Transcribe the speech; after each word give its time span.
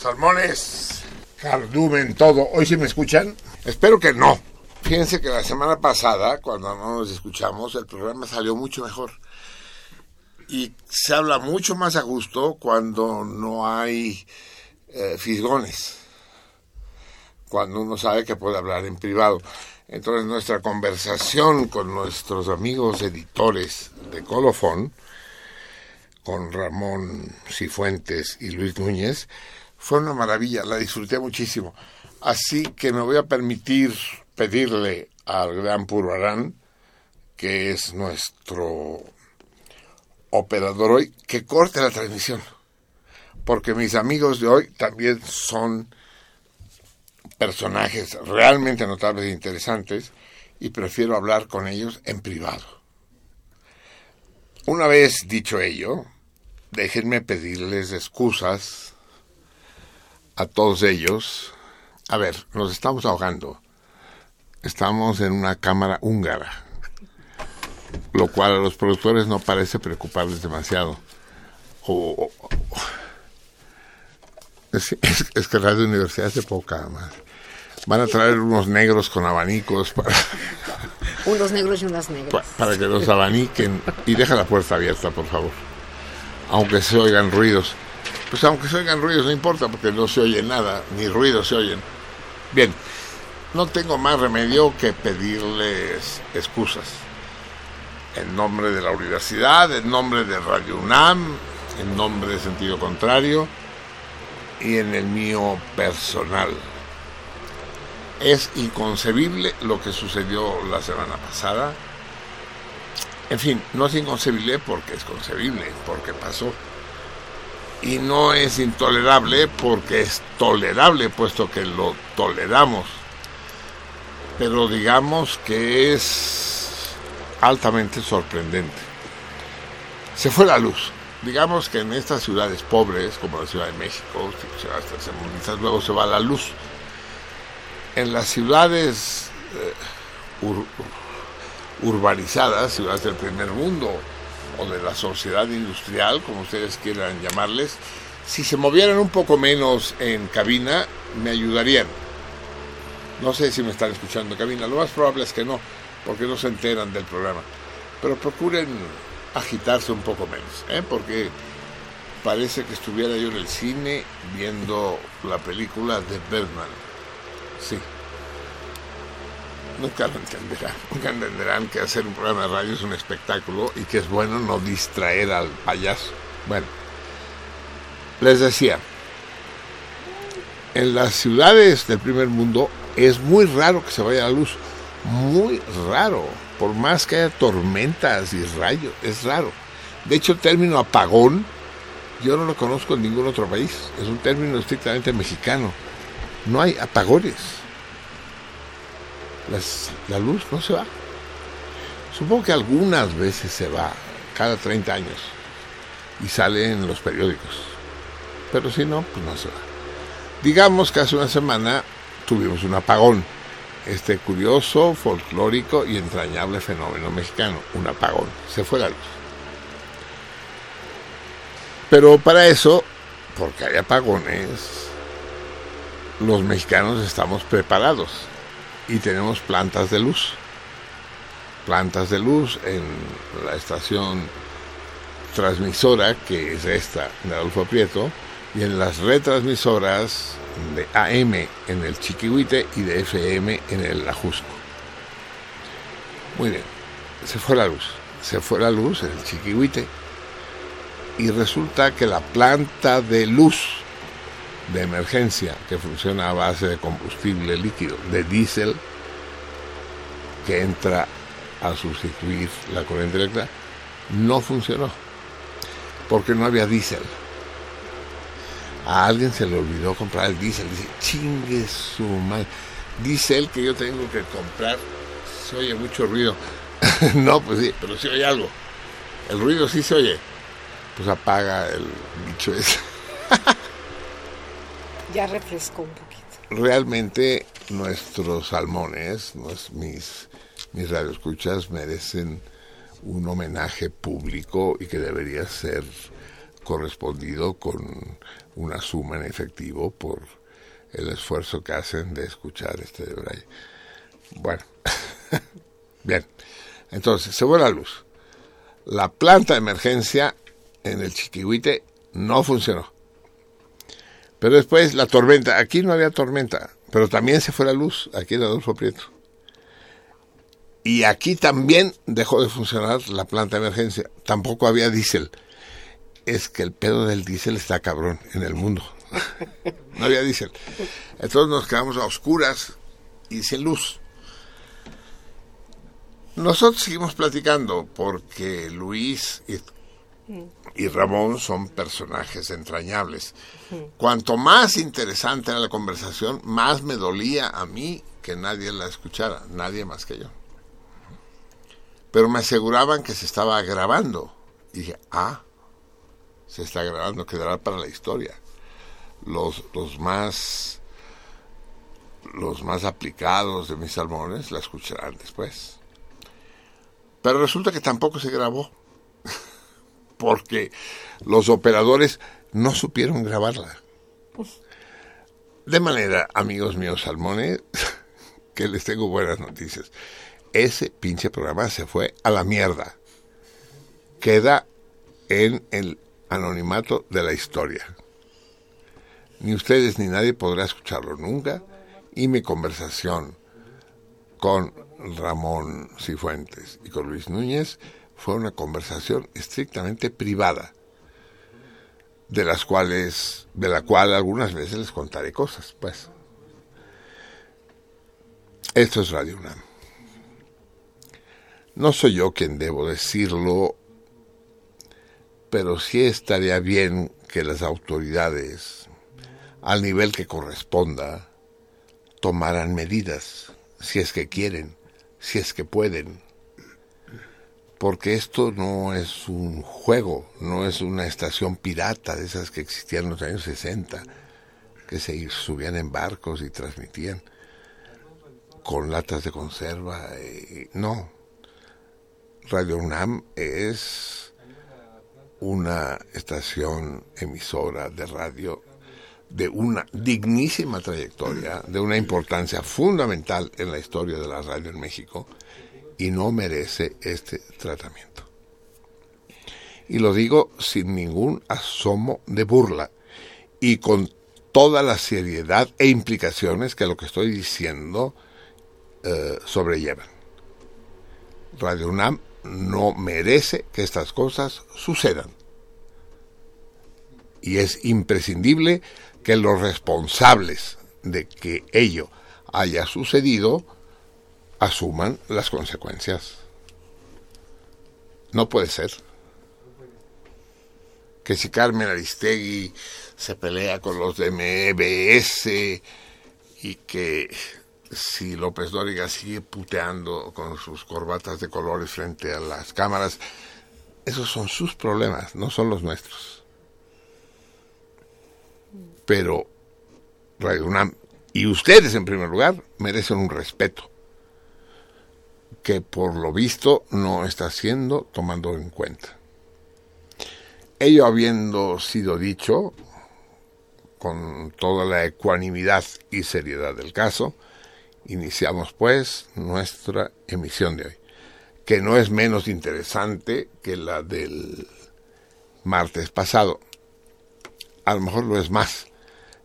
Salmones, 0.00 1.02
cardumen, 1.36 2.14
todo. 2.14 2.48
¿Hoy 2.54 2.64
sí 2.64 2.74
me 2.78 2.86
escuchan? 2.86 3.36
Espero 3.66 4.00
que 4.00 4.14
no. 4.14 4.40
Fíjense 4.80 5.20
que 5.20 5.28
la 5.28 5.44
semana 5.44 5.78
pasada, 5.78 6.38
cuando 6.38 6.74
no 6.74 7.00
nos 7.00 7.10
escuchamos, 7.10 7.74
el 7.74 7.84
programa 7.84 8.26
salió 8.26 8.56
mucho 8.56 8.82
mejor. 8.82 9.10
Y 10.48 10.72
se 10.88 11.12
habla 11.12 11.38
mucho 11.38 11.74
más 11.74 11.96
a 11.96 12.00
gusto 12.00 12.56
cuando 12.58 13.26
no 13.26 13.68
hay 13.68 14.26
eh, 14.88 15.16
fisgones. 15.18 15.98
Cuando 17.50 17.82
uno 17.82 17.98
sabe 17.98 18.24
que 18.24 18.36
puede 18.36 18.56
hablar 18.56 18.86
en 18.86 18.96
privado. 18.96 19.42
Entonces 19.86 20.24
nuestra 20.24 20.62
conversación 20.62 21.68
con 21.68 21.94
nuestros 21.94 22.48
amigos 22.48 23.02
editores 23.02 23.90
de 24.10 24.24
Colofón, 24.24 24.94
con 26.24 26.50
Ramón 26.50 27.30
Cifuentes 27.50 28.38
y 28.40 28.52
Luis 28.52 28.78
Núñez, 28.78 29.28
fue 29.80 29.98
una 29.98 30.12
maravilla, 30.12 30.62
la 30.62 30.76
disfruté 30.76 31.18
muchísimo. 31.18 31.74
Así 32.20 32.62
que 32.62 32.92
me 32.92 33.00
voy 33.00 33.16
a 33.16 33.22
permitir 33.22 33.94
pedirle 34.36 35.08
al 35.24 35.54
gran 35.54 35.86
Purbarán, 35.86 36.54
que 37.34 37.70
es 37.70 37.94
nuestro 37.94 39.02
operador 40.28 40.90
hoy, 40.90 41.14
que 41.26 41.46
corte 41.46 41.80
la 41.80 41.90
transmisión. 41.90 42.42
Porque 43.46 43.74
mis 43.74 43.94
amigos 43.94 44.38
de 44.38 44.48
hoy 44.48 44.70
también 44.72 45.22
son 45.24 45.92
personajes 47.38 48.18
realmente 48.26 48.86
notables 48.86 49.24
e 49.24 49.30
interesantes 49.30 50.12
y 50.60 50.68
prefiero 50.68 51.16
hablar 51.16 51.48
con 51.48 51.66
ellos 51.66 52.02
en 52.04 52.20
privado. 52.20 52.82
Una 54.66 54.86
vez 54.86 55.20
dicho 55.26 55.58
ello, 55.58 56.04
déjenme 56.70 57.22
pedirles 57.22 57.92
excusas 57.92 58.94
a 60.40 60.46
todos 60.46 60.82
ellos. 60.82 61.52
A 62.08 62.16
ver, 62.16 62.46
nos 62.54 62.72
estamos 62.72 63.04
ahogando. 63.04 63.60
Estamos 64.62 65.20
en 65.20 65.32
una 65.32 65.54
cámara 65.56 65.98
húngara, 66.00 66.50
lo 68.12 68.26
cual 68.28 68.52
a 68.52 68.58
los 68.58 68.74
productores 68.74 69.26
no 69.26 69.38
parece 69.38 69.78
preocuparles 69.78 70.42
demasiado. 70.42 70.98
es, 74.72 75.48
que 75.48 75.58
Radio 75.58 75.84
Universidad 75.84 76.32
de 76.32 76.42
poca 76.42 76.88
más. 76.88 77.10
Van 77.86 78.02
a 78.02 78.06
traer 78.06 78.38
unos 78.38 78.66
negros 78.66 79.08
con 79.08 79.24
abanicos 79.24 79.92
para... 79.92 80.14
Unos 81.24 81.52
negros 81.52 81.82
y 81.82 81.86
unas 81.86 82.10
negras. 82.10 82.46
para 82.58 82.76
que 82.76 82.86
los 82.86 83.08
abaniquen. 83.08 83.80
Y 84.04 84.14
deja 84.14 84.34
la 84.34 84.44
puerta 84.44 84.74
abierta, 84.74 85.10
por 85.10 85.26
favor. 85.26 85.50
Aunque 86.50 86.82
se 86.82 86.98
oigan 86.98 87.30
ruidos. 87.30 87.74
Pues 88.30 88.44
aunque 88.44 88.68
se 88.68 88.76
oigan 88.76 89.00
ruidos 89.00 89.26
no 89.26 89.32
importa 89.32 89.68
porque 89.68 89.92
no 89.92 90.06
se 90.06 90.20
oye 90.20 90.42
nada, 90.42 90.82
ni 90.96 91.08
ruidos 91.08 91.48
se 91.48 91.56
oyen. 91.56 91.80
Bien, 92.52 92.72
no 93.54 93.66
tengo 93.66 93.98
más 93.98 94.20
remedio 94.20 94.72
que 94.78 94.92
pedirles 94.92 96.20
excusas. 96.34 96.84
En 98.16 98.34
nombre 98.36 98.70
de 98.70 98.80
la 98.80 98.90
universidad, 98.90 99.74
en 99.76 99.90
nombre 99.90 100.24
de 100.24 100.38
Radio 100.38 100.76
UNAM, 100.76 101.36
en 101.80 101.96
nombre 101.96 102.32
de 102.32 102.38
Sentido 102.38 102.78
Contrario 102.78 103.46
y 104.60 104.76
en 104.78 104.94
el 104.94 105.04
mío 105.04 105.58
personal. 105.76 106.50
Es 108.20 108.50
inconcebible 108.56 109.54
lo 109.62 109.80
que 109.80 109.92
sucedió 109.92 110.62
la 110.70 110.82
semana 110.82 111.16
pasada. 111.16 111.72
En 113.30 113.38
fin, 113.38 113.62
no 113.72 113.86
es 113.86 113.94
inconcebible 113.94 114.58
porque 114.58 114.94
es 114.94 115.04
concebible, 115.04 115.70
porque 115.86 116.12
pasó. 116.12 116.52
Y 117.82 117.98
no 117.98 118.34
es 118.34 118.58
intolerable 118.58 119.48
porque 119.48 120.02
es 120.02 120.22
tolerable, 120.38 121.08
puesto 121.08 121.50
que 121.50 121.64
lo 121.64 121.94
toleramos. 122.16 122.86
Pero 124.38 124.68
digamos 124.68 125.38
que 125.44 125.94
es 125.94 126.90
altamente 127.40 128.02
sorprendente. 128.02 128.76
Se 130.14 130.30
fue 130.30 130.44
la 130.44 130.58
luz. 130.58 130.92
Digamos 131.22 131.68
que 131.68 131.80
en 131.80 131.92
estas 131.92 132.22
ciudades 132.22 132.62
pobres, 132.62 133.18
como 133.18 133.40
la 133.40 133.46
Ciudad 133.46 133.66
de 133.66 133.72
México, 133.72 134.30
luego 135.60 135.80
se 135.80 135.92
va 135.92 136.06
la 136.06 136.20
luz 136.20 136.52
en 137.96 138.12
las 138.12 138.26
ciudades 138.26 139.30
eh, 139.54 139.74
urbanizadas, 141.82 142.72
ciudades 142.72 143.02
del 143.02 143.14
primer 143.14 143.50
mundo 143.50 144.00
o 144.60 144.66
de 144.66 144.82
la 144.82 144.94
sociedad 144.94 145.46
industrial, 145.48 146.22
como 146.22 146.42
ustedes 146.42 146.78
quieran 146.82 147.20
llamarles, 147.22 147.76
si 148.26 148.44
se 148.44 148.56
movieran 148.56 148.98
un 148.98 149.08
poco 149.08 149.36
menos 149.36 149.94
en 149.98 150.26
cabina, 150.28 150.86
me 151.22 151.30
ayudarían. 151.30 151.86
No 153.22 153.32
sé 153.34 153.50
si 153.52 153.62
me 153.62 153.70
están 153.70 153.90
escuchando 153.92 154.34
en 154.34 154.38
cabina, 154.38 154.66
lo 154.66 154.76
más 154.76 154.90
probable 154.90 155.24
es 155.24 155.32
que 155.32 155.44
no, 155.44 155.58
porque 156.06 156.24
no 156.24 156.36
se 156.36 156.48
enteran 156.48 156.92
del 156.92 157.04
programa. 157.04 157.40
Pero 158.00 158.16
procuren 158.16 158.68
agitarse 159.34 159.92
un 159.92 160.00
poco 160.00 160.26
menos, 160.26 160.64
¿eh? 160.68 160.82
porque 160.88 161.28
parece 162.24 162.64
que 162.64 162.74
estuviera 162.74 163.16
yo 163.16 163.28
en 163.28 163.36
el 163.36 163.48
cine 163.48 164.04
viendo 164.36 164.98
la 165.24 165.38
película 165.38 166.00
de 166.00 166.18
Bergman 166.30 166.68
Sí. 167.60 167.78
Nunca 169.80 170.06
lo 170.06 170.14
entenderán. 170.14 170.74
Nunca 170.90 171.10
entenderán 171.10 171.68
que 171.68 171.80
hacer 171.80 172.06
un 172.06 172.14
programa 172.14 172.42
de 172.42 172.48
radio 172.48 172.74
es 172.74 172.82
un 172.82 172.92
espectáculo 172.92 173.72
y 173.76 173.84
que 173.84 173.98
es 173.98 174.08
bueno 174.08 174.38
no 174.38 174.58
distraer 174.58 175.32
al 175.32 175.48
payaso. 175.64 176.10
Bueno, 176.46 176.66
les 178.20 178.40
decía, 178.40 178.78
en 180.74 180.94
las 180.94 181.14
ciudades 181.14 181.86
del 181.86 181.98
primer 181.98 182.28
mundo 182.28 182.68
es 182.96 183.18
muy 183.18 183.46
raro 183.46 183.84
que 183.84 183.90
se 183.90 184.02
vaya 184.02 184.24
la 184.24 184.30
luz. 184.30 184.56
Muy 185.04 185.62
raro. 185.88 186.26
Por 186.58 186.74
más 186.74 187.06
que 187.06 187.16
haya 187.16 187.30
tormentas 187.30 188.34
y 188.34 188.44
rayos, 188.44 188.92
es 189.02 189.24
raro. 189.24 189.50
De 190.04 190.16
hecho, 190.16 190.32
el 190.32 190.38
término 190.38 190.78
apagón 190.78 191.46
yo 192.22 192.36
no 192.36 192.44
lo 192.44 192.54
conozco 192.54 192.94
en 192.94 193.02
ningún 193.02 193.26
otro 193.26 193.46
país. 193.46 193.70
Es 193.98 194.06
un 194.06 194.18
término 194.18 194.58
estrictamente 194.58 195.12
mexicano 195.12 195.72
no 196.46 196.60
hay 196.60 196.76
apagones. 196.78 197.34
La 200.08 200.18
luz 200.18 200.42
no 200.50 200.60
se 200.60 200.72
va. 200.72 200.84
Supongo 202.16 202.44
que 202.44 202.52
algunas 202.52 203.16
veces 203.16 203.50
se 203.50 203.68
va, 203.68 203.92
cada 204.36 204.56
30 204.56 204.92
años, 204.92 205.18
y 206.24 206.28
sale 206.28 206.70
en 206.70 206.86
los 206.86 207.00
periódicos. 207.00 207.62
Pero 208.52 208.70
si 208.70 208.84
no, 208.84 209.02
pues 209.02 209.24
no 209.24 209.36
se 209.36 209.48
va. 209.48 209.54
Digamos 210.42 210.92
que 210.92 211.00
hace 211.00 211.16
una 211.16 211.28
semana 211.28 211.82
tuvimos 212.26 212.62
un 212.64 212.74
apagón. 212.74 213.24
Este 213.86 214.18
curioso, 214.18 214.94
folclórico 214.94 215.86
y 215.86 215.96
entrañable 215.96 216.60
fenómeno 216.60 217.10
mexicano, 217.10 217.58
un 217.74 217.86
apagón. 217.86 218.28
Se 218.52 218.64
fue 218.64 218.78
la 218.78 218.88
luz. 218.88 218.98
Pero 221.88 222.18
para 222.18 222.46
eso, 222.46 222.84
porque 223.38 223.64
hay 223.64 223.76
apagones, 223.76 224.88
los 226.20 226.42
mexicanos 226.42 227.04
estamos 227.04 227.42
preparados 227.44 228.10
y 228.90 228.98
tenemos 228.98 229.40
plantas 229.40 229.90
de 229.90 230.00
luz. 230.00 230.32
Plantas 231.66 232.10
de 232.10 232.18
luz 232.18 232.58
en 232.64 232.82
la 233.44 233.54
estación 233.54 234.22
transmisora, 235.34 236.14
que 236.14 236.54
es 236.54 236.64
esta 236.64 237.08
de 237.24 237.34
Adolfo 237.34 237.64
Prieto, 237.64 238.10
y 238.54 238.62
en 238.62 238.78
las 238.78 238.98
retransmisoras 238.98 240.34
de 240.74 240.86
AM 240.94 241.34
en 241.68 241.84
el 241.84 241.98
Chiquihuite 241.98 242.66
y 242.76 242.82
de 242.82 243.00
FM 243.00 243.60
en 243.70 243.84
el 243.84 244.08
Ajusco. 244.08 244.46
Muy 246.38 246.50
bien, 246.50 246.62
se 247.24 247.38
fue 247.38 247.56
la 247.56 247.68
luz. 247.68 247.90
Se 248.22 248.40
fue 248.40 248.58
la 248.58 248.70
luz 248.70 249.02
en 249.02 249.12
el 249.12 249.24
Chiquihuite 249.24 249.86
y 251.18 251.30
resulta 251.30 251.92
que 251.94 252.06
la 252.06 252.20
planta 252.20 253.00
de 253.00 253.26
luz 253.26 253.79
de 254.72 254.82
emergencia 254.82 255.56
que 255.68 255.78
funciona 255.78 256.30
a 256.30 256.32
base 256.32 256.68
de 256.68 256.76
combustible 256.78 257.56
líquido, 257.56 257.96
de 258.10 258.24
diésel, 258.24 258.74
que 260.46 260.62
entra 260.62 261.06
a 261.60 261.74
sustituir 261.74 262.48
la 262.72 262.84
corriente 262.84 263.16
eléctrica, 263.16 263.48
no 264.10 264.40
funcionó, 264.40 264.90
porque 266.08 266.34
no 266.34 266.46
había 266.46 266.66
diésel. 266.66 267.02
A 268.86 269.06
alguien 269.06 269.32
se 269.32 269.46
le 269.46 269.58
olvidó 269.58 269.94
comprar 269.94 270.26
el 270.26 270.38
diésel, 270.38 270.68
dice, 270.70 270.86
chingue 271.00 271.66
su 271.66 272.04
madre, 272.04 272.46
diésel 273.02 273.48
que 273.50 273.62
yo 273.62 273.74
tengo 273.74 274.10
que 274.10 274.22
comprar, 274.22 274.78
se 275.48 275.56
oye 275.56 275.74
mucho 275.74 276.06
ruido. 276.06 276.34
no, 277.14 277.40
pues 277.40 277.60
sí, 277.60 277.74
pero 277.80 277.96
se 277.98 278.08
oye 278.08 278.24
algo. 278.24 278.48
El 279.28 279.40
ruido 279.40 279.68
sí 279.68 279.82
se 279.82 279.94
oye. 279.94 280.18
Pues 280.96 281.08
apaga 281.08 281.68
el 281.68 281.86
bicho 282.26 282.54
ese. 282.54 282.78
Ya 285.14 285.26
refrescó 285.26 285.82
un 285.82 285.90
poquito. 285.90 286.20
Realmente 286.50 287.46
nuestros 287.70 288.48
salmones, 288.48 289.34
mis, 289.72 290.28
mis 290.72 290.90
radioescuchas 290.90 291.70
merecen 291.70 292.40
un 293.02 293.26
homenaje 293.28 293.90
público 293.90 294.76
y 294.78 294.86
que 294.86 294.98
debería 294.98 295.46
ser 295.46 295.84
correspondido 296.64 297.54
con 297.54 298.18
una 298.56 298.80
suma 298.80 299.16
en 299.16 299.24
efectivo 299.24 299.90
por 299.90 300.20
el 300.92 301.08
esfuerzo 301.08 301.62
que 301.62 301.72
hacen 301.72 302.14
de 302.14 302.24
escuchar 302.24 302.80
este 302.80 303.06
de 303.06 303.14
Braille. 303.14 303.46
Bueno, 304.36 304.62
bien, 306.04 306.24
entonces 306.90 307.34
se 307.34 307.46
fue 307.46 307.58
la 307.58 307.70
luz. 307.70 308.04
La 308.84 309.10
planta 309.10 309.54
de 309.54 309.58
emergencia 309.58 310.34
en 310.82 311.00
el 311.00 311.14
Chiquihuite 311.14 311.84
no 312.12 312.42
funcionó. 312.42 312.92
Pero 314.40 314.56
después 314.56 314.94
la 314.94 315.06
tormenta, 315.06 315.58
aquí 315.58 315.82
no 315.82 315.92
había 315.92 316.10
tormenta, 316.10 316.70
pero 316.90 317.08
también 317.08 317.40
se 317.40 317.52
fue 317.52 317.66
la 317.66 317.74
luz, 317.74 318.10
aquí 318.14 318.34
en 318.34 318.42
Adolfo 318.42 318.74
Prieto. 318.74 319.02
Y 320.82 321.04
aquí 321.04 321.36
también 321.36 321.94
dejó 322.06 322.42
de 322.42 322.48
funcionar 322.48 323.06
la 323.10 323.26
planta 323.26 323.58
de 323.60 323.66
emergencia. 323.66 324.10
Tampoco 324.24 324.66
había 324.66 324.88
diésel. 324.88 325.30
Es 326.24 326.48
que 326.48 326.62
el 326.62 326.72
pedo 326.72 327.06
del 327.06 327.24
diésel 327.24 327.56
está 327.56 327.80
cabrón 327.80 328.18
en 328.32 328.42
el 328.42 328.54
mundo. 328.54 328.82
no 329.98 330.06
había 330.06 330.22
diésel. 330.22 330.50
Entonces 331.18 331.50
nos 331.50 331.66
quedamos 331.66 331.98
a 331.98 332.06
oscuras 332.06 332.74
y 333.28 333.42
sin 333.42 333.62
luz. 333.62 334.00
Nosotros 336.36 336.82
seguimos 336.82 337.14
platicando 337.14 337.86
porque 337.94 338.70
Luis 338.70 339.42
y, 340.74 340.88
Ramón 340.88 341.38
son 341.38 341.68
personajes 341.68 342.50
entrañables. 342.50 343.34
Cuanto 343.96 344.36
más 344.36 344.76
interesante 344.76 345.50
era 345.50 345.60
la 345.60 345.68
conversación, 345.68 346.40
más 346.44 346.82
me 346.82 346.96
dolía 346.96 347.48
a 347.48 347.66
mí 347.66 348.02
que 348.22 348.36
nadie 348.36 348.72
la 348.72 348.86
escuchara, 348.86 349.42
nadie 349.50 349.84
más 349.84 350.06
que 350.06 350.18
yo. 350.18 350.28
Pero 352.10 352.28
me 352.28 352.40
aseguraban 352.40 353.02
que 353.02 353.14
se 353.14 353.26
estaba 353.26 353.60
grabando. 353.62 354.34
Y 354.72 354.80
dije, 354.80 355.00
ah, 355.10 355.42
se 356.46 356.62
está 356.62 356.82
grabando, 356.82 357.26
quedará 357.26 357.58
para 357.58 357.78
la 357.78 357.86
historia. 357.86 358.34
Los, 359.24 359.64
los 359.74 359.98
más 359.98 360.80
los 362.34 362.62
más 362.62 362.84
aplicados 362.84 363.68
de 363.68 363.76
mis 363.76 363.92
salmones 363.92 364.50
la 364.50 364.58
escucharán 364.58 365.16
después. 365.16 365.78
Pero 367.22 367.40
resulta 367.40 367.72
que 367.72 367.80
tampoco 367.80 368.18
se 368.18 368.30
grabó, 368.30 368.70
porque 370.20 370.70
los 371.24 371.48
operadores 371.48 372.20
no 372.52 372.74
supieron 372.74 373.24
grabarla. 373.24 373.80
De 375.64 375.80
manera, 375.80 376.28
amigos 376.34 376.76
míos 376.76 377.02
salmones, 377.02 377.62
que 378.54 378.68
les 378.68 378.84
tengo 378.84 379.08
buenas 379.08 379.40
noticias. 379.40 379.90
Ese 380.52 380.90
pinche 380.90 381.30
programa 381.30 381.70
se 381.70 381.86
fue 381.86 382.14
a 382.22 382.30
la 382.30 382.44
mierda. 382.44 382.96
Queda 384.20 384.66
en 385.30 385.64
el 385.70 385.98
anonimato 386.28 387.06
de 387.08 387.22
la 387.22 387.32
historia. 387.32 387.96
Ni 389.40 389.54
ustedes 389.54 389.98
ni 389.98 390.06
nadie 390.08 390.34
podrá 390.34 390.64
escucharlo 390.64 391.16
nunca. 391.16 391.62
Y 392.14 392.28
mi 392.28 392.42
conversación 392.42 393.36
con 394.38 394.74
Ramón 395.16 395.88
Cifuentes 395.98 396.78
y 396.84 396.90
con 396.90 397.08
Luis 397.08 397.30
Núñez 397.30 397.78
fue 398.20 398.34
una 398.34 398.50
conversación 398.50 399.30
estrictamente 399.32 400.10
privada, 400.10 400.74
de 402.28 402.44
las 402.44 402.66
cuales, 402.66 403.48
de 403.54 403.68
la 403.68 403.80
cual 403.80 404.12
algunas 404.12 404.52
veces 404.52 404.78
les 404.78 404.92
contaré 404.92 405.32
cosas, 405.32 405.74
pues. 405.80 406.10
Esto 408.74 409.00
es 409.00 409.10
Radio 409.10 409.38
UNAM. 409.38 409.58
No 411.74 411.94
soy 411.94 412.12
yo 412.12 412.32
quien 412.32 412.58
debo 412.58 412.86
decirlo, 412.86 413.74
pero 415.48 415.80
sí 415.80 416.04
estaría 416.04 416.60
bien 416.60 417.10
que 417.26 417.42
las 417.42 417.62
autoridades, 417.62 418.86
al 419.62 419.80
nivel 419.80 420.12
que 420.12 420.26
corresponda, 420.26 421.30
tomaran 422.20 422.74
medidas, 422.74 423.52
si 423.80 423.98
es 423.98 424.12
que 424.12 424.28
quieren, 424.28 424.76
si 425.18 425.38
es 425.38 425.54
que 425.54 425.64
pueden. 425.64 426.29
Porque 427.80 428.12
esto 428.12 428.52
no 428.52 428.92
es 428.92 429.26
un 429.26 429.62
juego, 429.62 430.30
no 430.38 430.66
es 430.66 430.82
una 430.82 431.06
estación 431.06 431.56
pirata 431.56 432.14
de 432.14 432.26
esas 432.26 432.50
que 432.50 432.60
existían 432.60 433.04
en 433.04 433.10
los 433.12 433.22
años 433.22 433.42
60, 433.44 434.02
que 434.86 435.00
se 435.00 435.30
subían 435.30 435.76
en 435.76 435.90
barcos 435.90 436.42
y 436.42 436.50
transmitían 436.50 437.22
con 438.62 438.90
latas 438.90 439.24
de 439.24 439.32
conserva. 439.32 440.10
no. 440.74 441.10
Radio 442.50 442.76
UNAM 442.76 443.24
es 443.34 444.34
una 445.40 445.98
estación 446.12 447.02
emisora 447.16 447.88
de 447.88 448.04
radio 448.04 448.62
de 449.30 449.48
una 449.48 449.86
dignísima 449.90 450.80
trayectoria, 450.80 451.62
de 451.66 451.80
una 451.80 451.96
importancia 451.96 452.62
fundamental 452.62 453.50
en 453.56 453.72
la 453.72 453.78
historia 453.78 454.18
de 454.18 454.28
la 454.28 454.42
radio 454.42 454.68
en 454.68 454.80
México 454.80 455.26
y 456.00 456.10
no 456.10 456.32
merece 456.32 456.96
este 457.02 457.40
tratamiento. 457.58 458.24
Y 459.86 459.98
lo 459.98 460.14
digo 460.14 460.50
sin 460.58 460.94
ningún 460.94 461.44
asomo 461.46 462.20
de 462.26 462.44
burla 462.44 462.90
y 463.60 463.76
con 463.76 464.10
toda 464.50 464.82
la 464.82 464.96
seriedad 464.96 465.68
e 465.78 465.88
implicaciones 465.88 466.74
que 466.74 466.86
lo 466.86 466.96
que 466.96 467.04
estoy 467.04 467.30
diciendo 467.30 468.14
eh, 469.02 469.38
sobrellevan. 469.44 470.08
Radio 471.58 471.90
UNAM 471.90 472.18
no 472.44 472.94
merece 472.94 473.66
que 473.70 473.82
estas 473.82 474.14
cosas 474.14 474.62
sucedan. 474.74 475.30
Y 477.42 477.58
es 477.58 477.84
imprescindible 477.84 478.80
que 479.22 479.36
los 479.36 479.60
responsables 479.60 480.78
de 481.02 481.28
que 481.28 481.66
ello 481.72 482.08
haya 482.54 482.86
sucedido 482.86 483.66
asuman 484.60 485.18
las 485.28 485.50
consecuencias. 485.50 486.36
No 488.32 488.48
puede 488.48 488.68
ser. 488.68 488.92
Que 491.24 491.36
si 491.36 491.50
Carmen 491.50 491.88
Aristegui 491.88 492.72
se 493.16 493.34
pelea 493.34 493.80
con 493.80 493.98
los 493.98 494.16
de 494.16 494.30
MBS 494.30 495.46
y 496.62 496.74
que 496.86 497.34
si 497.90 498.36
López 498.36 498.70
Dóriga 498.70 499.08
sigue 499.08 499.40
puteando 499.40 500.32
con 500.32 500.56
sus 500.58 500.84
corbatas 500.84 501.40
de 501.40 501.48
colores 501.48 501.90
frente 501.90 502.32
a 502.32 502.40
las 502.40 502.72
cámaras, 502.72 503.18
esos 504.04 504.30
son 504.30 504.48
sus 504.48 504.74
problemas, 504.76 505.34
no 505.34 505.50
son 505.50 505.70
los 505.70 505.82
nuestros. 505.82 506.44
Pero 509.04 509.46
y 511.32 511.46
ustedes 511.46 511.94
en 511.94 512.04
primer 512.04 512.28
lugar 512.28 512.62
merecen 512.78 513.18
un 513.18 513.28
respeto 513.28 513.90
que 515.62 515.80
por 515.80 516.14
lo 516.14 516.32
visto 516.32 516.84
no 516.90 517.24
está 517.24 517.50
siendo 517.50 518.08
tomando 518.12 518.54
en 518.54 518.70
cuenta. 518.70 519.18
Ello 520.78 521.04
habiendo 521.04 521.78
sido 521.78 522.16
dicho, 522.16 522.72
con 523.98 524.50
toda 524.52 524.86
la 524.86 525.04
ecuanimidad 525.04 525.84
y 526.10 526.22
seriedad 526.22 526.74
del 526.74 526.92
caso, 526.94 527.34
iniciamos 528.06 528.72
pues 528.72 529.28
nuestra 529.34 530.10
emisión 530.26 530.76
de 530.76 530.86
hoy, 530.86 530.94
que 531.66 531.82
no 531.82 531.98
es 531.98 532.10
menos 532.10 532.48
interesante 532.48 533.50
que 533.62 533.76
la 533.76 534.02
del 534.02 534.66
martes 535.64 536.10
pasado. 536.10 536.60
A 537.84 537.94
lo 537.94 538.00
mejor 538.00 538.24
lo 538.24 538.38
es 538.38 538.50
más, 538.50 538.86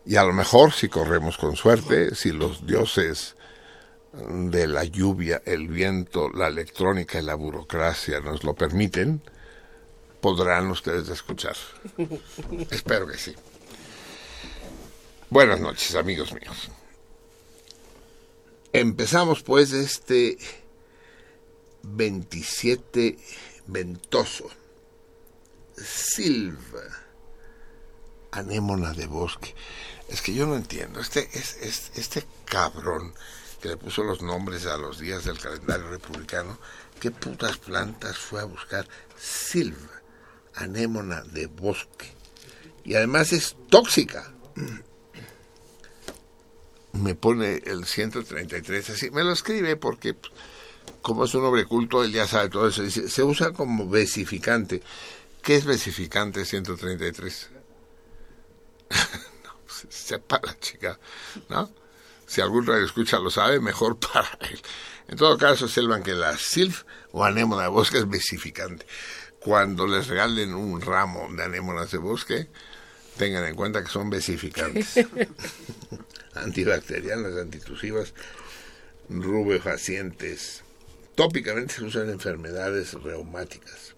y 0.06 0.16
a 0.16 0.24
lo 0.24 0.32
mejor, 0.32 0.72
si 0.72 0.88
corremos 0.88 1.36
con 1.36 1.56
suerte, 1.56 2.14
si 2.14 2.30
los 2.30 2.66
dioses 2.66 3.35
de 4.16 4.66
la 4.66 4.84
lluvia, 4.84 5.42
el 5.44 5.68
viento, 5.68 6.30
la 6.30 6.48
electrónica 6.48 7.18
y 7.18 7.22
la 7.22 7.34
burocracia 7.34 8.20
nos 8.20 8.44
lo 8.44 8.54
permiten, 8.54 9.20
podrán 10.20 10.70
ustedes 10.70 11.08
escuchar. 11.08 11.56
Espero 12.70 13.06
que 13.06 13.18
sí. 13.18 13.34
Buenas 15.28 15.60
noches, 15.60 15.94
amigos 15.94 16.32
míos. 16.32 16.70
Empezamos 18.72 19.42
pues 19.42 19.72
este 19.72 20.38
27 21.82 23.18
ventoso. 23.66 24.48
Silva, 25.76 26.82
anémona 28.30 28.92
de 28.94 29.06
bosque. 29.06 29.54
Es 30.08 30.22
que 30.22 30.32
yo 30.32 30.46
no 30.46 30.56
entiendo. 30.56 31.00
Este, 31.00 31.28
es, 31.32 31.90
este 31.96 32.24
cabrón 32.44 33.14
que 33.60 33.68
le 33.68 33.76
puso 33.76 34.04
los 34.04 34.22
nombres 34.22 34.66
a 34.66 34.76
los 34.76 34.98
días 34.98 35.24
del 35.24 35.38
calendario 35.38 35.88
republicano, 35.88 36.58
¿qué 37.00 37.10
putas 37.10 37.58
plantas 37.58 38.16
fue 38.16 38.40
a 38.40 38.44
buscar? 38.44 38.86
Silva, 39.16 40.02
anémona 40.54 41.22
de 41.22 41.46
bosque. 41.46 42.14
Y 42.84 42.94
además 42.94 43.32
es 43.32 43.56
tóxica. 43.68 44.32
Me 46.92 47.14
pone 47.14 47.62
el 47.66 47.84
133 47.84 48.90
así. 48.90 49.10
Me 49.10 49.24
lo 49.24 49.32
escribe 49.32 49.76
porque, 49.76 50.16
como 51.02 51.24
es 51.24 51.34
un 51.34 51.44
hombre 51.44 51.64
culto, 51.64 52.04
él 52.04 52.12
ya 52.12 52.26
sabe 52.26 52.48
todo 52.48 52.68
eso. 52.68 52.82
Dice, 52.82 53.08
se 53.08 53.22
usa 53.22 53.52
como 53.52 53.88
vesificante 53.88 54.82
¿Qué 55.46 55.54
es 55.54 55.64
vesificante 55.64 56.44
133? 56.44 57.50
no, 59.44 59.50
pues, 59.64 59.86
sepa 59.90 60.40
la 60.42 60.58
chica, 60.58 60.98
¿no? 61.48 61.70
Si 62.26 62.40
algún 62.40 62.66
radio 62.66 62.84
escucha 62.84 63.18
lo 63.18 63.30
sabe, 63.30 63.60
mejor 63.60 63.98
para 64.12 64.28
él. 64.50 64.60
En 65.08 65.16
todo 65.16 65.38
caso, 65.38 65.68
sepan 65.68 66.02
que 66.02 66.12
la 66.12 66.36
silf 66.36 66.82
o 67.12 67.24
anémona 67.24 67.62
de 67.62 67.68
bosque 67.68 67.98
es 67.98 68.08
vesificante. 68.08 68.86
Cuando 69.38 69.86
les 69.86 70.08
regalen 70.08 70.54
un 70.54 70.80
ramo 70.80 71.28
de 71.32 71.44
anémonas 71.44 71.92
de 71.92 71.98
bosque, 71.98 72.48
tengan 73.16 73.44
en 73.44 73.54
cuenta 73.54 73.82
que 73.82 73.90
son 73.90 74.10
vesificantes. 74.10 74.94
Antibacterianas, 76.34 77.36
antitusivas, 77.36 78.12
rubefacientes. 79.08 80.62
Tópicamente 81.14 81.74
se 81.74 81.84
usan 81.84 82.06
en 82.06 82.10
enfermedades 82.10 82.94
reumáticas. 82.94 83.94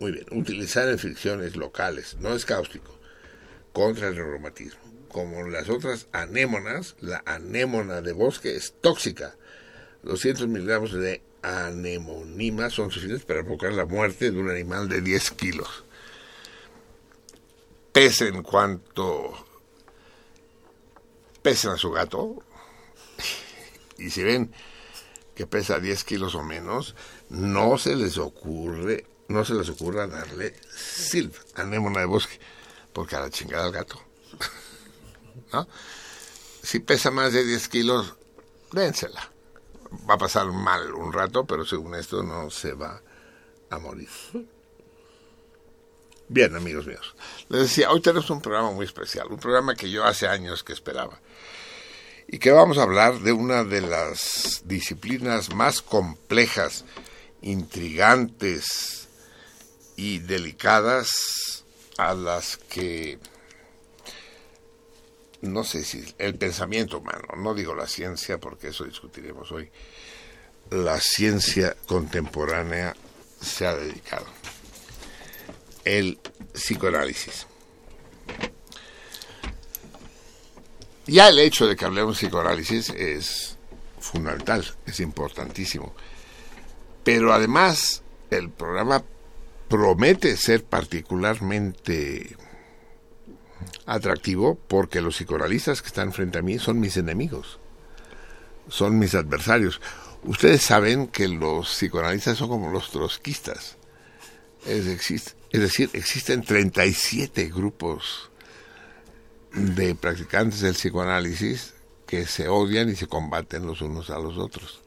Muy 0.00 0.12
bien, 0.12 0.26
utilizar 0.32 0.88
en 0.88 0.98
fricciones 0.98 1.54
locales, 1.54 2.16
no 2.18 2.34
es 2.34 2.44
cáustico, 2.44 2.98
contra 3.72 4.08
el 4.08 4.16
reumatismo. 4.16 4.83
Como 5.14 5.44
las 5.44 5.68
otras 5.68 6.08
anémonas, 6.10 6.96
la 7.00 7.22
anémona 7.24 8.00
de 8.00 8.12
bosque 8.12 8.56
es 8.56 8.74
tóxica. 8.80 9.36
200 10.02 10.48
miligramos 10.48 10.92
de 10.92 11.22
anemonima 11.40 12.68
son 12.68 12.90
suficientes 12.90 13.24
para 13.24 13.44
provocar 13.44 13.74
la 13.74 13.84
muerte 13.84 14.32
de 14.32 14.40
un 14.40 14.50
animal 14.50 14.88
de 14.88 15.02
10 15.02 15.30
kilos. 15.30 15.84
Pesen 17.92 18.42
cuanto 18.42 19.46
pesen 21.42 21.70
a 21.70 21.76
su 21.76 21.92
gato. 21.92 22.42
Y 23.96 24.10
si 24.10 24.24
ven 24.24 24.52
que 25.36 25.46
pesa 25.46 25.78
10 25.78 26.02
kilos 26.02 26.34
o 26.34 26.42
menos, 26.42 26.96
no 27.28 27.78
se 27.78 27.94
les 27.94 28.18
ocurre, 28.18 29.06
no 29.28 29.44
se 29.44 29.54
les 29.54 29.68
ocurra 29.68 30.08
darle 30.08 30.56
silv, 30.76 31.32
anémona 31.54 32.00
de 32.00 32.06
bosque, 32.06 32.40
porque 32.92 33.14
a 33.14 33.20
la 33.20 33.30
chingada 33.30 33.66
al 33.66 33.70
gato. 33.70 34.02
Si 36.62 36.80
pesa 36.80 37.10
más 37.10 37.32
de 37.32 37.44
10 37.44 37.68
kilos, 37.68 38.14
dénsela. 38.72 39.30
Va 40.08 40.14
a 40.14 40.18
pasar 40.18 40.46
mal 40.46 40.92
un 40.94 41.12
rato, 41.12 41.44
pero 41.44 41.64
según 41.64 41.94
esto 41.94 42.22
no 42.22 42.50
se 42.50 42.72
va 42.72 43.00
a 43.70 43.78
morir. 43.78 44.08
Bien, 46.28 46.56
amigos 46.56 46.86
míos. 46.86 47.14
Les 47.48 47.62
decía, 47.62 47.90
hoy 47.90 48.00
tenemos 48.00 48.30
un 48.30 48.40
programa 48.40 48.70
muy 48.70 48.86
especial, 48.86 49.28
un 49.30 49.38
programa 49.38 49.74
que 49.74 49.90
yo 49.90 50.04
hace 50.04 50.26
años 50.26 50.64
que 50.64 50.72
esperaba. 50.72 51.20
Y 52.26 52.38
que 52.38 52.50
vamos 52.50 52.78
a 52.78 52.82
hablar 52.82 53.20
de 53.20 53.32
una 53.32 53.62
de 53.64 53.82
las 53.82 54.62
disciplinas 54.64 55.54
más 55.54 55.82
complejas, 55.82 56.84
intrigantes 57.42 59.08
y 59.96 60.20
delicadas 60.20 61.64
a 61.98 62.14
las 62.14 62.56
que 62.56 63.18
no 65.44 65.64
sé 65.64 65.84
si 65.84 66.04
el 66.18 66.36
pensamiento 66.36 66.98
humano, 66.98 67.28
no 67.36 67.54
digo 67.54 67.74
la 67.74 67.86
ciencia 67.86 68.38
porque 68.38 68.68
eso 68.68 68.84
discutiremos 68.84 69.50
hoy, 69.52 69.70
la 70.70 70.98
ciencia 71.00 71.76
contemporánea 71.86 72.94
se 73.40 73.66
ha 73.66 73.74
dedicado. 73.74 74.26
El 75.84 76.18
psicoanálisis. 76.52 77.46
Ya 81.06 81.28
el 81.28 81.38
hecho 81.38 81.66
de 81.66 81.76
que 81.76 81.84
hablemos 81.84 82.18
de 82.18 82.26
psicoanálisis 82.26 82.88
es 82.90 83.58
fundamental, 84.00 84.64
es 84.86 85.00
importantísimo. 85.00 85.94
Pero 87.02 87.34
además 87.34 88.02
el 88.30 88.50
programa 88.50 89.04
promete 89.68 90.36
ser 90.36 90.64
particularmente 90.64 92.36
atractivo 93.86 94.58
porque 94.68 95.00
los 95.00 95.16
psicoanalistas 95.16 95.82
que 95.82 95.88
están 95.88 96.12
frente 96.12 96.38
a 96.38 96.42
mí 96.42 96.58
son 96.58 96.80
mis 96.80 96.96
enemigos, 96.96 97.58
son 98.68 98.98
mis 98.98 99.14
adversarios. 99.14 99.80
Ustedes 100.22 100.62
saben 100.62 101.08
que 101.08 101.28
los 101.28 101.68
psicoanalistas 101.68 102.38
son 102.38 102.48
como 102.48 102.70
los 102.70 102.90
trotskistas. 102.90 103.76
Es, 104.66 104.86
es 104.86 105.60
decir, 105.60 105.90
existen 105.92 106.42
37 106.42 107.50
grupos 107.50 108.30
de 109.52 109.94
practicantes 109.94 110.60
del 110.60 110.74
psicoanálisis 110.74 111.74
que 112.06 112.26
se 112.26 112.48
odian 112.48 112.88
y 112.88 112.96
se 112.96 113.06
combaten 113.06 113.66
los 113.66 113.82
unos 113.82 114.10
a 114.10 114.18
los 114.18 114.38
otros. 114.38 114.82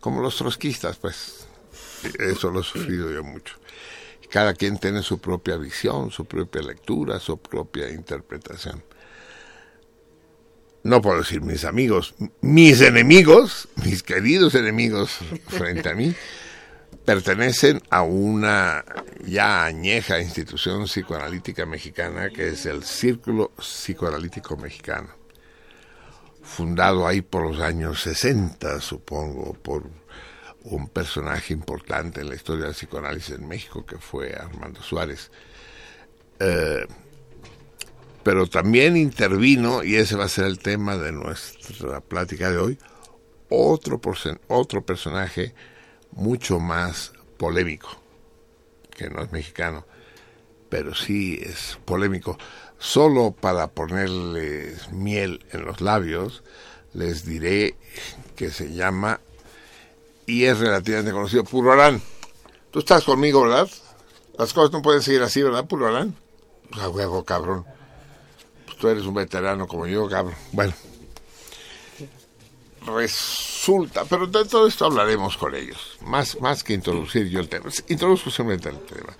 Como 0.00 0.20
los 0.20 0.36
trotskistas, 0.36 0.96
pues. 0.96 1.46
Eso 2.18 2.50
lo 2.50 2.60
he 2.60 2.64
sufrido 2.64 3.10
yo 3.12 3.22
mucho. 3.22 3.54
Cada 4.32 4.54
quien 4.54 4.78
tiene 4.78 5.02
su 5.02 5.18
propia 5.18 5.58
visión, 5.58 6.10
su 6.10 6.24
propia 6.24 6.62
lectura, 6.62 7.20
su 7.20 7.36
propia 7.36 7.90
interpretación. 7.90 8.82
No 10.84 11.02
puedo 11.02 11.18
decir 11.18 11.42
mis 11.42 11.66
amigos, 11.66 12.14
mis 12.40 12.80
enemigos, 12.80 13.68
mis 13.84 14.02
queridos 14.02 14.54
enemigos 14.54 15.18
frente 15.48 15.90
a 15.90 15.94
mí, 15.94 16.14
pertenecen 17.04 17.82
a 17.90 18.04
una 18.04 18.82
ya 19.22 19.66
añeja 19.66 20.18
institución 20.18 20.84
psicoanalítica 20.84 21.66
mexicana 21.66 22.30
que 22.30 22.48
es 22.48 22.64
el 22.64 22.84
Círculo 22.84 23.52
Psicoanalítico 23.58 24.56
Mexicano, 24.56 25.10
fundado 26.42 27.06
ahí 27.06 27.20
por 27.20 27.50
los 27.50 27.60
años 27.60 28.00
60, 28.00 28.80
supongo, 28.80 29.52
por 29.52 30.01
un 30.64 30.88
personaje 30.88 31.52
importante 31.52 32.20
en 32.20 32.28
la 32.28 32.34
historia 32.34 32.66
del 32.66 32.74
psicoanálisis 32.74 33.34
en 33.34 33.48
México, 33.48 33.84
que 33.84 33.98
fue 33.98 34.34
Armando 34.34 34.82
Suárez. 34.82 35.30
Eh, 36.38 36.86
pero 38.22 38.46
también 38.46 38.96
intervino, 38.96 39.82
y 39.82 39.96
ese 39.96 40.16
va 40.16 40.24
a 40.24 40.28
ser 40.28 40.44
el 40.46 40.58
tema 40.58 40.96
de 40.96 41.12
nuestra 41.12 42.00
plática 42.00 42.50
de 42.50 42.58
hoy, 42.58 42.78
otro, 43.48 44.00
otro 44.48 44.86
personaje 44.86 45.54
mucho 46.12 46.60
más 46.60 47.12
polémico, 47.36 47.88
que 48.96 49.10
no 49.10 49.22
es 49.22 49.32
mexicano, 49.32 49.84
pero 50.68 50.94
sí 50.94 51.40
es 51.42 51.78
polémico. 51.84 52.38
Solo 52.78 53.32
para 53.32 53.68
ponerles 53.68 54.90
miel 54.92 55.44
en 55.52 55.64
los 55.64 55.80
labios, 55.80 56.42
les 56.94 57.24
diré 57.24 57.76
que 58.36 58.50
se 58.50 58.72
llama 58.72 59.20
y 60.32 60.46
es 60.46 60.58
relativamente 60.58 61.12
conocido. 61.12 61.44
Purorán, 61.44 62.00
tú 62.70 62.78
estás 62.78 63.04
conmigo, 63.04 63.42
¿verdad? 63.42 63.68
Las 64.38 64.54
cosas 64.54 64.72
no 64.72 64.80
pueden 64.80 65.02
seguir 65.02 65.20
así, 65.20 65.42
¿verdad, 65.42 65.66
Purorán? 65.66 66.16
Pues 66.70 66.82
a 66.82 66.88
huevo, 66.88 67.22
cabrón. 67.22 67.66
Pues 68.64 68.78
tú 68.78 68.88
eres 68.88 69.04
un 69.04 69.12
veterano 69.12 69.68
como 69.68 69.86
yo, 69.86 70.08
cabrón. 70.08 70.34
Bueno. 70.52 70.72
Resulta, 72.86 74.06
pero 74.06 74.26
de 74.26 74.46
todo 74.46 74.66
esto 74.66 74.86
hablaremos 74.86 75.36
con 75.36 75.54
ellos. 75.54 75.98
Más, 76.00 76.40
más 76.40 76.64
que 76.64 76.72
introducir 76.72 77.28
yo 77.28 77.38
el 77.38 77.50
tema. 77.50 77.68
Introduzco 77.88 78.30
simplemente 78.30 78.70
el 78.70 78.80
tema. 78.86 79.14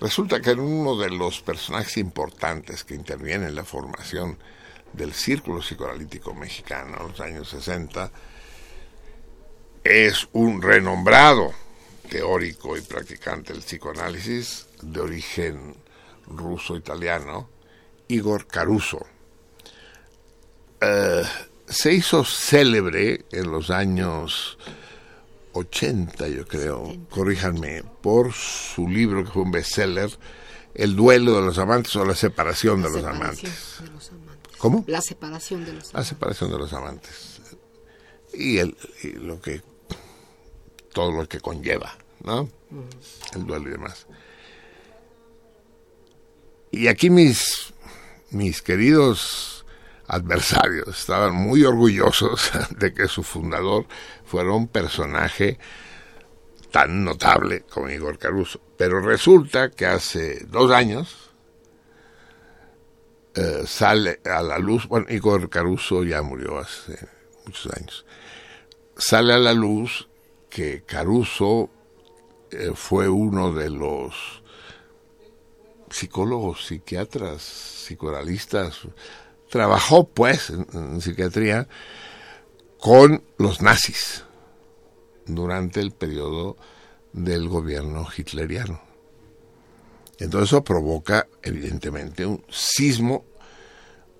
Resulta 0.00 0.40
que 0.40 0.52
uno 0.52 0.96
de 0.96 1.10
los 1.10 1.42
personajes 1.42 1.98
importantes 1.98 2.84
que 2.84 2.94
interviene 2.94 3.48
en 3.48 3.54
la 3.54 3.64
formación 3.64 4.38
del 4.94 5.12
Círculo 5.12 5.60
Psicoanalítico 5.60 6.32
Mexicano 6.34 6.96
en 7.00 7.08
los 7.08 7.20
años 7.20 7.50
60 7.50 8.10
es 9.84 10.26
un 10.32 10.62
renombrado 10.62 11.52
teórico 12.08 12.76
y 12.76 12.80
practicante 12.80 13.52
del 13.52 13.62
psicoanálisis 13.62 14.66
de 14.80 15.00
origen 15.00 15.74
ruso-italiano, 16.26 17.50
Igor 18.08 18.46
Caruso. 18.46 19.04
Eh, 20.80 21.22
se 21.68 21.92
hizo 21.92 22.24
célebre 22.24 23.26
en 23.30 23.50
los 23.50 23.70
años 23.70 24.58
80, 25.52 26.28
yo 26.28 26.46
creo, 26.46 26.96
corríjanme, 27.10 27.82
por 28.02 28.32
su 28.32 28.88
libro 28.88 29.24
que 29.24 29.30
fue 29.30 29.42
un 29.42 29.52
bestseller, 29.52 30.10
El 30.74 30.96
duelo 30.96 31.36
de 31.36 31.42
los 31.42 31.58
amantes 31.58 31.94
o 31.94 32.04
la 32.04 32.16
separación 32.16 32.82
de, 32.82 32.90
los, 32.90 33.04
amantes. 33.04 33.76
¿Cómo? 34.58 34.82
La 34.88 35.00
separación 35.00 35.64
de 35.64 35.72
los 35.72 35.84
amantes. 35.84 35.94
La 35.94 36.04
separación 36.04 36.50
de 36.50 36.58
los 36.58 36.72
amantes. 36.72 37.40
Y, 38.32 38.58
el, 38.58 38.76
y 39.04 39.12
lo 39.12 39.40
que 39.40 39.62
todo 40.94 41.12
lo 41.12 41.28
que 41.28 41.40
conlleva, 41.40 41.94
¿no? 42.22 42.48
El 43.34 43.44
duelo 43.44 43.68
y 43.68 43.72
demás. 43.72 44.06
Y 46.70 46.88
aquí 46.88 47.10
mis, 47.10 47.74
mis 48.30 48.62
queridos 48.62 49.66
adversarios 50.06 50.88
estaban 50.88 51.34
muy 51.34 51.64
orgullosos 51.64 52.50
de 52.78 52.94
que 52.94 53.08
su 53.08 53.22
fundador 53.22 53.86
fuera 54.24 54.52
un 54.52 54.68
personaje 54.68 55.58
tan 56.70 57.04
notable 57.04 57.64
como 57.70 57.90
Igor 57.90 58.18
Caruso. 58.18 58.60
Pero 58.76 59.00
resulta 59.00 59.70
que 59.70 59.86
hace 59.86 60.44
dos 60.46 60.70
años 60.70 61.30
eh, 63.34 63.64
sale 63.66 64.20
a 64.24 64.42
la 64.42 64.58
luz, 64.58 64.86
bueno, 64.88 65.06
Igor 65.08 65.48
Caruso 65.50 66.02
ya 66.04 66.22
murió 66.22 66.58
hace 66.58 66.98
muchos 67.46 67.72
años, 67.74 68.06
sale 68.96 69.32
a 69.34 69.38
la 69.38 69.52
luz 69.52 70.08
que 70.54 70.84
Caruso 70.84 71.68
eh, 72.52 72.70
fue 72.76 73.08
uno 73.08 73.52
de 73.52 73.70
los 73.70 74.14
psicólogos, 75.90 76.66
psiquiatras, 76.66 77.42
psicoanalistas, 77.42 78.82
trabajó 79.50 80.08
pues 80.08 80.50
en, 80.50 81.00
psiquiatría 81.00 81.66
con 82.78 83.24
los 83.36 83.62
nazis 83.62 84.22
durante 85.26 85.80
el 85.80 85.90
periodo 85.90 86.56
del 87.12 87.48
gobierno 87.48 88.06
hitleriano. 88.16 88.80
Entonces 90.20 90.50
eso 90.50 90.62
provoca 90.62 91.26
evidentemente 91.42 92.24
un 92.26 92.44
sismo 92.48 93.24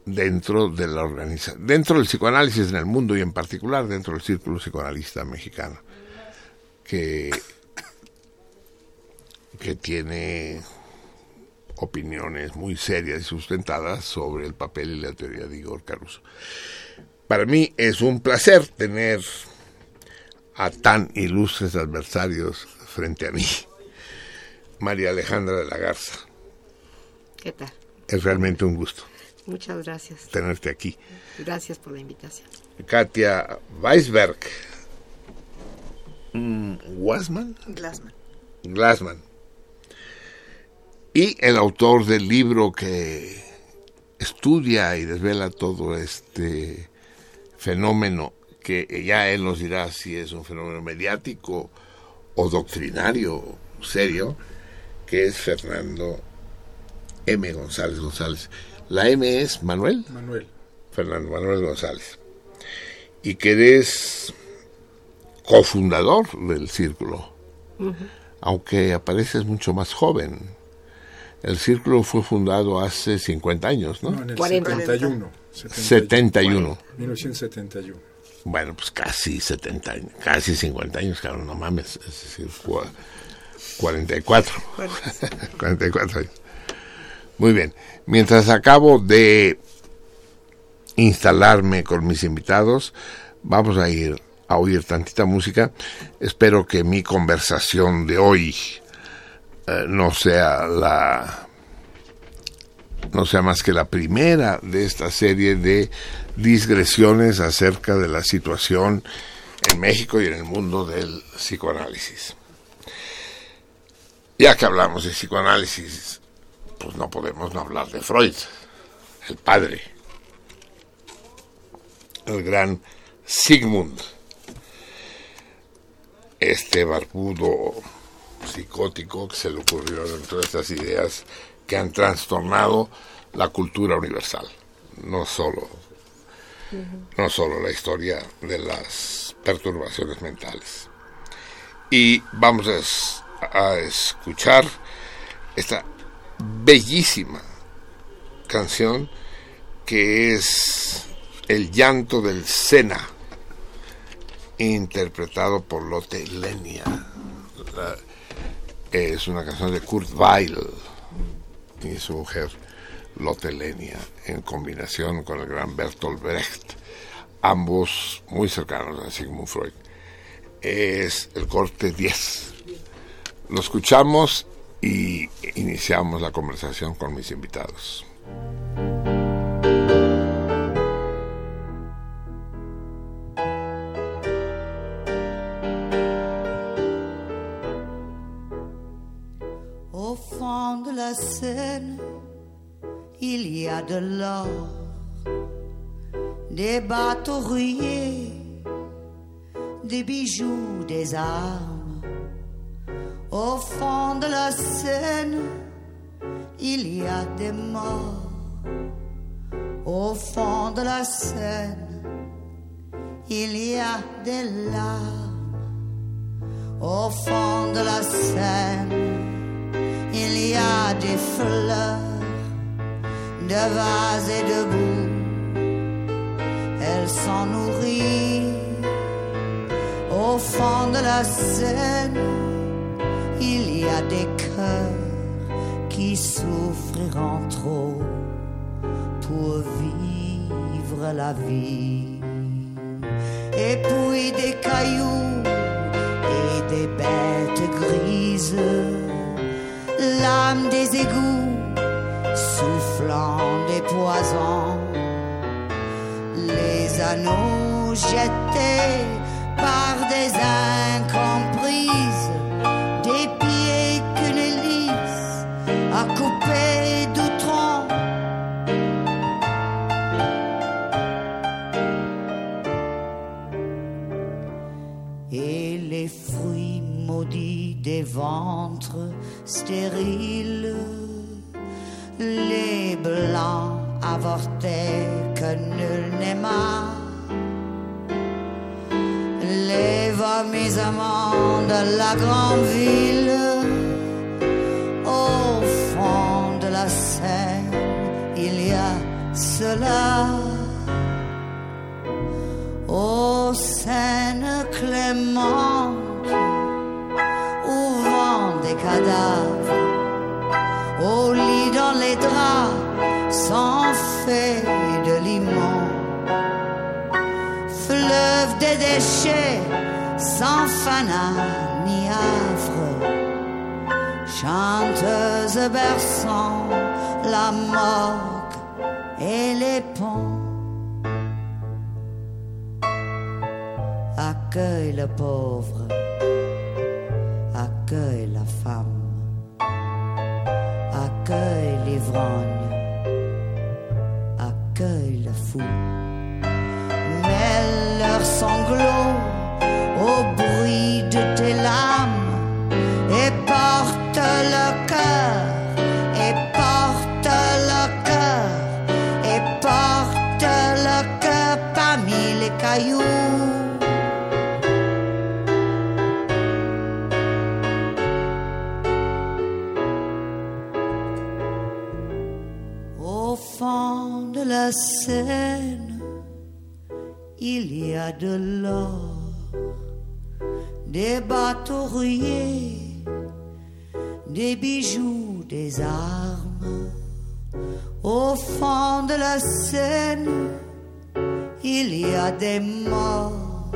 dentro 0.05 0.69
de 0.69 0.89
la 0.89 1.05
organización, 1.05 1.65
dentro 1.65 1.97
del 1.97 2.07
psicoanálisis 2.07 2.71
en 2.71 2.77
el 2.77 2.87
mundo 2.87 3.17
y 3.17 3.21
en 3.21 3.33
particular 3.33 3.87
dentro 3.87 4.15
del 4.15 4.23
círculo 4.23 4.59
psicoanalista 4.59 5.25
mexicano, 5.25 5.79
que, 6.85 7.31
que 9.59 9.75
tiene 9.75 10.61
opiniones 11.77 12.55
muy 12.55 12.77
serias 12.77 13.21
y 13.21 13.25
sustentadas 13.25 14.05
sobre 14.05 14.47
el 14.47 14.55
papel 14.55 14.91
y 14.91 15.01
la 15.01 15.13
teoría 15.13 15.47
de 15.47 15.57
Igor 15.57 15.85
Caruso. 15.85 16.23
Para 17.27 17.47
mí 17.47 17.73
es 17.77 18.01
un 18.01 18.21
placer 18.21 18.69
tener 18.69 19.21
a 20.57 20.71
tan 20.71 21.11
ilustres 21.15 21.75
adversarios 21.75 22.67
frente 22.87 23.27
a 23.27 23.33
mí. 23.33 23.45
María 24.79 25.11
Alejandra 25.11 25.57
de 25.57 25.65
la 25.65 25.79
Garza. 25.79 26.19
¿Qué 27.43 27.53
tal? 27.53 27.73
Es 28.09 28.23
realmente 28.23 28.65
un 28.65 28.77
gusto 28.77 29.03
Muchas 29.47 29.85
gracias. 29.85 30.29
tenerte 30.29 30.71
aquí. 30.71 30.97
Gracias 31.39 31.79
por 31.79 31.93
la 31.93 32.01
invitación. 32.01 32.49
Katia 32.87 33.59
Weisberg. 33.81 34.39
Mm, 36.35 36.75
¿Wasman? 36.99 37.57
Glassman. 37.69 38.13
Glassman. 38.65 39.23
Y 41.15 41.37
el 41.39 41.57
autor 41.57 42.07
del 42.07 42.27
libro 42.27 42.73
que 42.73 43.41
estudia 44.19 44.97
y 44.97 45.05
desvela 45.05 45.49
todo 45.51 45.97
este 45.97 46.91
fenómeno, 47.57 48.33
que 48.61 49.05
ya 49.07 49.31
él 49.31 49.45
nos 49.45 49.61
dirá 49.61 49.93
si 49.93 50.17
es 50.17 50.33
un 50.33 50.45
fenómeno 50.45 50.83
mediático 50.83 51.71
o 52.35 52.51
doctrinario 52.51 53.57
serio, 53.81 54.37
que 55.07 55.27
es 55.27 55.37
Fernando 55.37 56.21
M. 57.27 57.53
González 57.53 58.01
González. 58.01 58.51
La 58.89 59.09
M 59.09 59.41
es 59.41 59.63
Manuel. 59.63 60.05
Manuel. 60.11 60.49
Fernando 60.91 61.31
Manuel 61.31 61.65
González. 61.65 62.19
Y 63.23 63.37
que 63.37 63.53
eres 63.53 64.35
cofundador 65.47 66.27
del 66.47 66.69
círculo, 66.69 67.33
aunque 68.41 68.93
apareces 68.95 69.45
mucho 69.45 69.73
más 69.75 69.93
joven. 69.93 70.41
El 71.43 71.59
círculo 71.59 72.03
fue 72.03 72.23
fundado 72.23 72.81
hace 72.81 73.19
50 73.19 73.69
años, 73.69 74.03
¿no? 74.03 74.11
No, 74.13 74.23
en 74.23 74.31
el 74.31 74.37
40. 74.37 74.71
71. 74.71 75.31
71. 75.53 76.79
1971. 76.97 77.99
Bueno, 78.45 78.75
pues 78.75 78.91
casi 78.91 79.41
70 79.41 79.91
años, 79.93 80.11
casi 80.23 80.55
50 80.57 80.99
años, 80.99 81.21
claro, 81.21 81.45
no 81.45 81.55
mames, 81.55 81.97
es 82.07 82.23
decir, 82.23 82.49
cua- 82.65 82.89
44. 83.79 84.53
44 85.59 86.19
años. 86.21 86.33
Muy 87.39 87.53
bien. 87.53 87.75
Mientras 88.07 88.49
acabo 88.49 88.99
de 88.99 89.59
instalarme 90.97 91.85
con 91.85 92.07
mis 92.07 92.23
invitados, 92.23 92.95
vamos 93.43 93.77
a 93.79 93.89
ir 93.89 94.17
a 94.49 94.57
oír 94.57 94.85
tantita 94.85 95.25
música. 95.25 95.73
Espero 96.21 96.67
que 96.67 96.85
mi 96.85 97.03
conversación 97.03 98.07
de 98.07 98.19
hoy 98.19 98.55
eh, 99.67 99.85
no 99.89 100.13
sea 100.13 100.67
la 100.67 101.49
no 103.13 103.27
sea 103.27 103.43
más 103.43 103.63
que 103.63 103.73
la 103.73 103.85
primera 103.85 104.59
de 104.63 104.85
esta 104.85 105.11
serie 105.11 105.55
de 105.57 105.91
digresiones 106.37 107.39
acerca 107.41 107.95
de 107.97 108.09
la 108.09 108.23
situación 108.23 109.05
en 109.71 109.81
México 109.81 110.21
y 110.21 110.27
en 110.27 110.35
el 110.35 110.45
mundo 110.45 110.85
del 110.85 111.23
psicoanálisis. 111.37 112.35
Ya 114.39 114.57
que 114.57 114.65
hablamos 114.65 115.05
de 115.05 115.11
psicoanálisis, 115.11 116.21
pues 116.79 116.97
no 116.97 117.09
podemos 117.09 117.55
no 117.55 117.61
hablar 117.61 117.89
de 117.89 118.01
Freud, 118.01 118.35
el 119.29 119.37
padre, 119.37 119.81
el 122.27 122.43
gran 122.43 122.81
Sigmund, 123.25 124.01
este 126.51 126.85
barbudo 126.85 127.73
psicótico 128.47 129.29
que 129.29 129.37
se 129.37 129.51
le 129.51 129.61
ocurrieron 129.61 130.23
todas 130.23 130.47
estas 130.47 130.71
ideas 130.71 131.25
que 131.67 131.77
han 131.77 131.93
trastornado 131.93 132.89
la 133.33 133.49
cultura 133.49 133.97
universal, 133.97 134.47
no 135.03 135.25
solo, 135.27 135.69
no 137.17 137.29
solo 137.31 137.61
la 137.61 137.71
historia 137.71 138.23
de 138.43 138.59
las 138.59 139.35
perturbaciones 139.45 140.21
mentales. 140.23 140.89
Y 141.91 142.23
vamos 142.33 142.67
a, 142.69 142.77
es- 142.77 143.23
a 143.41 143.77
escuchar 143.79 144.65
esta 145.57 145.85
bellísima 146.65 147.41
canción 148.47 149.09
que 149.87 150.35
es 150.35 151.05
El 151.49 151.71
llanto 151.71 152.21
del 152.23 152.45
Sena, 152.47 153.09
interpretado 154.59 155.63
por 155.63 155.83
Lotte 155.83 156.27
Lenia. 156.29 156.85
La- 157.77 157.97
es 158.93 159.27
una 159.27 159.45
canción 159.45 159.73
de 159.73 159.81
Kurt 159.81 160.11
Weill 160.15 160.57
y 161.83 161.97
su 161.99 162.13
mujer 162.19 162.49
Lotte 163.17 163.53
Lenia 163.53 163.99
en 164.27 164.43
combinación 164.43 165.25
con 165.25 165.41
el 165.41 165.47
gran 165.47 165.75
Bertolt 165.77 166.23
Brecht, 166.23 166.75
ambos 167.43 168.23
muy 168.29 168.49
cercanos 168.49 169.05
a 169.05 169.11
Sigmund 169.11 169.49
Freud. 169.49 169.73
Es 170.63 171.29
el 171.35 171.47
corte 171.49 171.91
10. 171.91 172.53
Lo 173.51 173.61
escuchamos 173.61 174.47
y 174.81 175.29
iniciamos 175.57 176.23
la 176.23 176.31
conversación 176.31 176.95
con 176.95 177.15
mis 177.15 177.31
invitados. 177.31 178.05
Il 193.35 193.45
y 193.59 193.69
a 193.69 193.83
de 193.83 193.99
l'or, 194.19 194.69
des 196.51 196.81
bateaux 196.81 197.41
rouillés, 197.41 198.33
des 199.83 200.05
bijoux, 200.05 200.85
des 200.87 201.15
armes. 201.15 202.01
Au 203.33 203.57
fond 203.57 204.15
de 204.23 204.29
la 204.37 204.53
Seine, 204.53 205.41
il 206.61 206.83
y 206.99 207.03
a 207.03 207.25
des 207.37 207.53
morts. 207.53 208.31
Au 209.85 210.15
fond 210.15 210.71
de 210.71 210.83
la 210.83 211.03
Seine, 211.05 212.03
il 213.29 213.53
y 213.57 213.77
a 213.77 213.97
des 214.25 214.45
larmes. 214.75 215.35
Au 216.81 217.11
fond 217.11 217.73
de 217.77 217.83
la 217.91 218.01
Seine, 218.03 218.93
il 220.13 220.35
y 220.51 220.55
a 220.55 220.95
des 220.95 221.19
fleurs, 221.35 222.14
de 223.49 223.63
vases 223.79 224.31
et 224.39 224.45
de 224.53 224.61
boue. 224.73 225.09
Elles 226.81 227.09
sont 227.09 227.47
nourries 227.47 228.43
au 230.11 230.39
fond 230.39 230.91
de 230.93 231.01
la 231.03 231.25
Seine. 231.25 232.21
Il 233.41 233.79
y 233.79 233.85
a 233.85 234.01
des 234.03 234.29
cœurs 234.45 235.05
qui 235.89 236.17
souffriront 236.17 237.47
trop 237.49 238.01
pour 239.27 239.63
vivre 239.81 241.13
la 241.15 241.33
vie. 241.33 242.21
Et 243.57 243.77
puis 243.87 244.33
des 244.33 244.55
cailloux 244.61 245.43
et 246.39 246.57
des 246.73 246.87
bêtes 246.99 247.71
grises 247.79 248.57
l'âme 250.21 250.69
des 250.71 250.97
égouts, 250.97 251.54
soufflant 252.35 253.65
des 253.69 253.83
poisons, 253.83 254.79
les 256.37 257.01
anneaux 257.01 257.95
jetés 257.95 259.05
par 259.57 259.95
des 260.09 260.31
incomprises, 260.95 262.31
des 263.03 263.29
pieds 263.41 264.03
qu'une 264.17 264.39
hélice 264.39 265.47
a 265.93 266.05
coupé 266.19 267.07
d'outrons. 267.15 267.89
et 275.31 275.79
les 275.79 276.09
fruits 276.09 276.81
maudits 276.81 277.77
des 277.83 278.03
ventres 278.03 279.11
stériles 279.45 280.77
les 282.19 282.97
blancs 282.97 283.81
avortés 284.03 285.09
que 285.35 285.55
nul 285.79 286.05
n'aima, 286.21 286.95
les 289.69 290.11
vomissements 290.13 291.63
de 291.73 291.81
la 291.99 292.15
grande 292.23 292.67
ville 292.77 293.33
au 295.05 295.63
fond 295.91 296.59
de 296.61 296.69
la 296.69 296.89
Seine, 296.89 297.71
il 298.37 298.69
y 298.69 298.73
a 298.73 298.93
cela. 299.35 300.29
Ô 302.89 303.53
Seine 303.55 304.65
clémente, 304.73 305.97
où 307.67 307.79
vent 308.05 308.61
des 308.63 308.75
cadavres, 308.75 309.64
feuilles 314.25 315.03
de 315.09 315.17
limon, 315.29 315.81
fleuve 317.87 318.53
des 318.59 318.77
déchets, 318.77 319.61
sans 320.19 320.67
fanat 320.83 321.37
ni 321.87 322.09
affre, 322.09 322.87
chanteuse 324.41 325.71
berçant 325.71 326.65
la 327.25 327.53
morgue 327.77 328.59
et 329.21 329.55
les 329.63 329.81
ponts. 329.97 330.41
Accueille 334.17 334.93
le 334.93 335.07
pauvre, 335.07 335.89
accueille 337.67 338.29
la 338.33 338.47
femme, 338.63 339.01
accueille 341.07 341.77
l'ivrogne, 341.87 342.54
au 350.09 350.19
bruit 350.41 351.03
de 351.15 351.23
tes 351.37 351.55
larmes 351.55 352.33
et 353.11 353.31
porte 353.47 354.21
le 354.55 354.67
cœur, 354.93 355.37
et 356.27 356.35
porte 356.59 357.31
le 357.71 357.83
cœur, 358.09 358.47
et 359.33 359.41
porte 359.61 360.47
le 360.89 360.99
cœur 361.25 361.57
parmi 361.75 362.25
les 362.41 362.53
cailloux. 362.63 363.03
Au 373.01 373.37
fond 373.37 374.31
de 374.33 374.43
la 374.49 374.71
Seine, 374.73 375.64
y 377.95 377.97
a 377.97 378.11
de 378.11 378.35
l'or, 378.63 379.15
des 380.87 381.21
bateaux 381.21 381.87
rouillés, 381.95 383.05
des 384.29 384.57
bijoux, 384.57 385.45
des 385.49 385.81
armes. 385.81 386.91
Au 388.03 388.35
fond 388.35 389.07
de 389.11 389.15
la 389.15 389.39
Seine, 389.39 390.51
il 391.63 391.89
y 391.95 392.13
a 392.15 392.33
des 392.33 392.59
morts. 392.59 393.71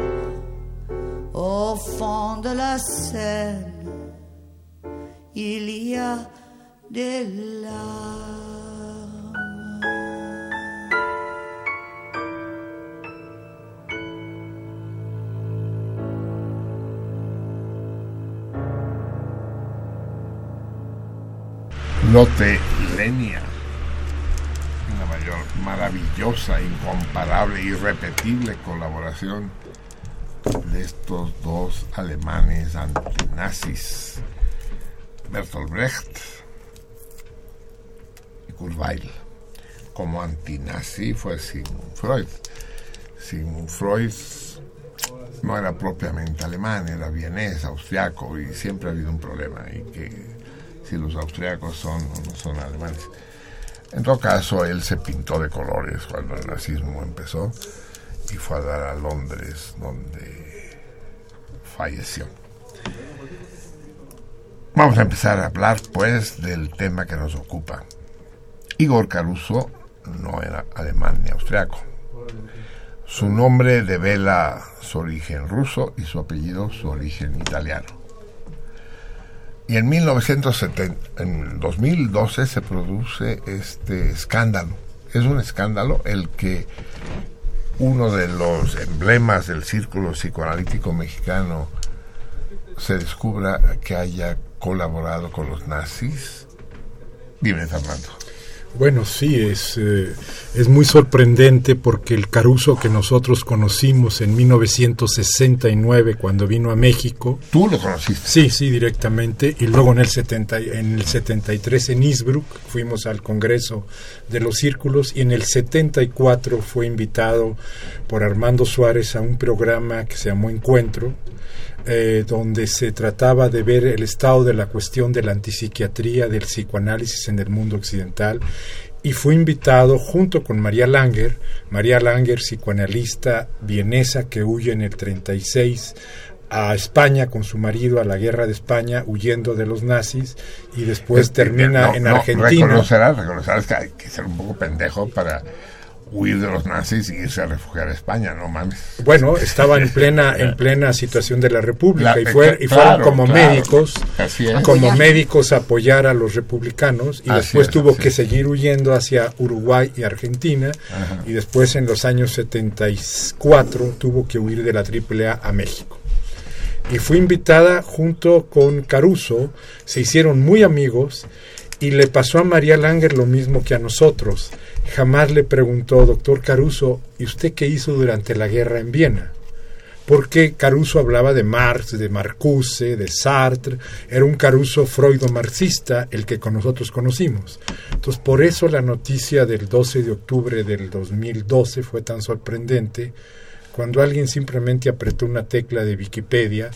Au 1.32 1.76
fond 1.76 2.40
de 2.46 2.52
la 2.62 2.76
Seine, 2.78 3.72
il 5.36 5.64
y 5.90 5.96
a 5.96 6.16
des 6.90 7.24
larmes. 7.62 8.47
Lenia, 22.18 23.40
una 24.92 25.06
mayor, 25.06 25.38
maravillosa, 25.62 26.60
incomparable, 26.60 27.62
irrepetible 27.62 28.56
colaboración 28.64 29.52
de 30.72 30.80
estos 30.80 31.32
dos 31.44 31.86
alemanes 31.92 32.74
antinazis, 32.74 34.20
Bertolt 35.30 35.70
Brecht 35.70 36.18
y 38.48 38.52
Kurzweil. 38.52 39.08
Como 39.92 40.20
antinazi 40.20 41.14
fue 41.14 41.38
Sigmund 41.38 41.94
Freud. 41.94 42.26
Sigmund 43.20 43.68
Freud 43.68 44.12
no 45.44 45.56
era 45.56 45.78
propiamente 45.78 46.44
alemán, 46.44 46.88
era 46.88 47.10
vienés, 47.10 47.64
austriaco, 47.64 48.36
y 48.36 48.52
siempre 48.54 48.88
ha 48.88 48.92
habido 48.92 49.08
un 49.08 49.20
problema, 49.20 49.66
y 49.70 49.82
que 49.92 50.27
si 50.88 50.96
los 50.96 51.14
austriacos 51.16 51.76
son 51.76 52.00
o 52.02 52.20
no 52.24 52.34
son 52.34 52.56
alemanes. 52.58 53.08
En 53.92 54.02
todo 54.02 54.18
caso, 54.18 54.64
él 54.64 54.82
se 54.82 54.96
pintó 54.96 55.38
de 55.38 55.48
colores 55.48 56.02
cuando 56.10 56.34
el 56.36 56.46
nazismo 56.46 57.02
empezó 57.02 57.50
y 58.30 58.36
fue 58.36 58.58
a 58.58 58.60
dar 58.60 58.82
a 58.82 58.94
Londres, 58.94 59.74
donde 59.78 60.78
falleció. 61.76 62.26
Vamos 64.74 64.98
a 64.98 65.02
empezar 65.02 65.40
a 65.40 65.46
hablar, 65.46 65.78
pues, 65.92 66.40
del 66.40 66.70
tema 66.70 67.06
que 67.06 67.16
nos 67.16 67.34
ocupa. 67.34 67.84
Igor 68.76 69.08
Caruso 69.08 69.70
no 70.04 70.42
era 70.42 70.66
alemán 70.74 71.22
ni 71.24 71.30
austriaco. 71.30 71.78
Su 73.06 73.28
nombre 73.30 73.82
devela 73.82 74.62
su 74.80 74.98
origen 74.98 75.48
ruso 75.48 75.94
y 75.96 76.02
su 76.02 76.18
apellido 76.18 76.70
su 76.70 76.88
origen 76.88 77.34
italiano. 77.40 77.97
Y 79.68 79.76
en 79.76 79.86
1970, 79.86 81.22
en 81.22 81.60
2012 81.60 82.46
se 82.46 82.62
produce 82.62 83.42
este 83.44 84.08
escándalo. 84.10 84.74
Es 85.12 85.24
un 85.24 85.38
escándalo 85.38 86.00
el 86.06 86.30
que 86.30 86.66
uno 87.78 88.10
de 88.10 88.28
los 88.28 88.76
emblemas 88.76 89.46
del 89.46 89.64
círculo 89.64 90.12
psicoanalítico 90.12 90.94
mexicano 90.94 91.68
se 92.78 92.96
descubra 92.96 93.76
que 93.82 93.94
haya 93.94 94.38
colaborado 94.58 95.30
con 95.30 95.50
los 95.50 95.68
nazis. 95.68 96.46
Dime, 97.42 97.66
Fernando. 97.66 98.08
Bueno, 98.74 99.04
sí, 99.04 99.40
es, 99.40 99.76
eh, 99.78 100.12
es 100.54 100.68
muy 100.68 100.84
sorprendente 100.84 101.74
porque 101.74 102.14
el 102.14 102.28
Caruso 102.28 102.78
que 102.78 102.88
nosotros 102.88 103.44
conocimos 103.44 104.20
en 104.20 104.36
1969 104.36 106.14
cuando 106.14 106.46
vino 106.46 106.70
a 106.70 106.76
México. 106.76 107.40
¿Tú 107.50 107.68
lo 107.68 107.78
conociste? 107.78 108.28
Sí, 108.28 108.50
sí, 108.50 108.70
directamente. 108.70 109.56
Y 109.58 109.66
luego 109.66 109.92
en 109.92 109.98
el, 110.00 110.06
70, 110.06 110.58
en 110.58 110.94
el 110.98 111.04
73 111.04 111.88
en 111.88 112.02
Innsbruck 112.02 112.44
fuimos 112.68 113.06
al 113.06 113.22
Congreso 113.22 113.86
de 114.28 114.40
los 114.40 114.56
Círculos 114.56 115.12
y 115.16 115.22
en 115.22 115.32
el 115.32 115.42
74 115.42 116.58
fue 116.58 116.86
invitado 116.86 117.56
por 118.06 118.22
Armando 118.22 118.64
Suárez 118.64 119.16
a 119.16 119.20
un 119.20 119.38
programa 119.38 120.04
que 120.04 120.16
se 120.16 120.28
llamó 120.28 120.50
Encuentro, 120.50 121.14
eh, 121.86 122.24
donde 122.26 122.66
se 122.66 122.92
trataba 122.92 123.48
de 123.48 123.62
ver 123.62 123.86
el 123.86 124.02
estado 124.02 124.44
de 124.44 124.54
la 124.54 124.66
cuestión 124.66 125.12
de 125.12 125.22
la 125.22 125.32
antipsiquiatría, 125.32 126.28
del 126.28 126.42
psicoanálisis 126.42 127.28
en 127.28 127.38
el 127.38 127.48
mundo 127.48 127.76
occidental, 127.76 128.40
y 129.02 129.12
fue 129.12 129.34
invitado 129.34 129.98
junto 129.98 130.42
con 130.42 130.60
María 130.60 130.86
Langer, 130.86 131.38
María 131.70 132.00
Langer, 132.00 132.38
psicoanalista 132.40 133.48
vienesa 133.60 134.28
que 134.28 134.42
huye 134.42 134.72
en 134.72 134.82
el 134.82 134.96
36 134.96 135.94
a 136.50 136.74
España 136.74 137.28
con 137.28 137.44
su 137.44 137.58
marido 137.58 138.00
a 138.00 138.04
la 138.04 138.16
guerra 138.16 138.46
de 138.46 138.52
España 138.52 139.04
huyendo 139.06 139.54
de 139.54 139.66
los 139.66 139.82
nazis 139.82 140.36
y 140.76 140.84
después 140.84 141.32
termina 141.32 141.88
no, 141.88 141.94
en 141.94 142.02
no, 142.04 142.16
Argentina. 142.16 142.66
Reconocerás, 142.66 143.16
reconocerás 143.16 143.66
que 143.66 143.74
hay 143.74 143.88
que 143.90 144.08
ser 144.08 144.24
un 144.24 144.36
poco 144.36 144.56
pendejo 144.56 145.08
para 145.08 145.42
huir 146.12 146.40
de 146.40 146.46
los 146.46 146.64
nazis 146.66 147.10
y 147.10 147.14
irse 147.16 147.42
a 147.42 147.46
refugiar 147.46 147.88
a 147.88 147.92
España, 147.92 148.34
no 148.34 148.48
mames. 148.48 148.78
Bueno, 149.04 149.36
estaba 149.36 149.76
en 149.78 149.88
plena 149.92 150.34
en 150.36 150.56
plena 150.56 150.92
situación 150.92 151.40
de 151.40 151.50
la 151.50 151.60
República 151.60 152.14
La- 152.16 152.20
y, 152.22 152.26
fue, 152.26 152.56
y 152.60 152.66
claro, 152.66 152.82
fueron 152.82 153.02
como 153.02 153.24
claro. 153.26 153.50
médicos 153.50 153.94
Así 154.18 154.46
es. 154.46 154.60
como 154.62 154.92
médicos 154.96 155.52
a 155.52 155.56
apoyar 155.58 156.06
a 156.06 156.14
los 156.14 156.34
republicanos 156.34 157.22
y 157.24 157.30
Así 157.30 157.40
después 157.40 157.68
es, 157.68 157.72
tuvo 157.72 157.96
que 157.96 158.08
es. 158.08 158.14
seguir 158.14 158.46
huyendo 158.46 158.94
hacia 158.94 159.32
Uruguay 159.38 159.92
y 159.96 160.02
Argentina 160.04 160.70
Ajá. 160.90 161.22
y 161.26 161.32
después 161.32 161.74
en 161.76 161.86
los 161.86 162.04
años 162.04 162.32
74 162.32 163.94
tuvo 163.98 164.26
que 164.26 164.38
huir 164.38 164.62
de 164.64 164.72
la 164.72 164.80
AAA 164.80 165.40
a 165.42 165.52
México. 165.52 165.98
Y 166.90 166.98
fue 166.98 167.18
invitada 167.18 167.82
junto 167.82 168.46
con 168.46 168.82
Caruso, 168.82 169.52
se 169.84 170.00
hicieron 170.00 170.40
muy 170.40 170.62
amigos 170.62 171.26
y 171.80 171.90
le 171.90 172.06
pasó 172.08 172.38
a 172.38 172.44
María 172.44 172.76
Langer 172.76 173.12
lo 173.12 173.26
mismo 173.26 173.62
que 173.62 173.74
a 173.74 173.78
nosotros. 173.78 174.50
Jamás 174.94 175.30
le 175.30 175.44
preguntó, 175.44 176.06
doctor 176.06 176.40
Caruso, 176.40 177.00
¿y 177.18 177.24
usted 177.24 177.52
qué 177.54 177.66
hizo 177.66 177.92
durante 177.92 178.34
la 178.34 178.48
guerra 178.48 178.80
en 178.80 178.92
Viena? 178.92 179.32
porque 180.08 180.54
Caruso 180.54 181.00
hablaba 181.00 181.34
de 181.34 181.44
Marx, 181.44 181.98
de 181.98 182.08
Marcuse, 182.08 182.96
de 182.96 183.08
Sartre, 183.08 183.76
era 184.08 184.24
un 184.24 184.36
Caruso 184.36 184.86
freudo-marxista 184.86 186.08
el 186.10 186.24
que 186.24 186.38
con 186.38 186.54
nosotros 186.54 186.90
conocimos. 186.90 187.60
Entonces, 187.92 188.18
por 188.24 188.42
eso 188.42 188.68
la 188.68 188.80
noticia 188.80 189.44
del 189.44 189.68
12 189.68 190.04
de 190.04 190.12
octubre 190.12 190.64
del 190.64 190.88
2012 190.88 191.82
fue 191.82 192.00
tan 192.00 192.22
sorprendente, 192.22 193.12
cuando 193.70 194.00
alguien 194.00 194.28
simplemente 194.28 194.88
apretó 194.88 195.26
una 195.26 195.46
tecla 195.46 195.84
de 195.84 195.96
Wikipedia, 195.96 196.70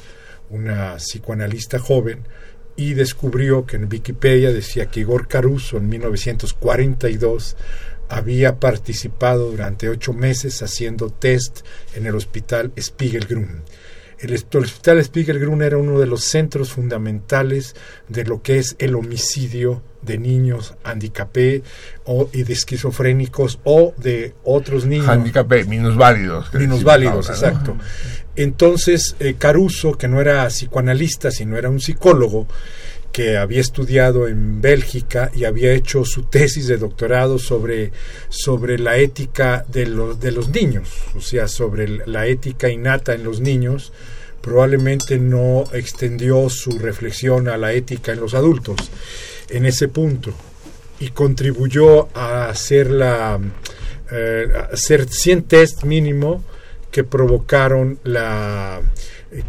una 0.50 0.96
psicoanalista 0.96 1.78
joven, 1.78 2.28
y 2.76 2.92
descubrió 2.92 3.64
que 3.64 3.76
en 3.76 3.88
Wikipedia 3.90 4.52
decía 4.52 4.90
que 4.90 5.00
Igor 5.00 5.26
Caruso 5.26 5.78
en 5.78 5.88
1942 5.88 7.56
había 8.08 8.60
participado 8.60 9.50
durante 9.50 9.88
ocho 9.88 10.12
meses 10.12 10.62
haciendo 10.62 11.10
test 11.10 11.60
en 11.94 12.06
el 12.06 12.14
hospital 12.14 12.72
Spiegelgrün. 12.78 13.62
El 14.18 14.34
hospital 14.34 15.02
Spiegelgrün 15.02 15.62
era 15.62 15.78
uno 15.78 15.98
de 15.98 16.06
los 16.06 16.22
centros 16.22 16.70
fundamentales 16.70 17.74
de 18.08 18.24
lo 18.24 18.40
que 18.40 18.58
es 18.58 18.76
el 18.78 18.94
homicidio 18.94 19.82
de 20.02 20.18
niños 20.18 20.74
handicapé 20.84 21.62
o 22.04 22.28
y 22.32 22.42
de 22.42 22.52
esquizofrénicos 22.52 23.60
o 23.64 23.94
de 23.96 24.34
otros 24.44 24.84
niños. 24.84 25.08
Handicapé 25.08 25.64
minusválidos 25.64 26.52
minusválidos 26.54 27.30
exacto. 27.30 27.76
Entonces 28.36 29.16
eh, 29.20 29.34
Caruso 29.38 29.96
que 29.96 30.08
no 30.08 30.20
era 30.20 30.46
psicoanalista 30.48 31.30
sino 31.30 31.56
era 31.56 31.70
un 31.70 31.80
psicólogo 31.80 32.46
que 33.12 33.36
había 33.36 33.60
estudiado 33.60 34.26
en 34.26 34.60
Bélgica 34.60 35.30
y 35.34 35.44
había 35.44 35.72
hecho 35.72 36.04
su 36.04 36.24
tesis 36.24 36.66
de 36.66 36.78
doctorado 36.78 37.38
sobre, 37.38 37.92
sobre 38.28 38.78
la 38.78 38.96
ética 38.96 39.64
de 39.68 39.86
los, 39.86 40.18
de 40.18 40.32
los 40.32 40.48
niños, 40.48 40.88
o 41.16 41.20
sea, 41.20 41.46
sobre 41.46 42.06
la 42.06 42.26
ética 42.26 42.70
innata 42.70 43.14
en 43.14 43.22
los 43.22 43.40
niños, 43.40 43.92
probablemente 44.40 45.18
no 45.18 45.64
extendió 45.72 46.48
su 46.48 46.78
reflexión 46.78 47.48
a 47.48 47.56
la 47.56 47.72
ética 47.72 48.12
en 48.12 48.20
los 48.20 48.34
adultos 48.34 48.76
en 49.48 49.66
ese 49.66 49.88
punto 49.88 50.32
y 50.98 51.10
contribuyó 51.10 52.08
a 52.16 52.48
hacer 52.48 52.90
la 52.90 53.38
eh, 54.10 54.46
hacer 54.72 55.08
100 55.08 55.42
test 55.44 55.84
mínimo 55.84 56.44
que 56.90 57.02
provocaron 57.04 57.98
la 58.04 58.80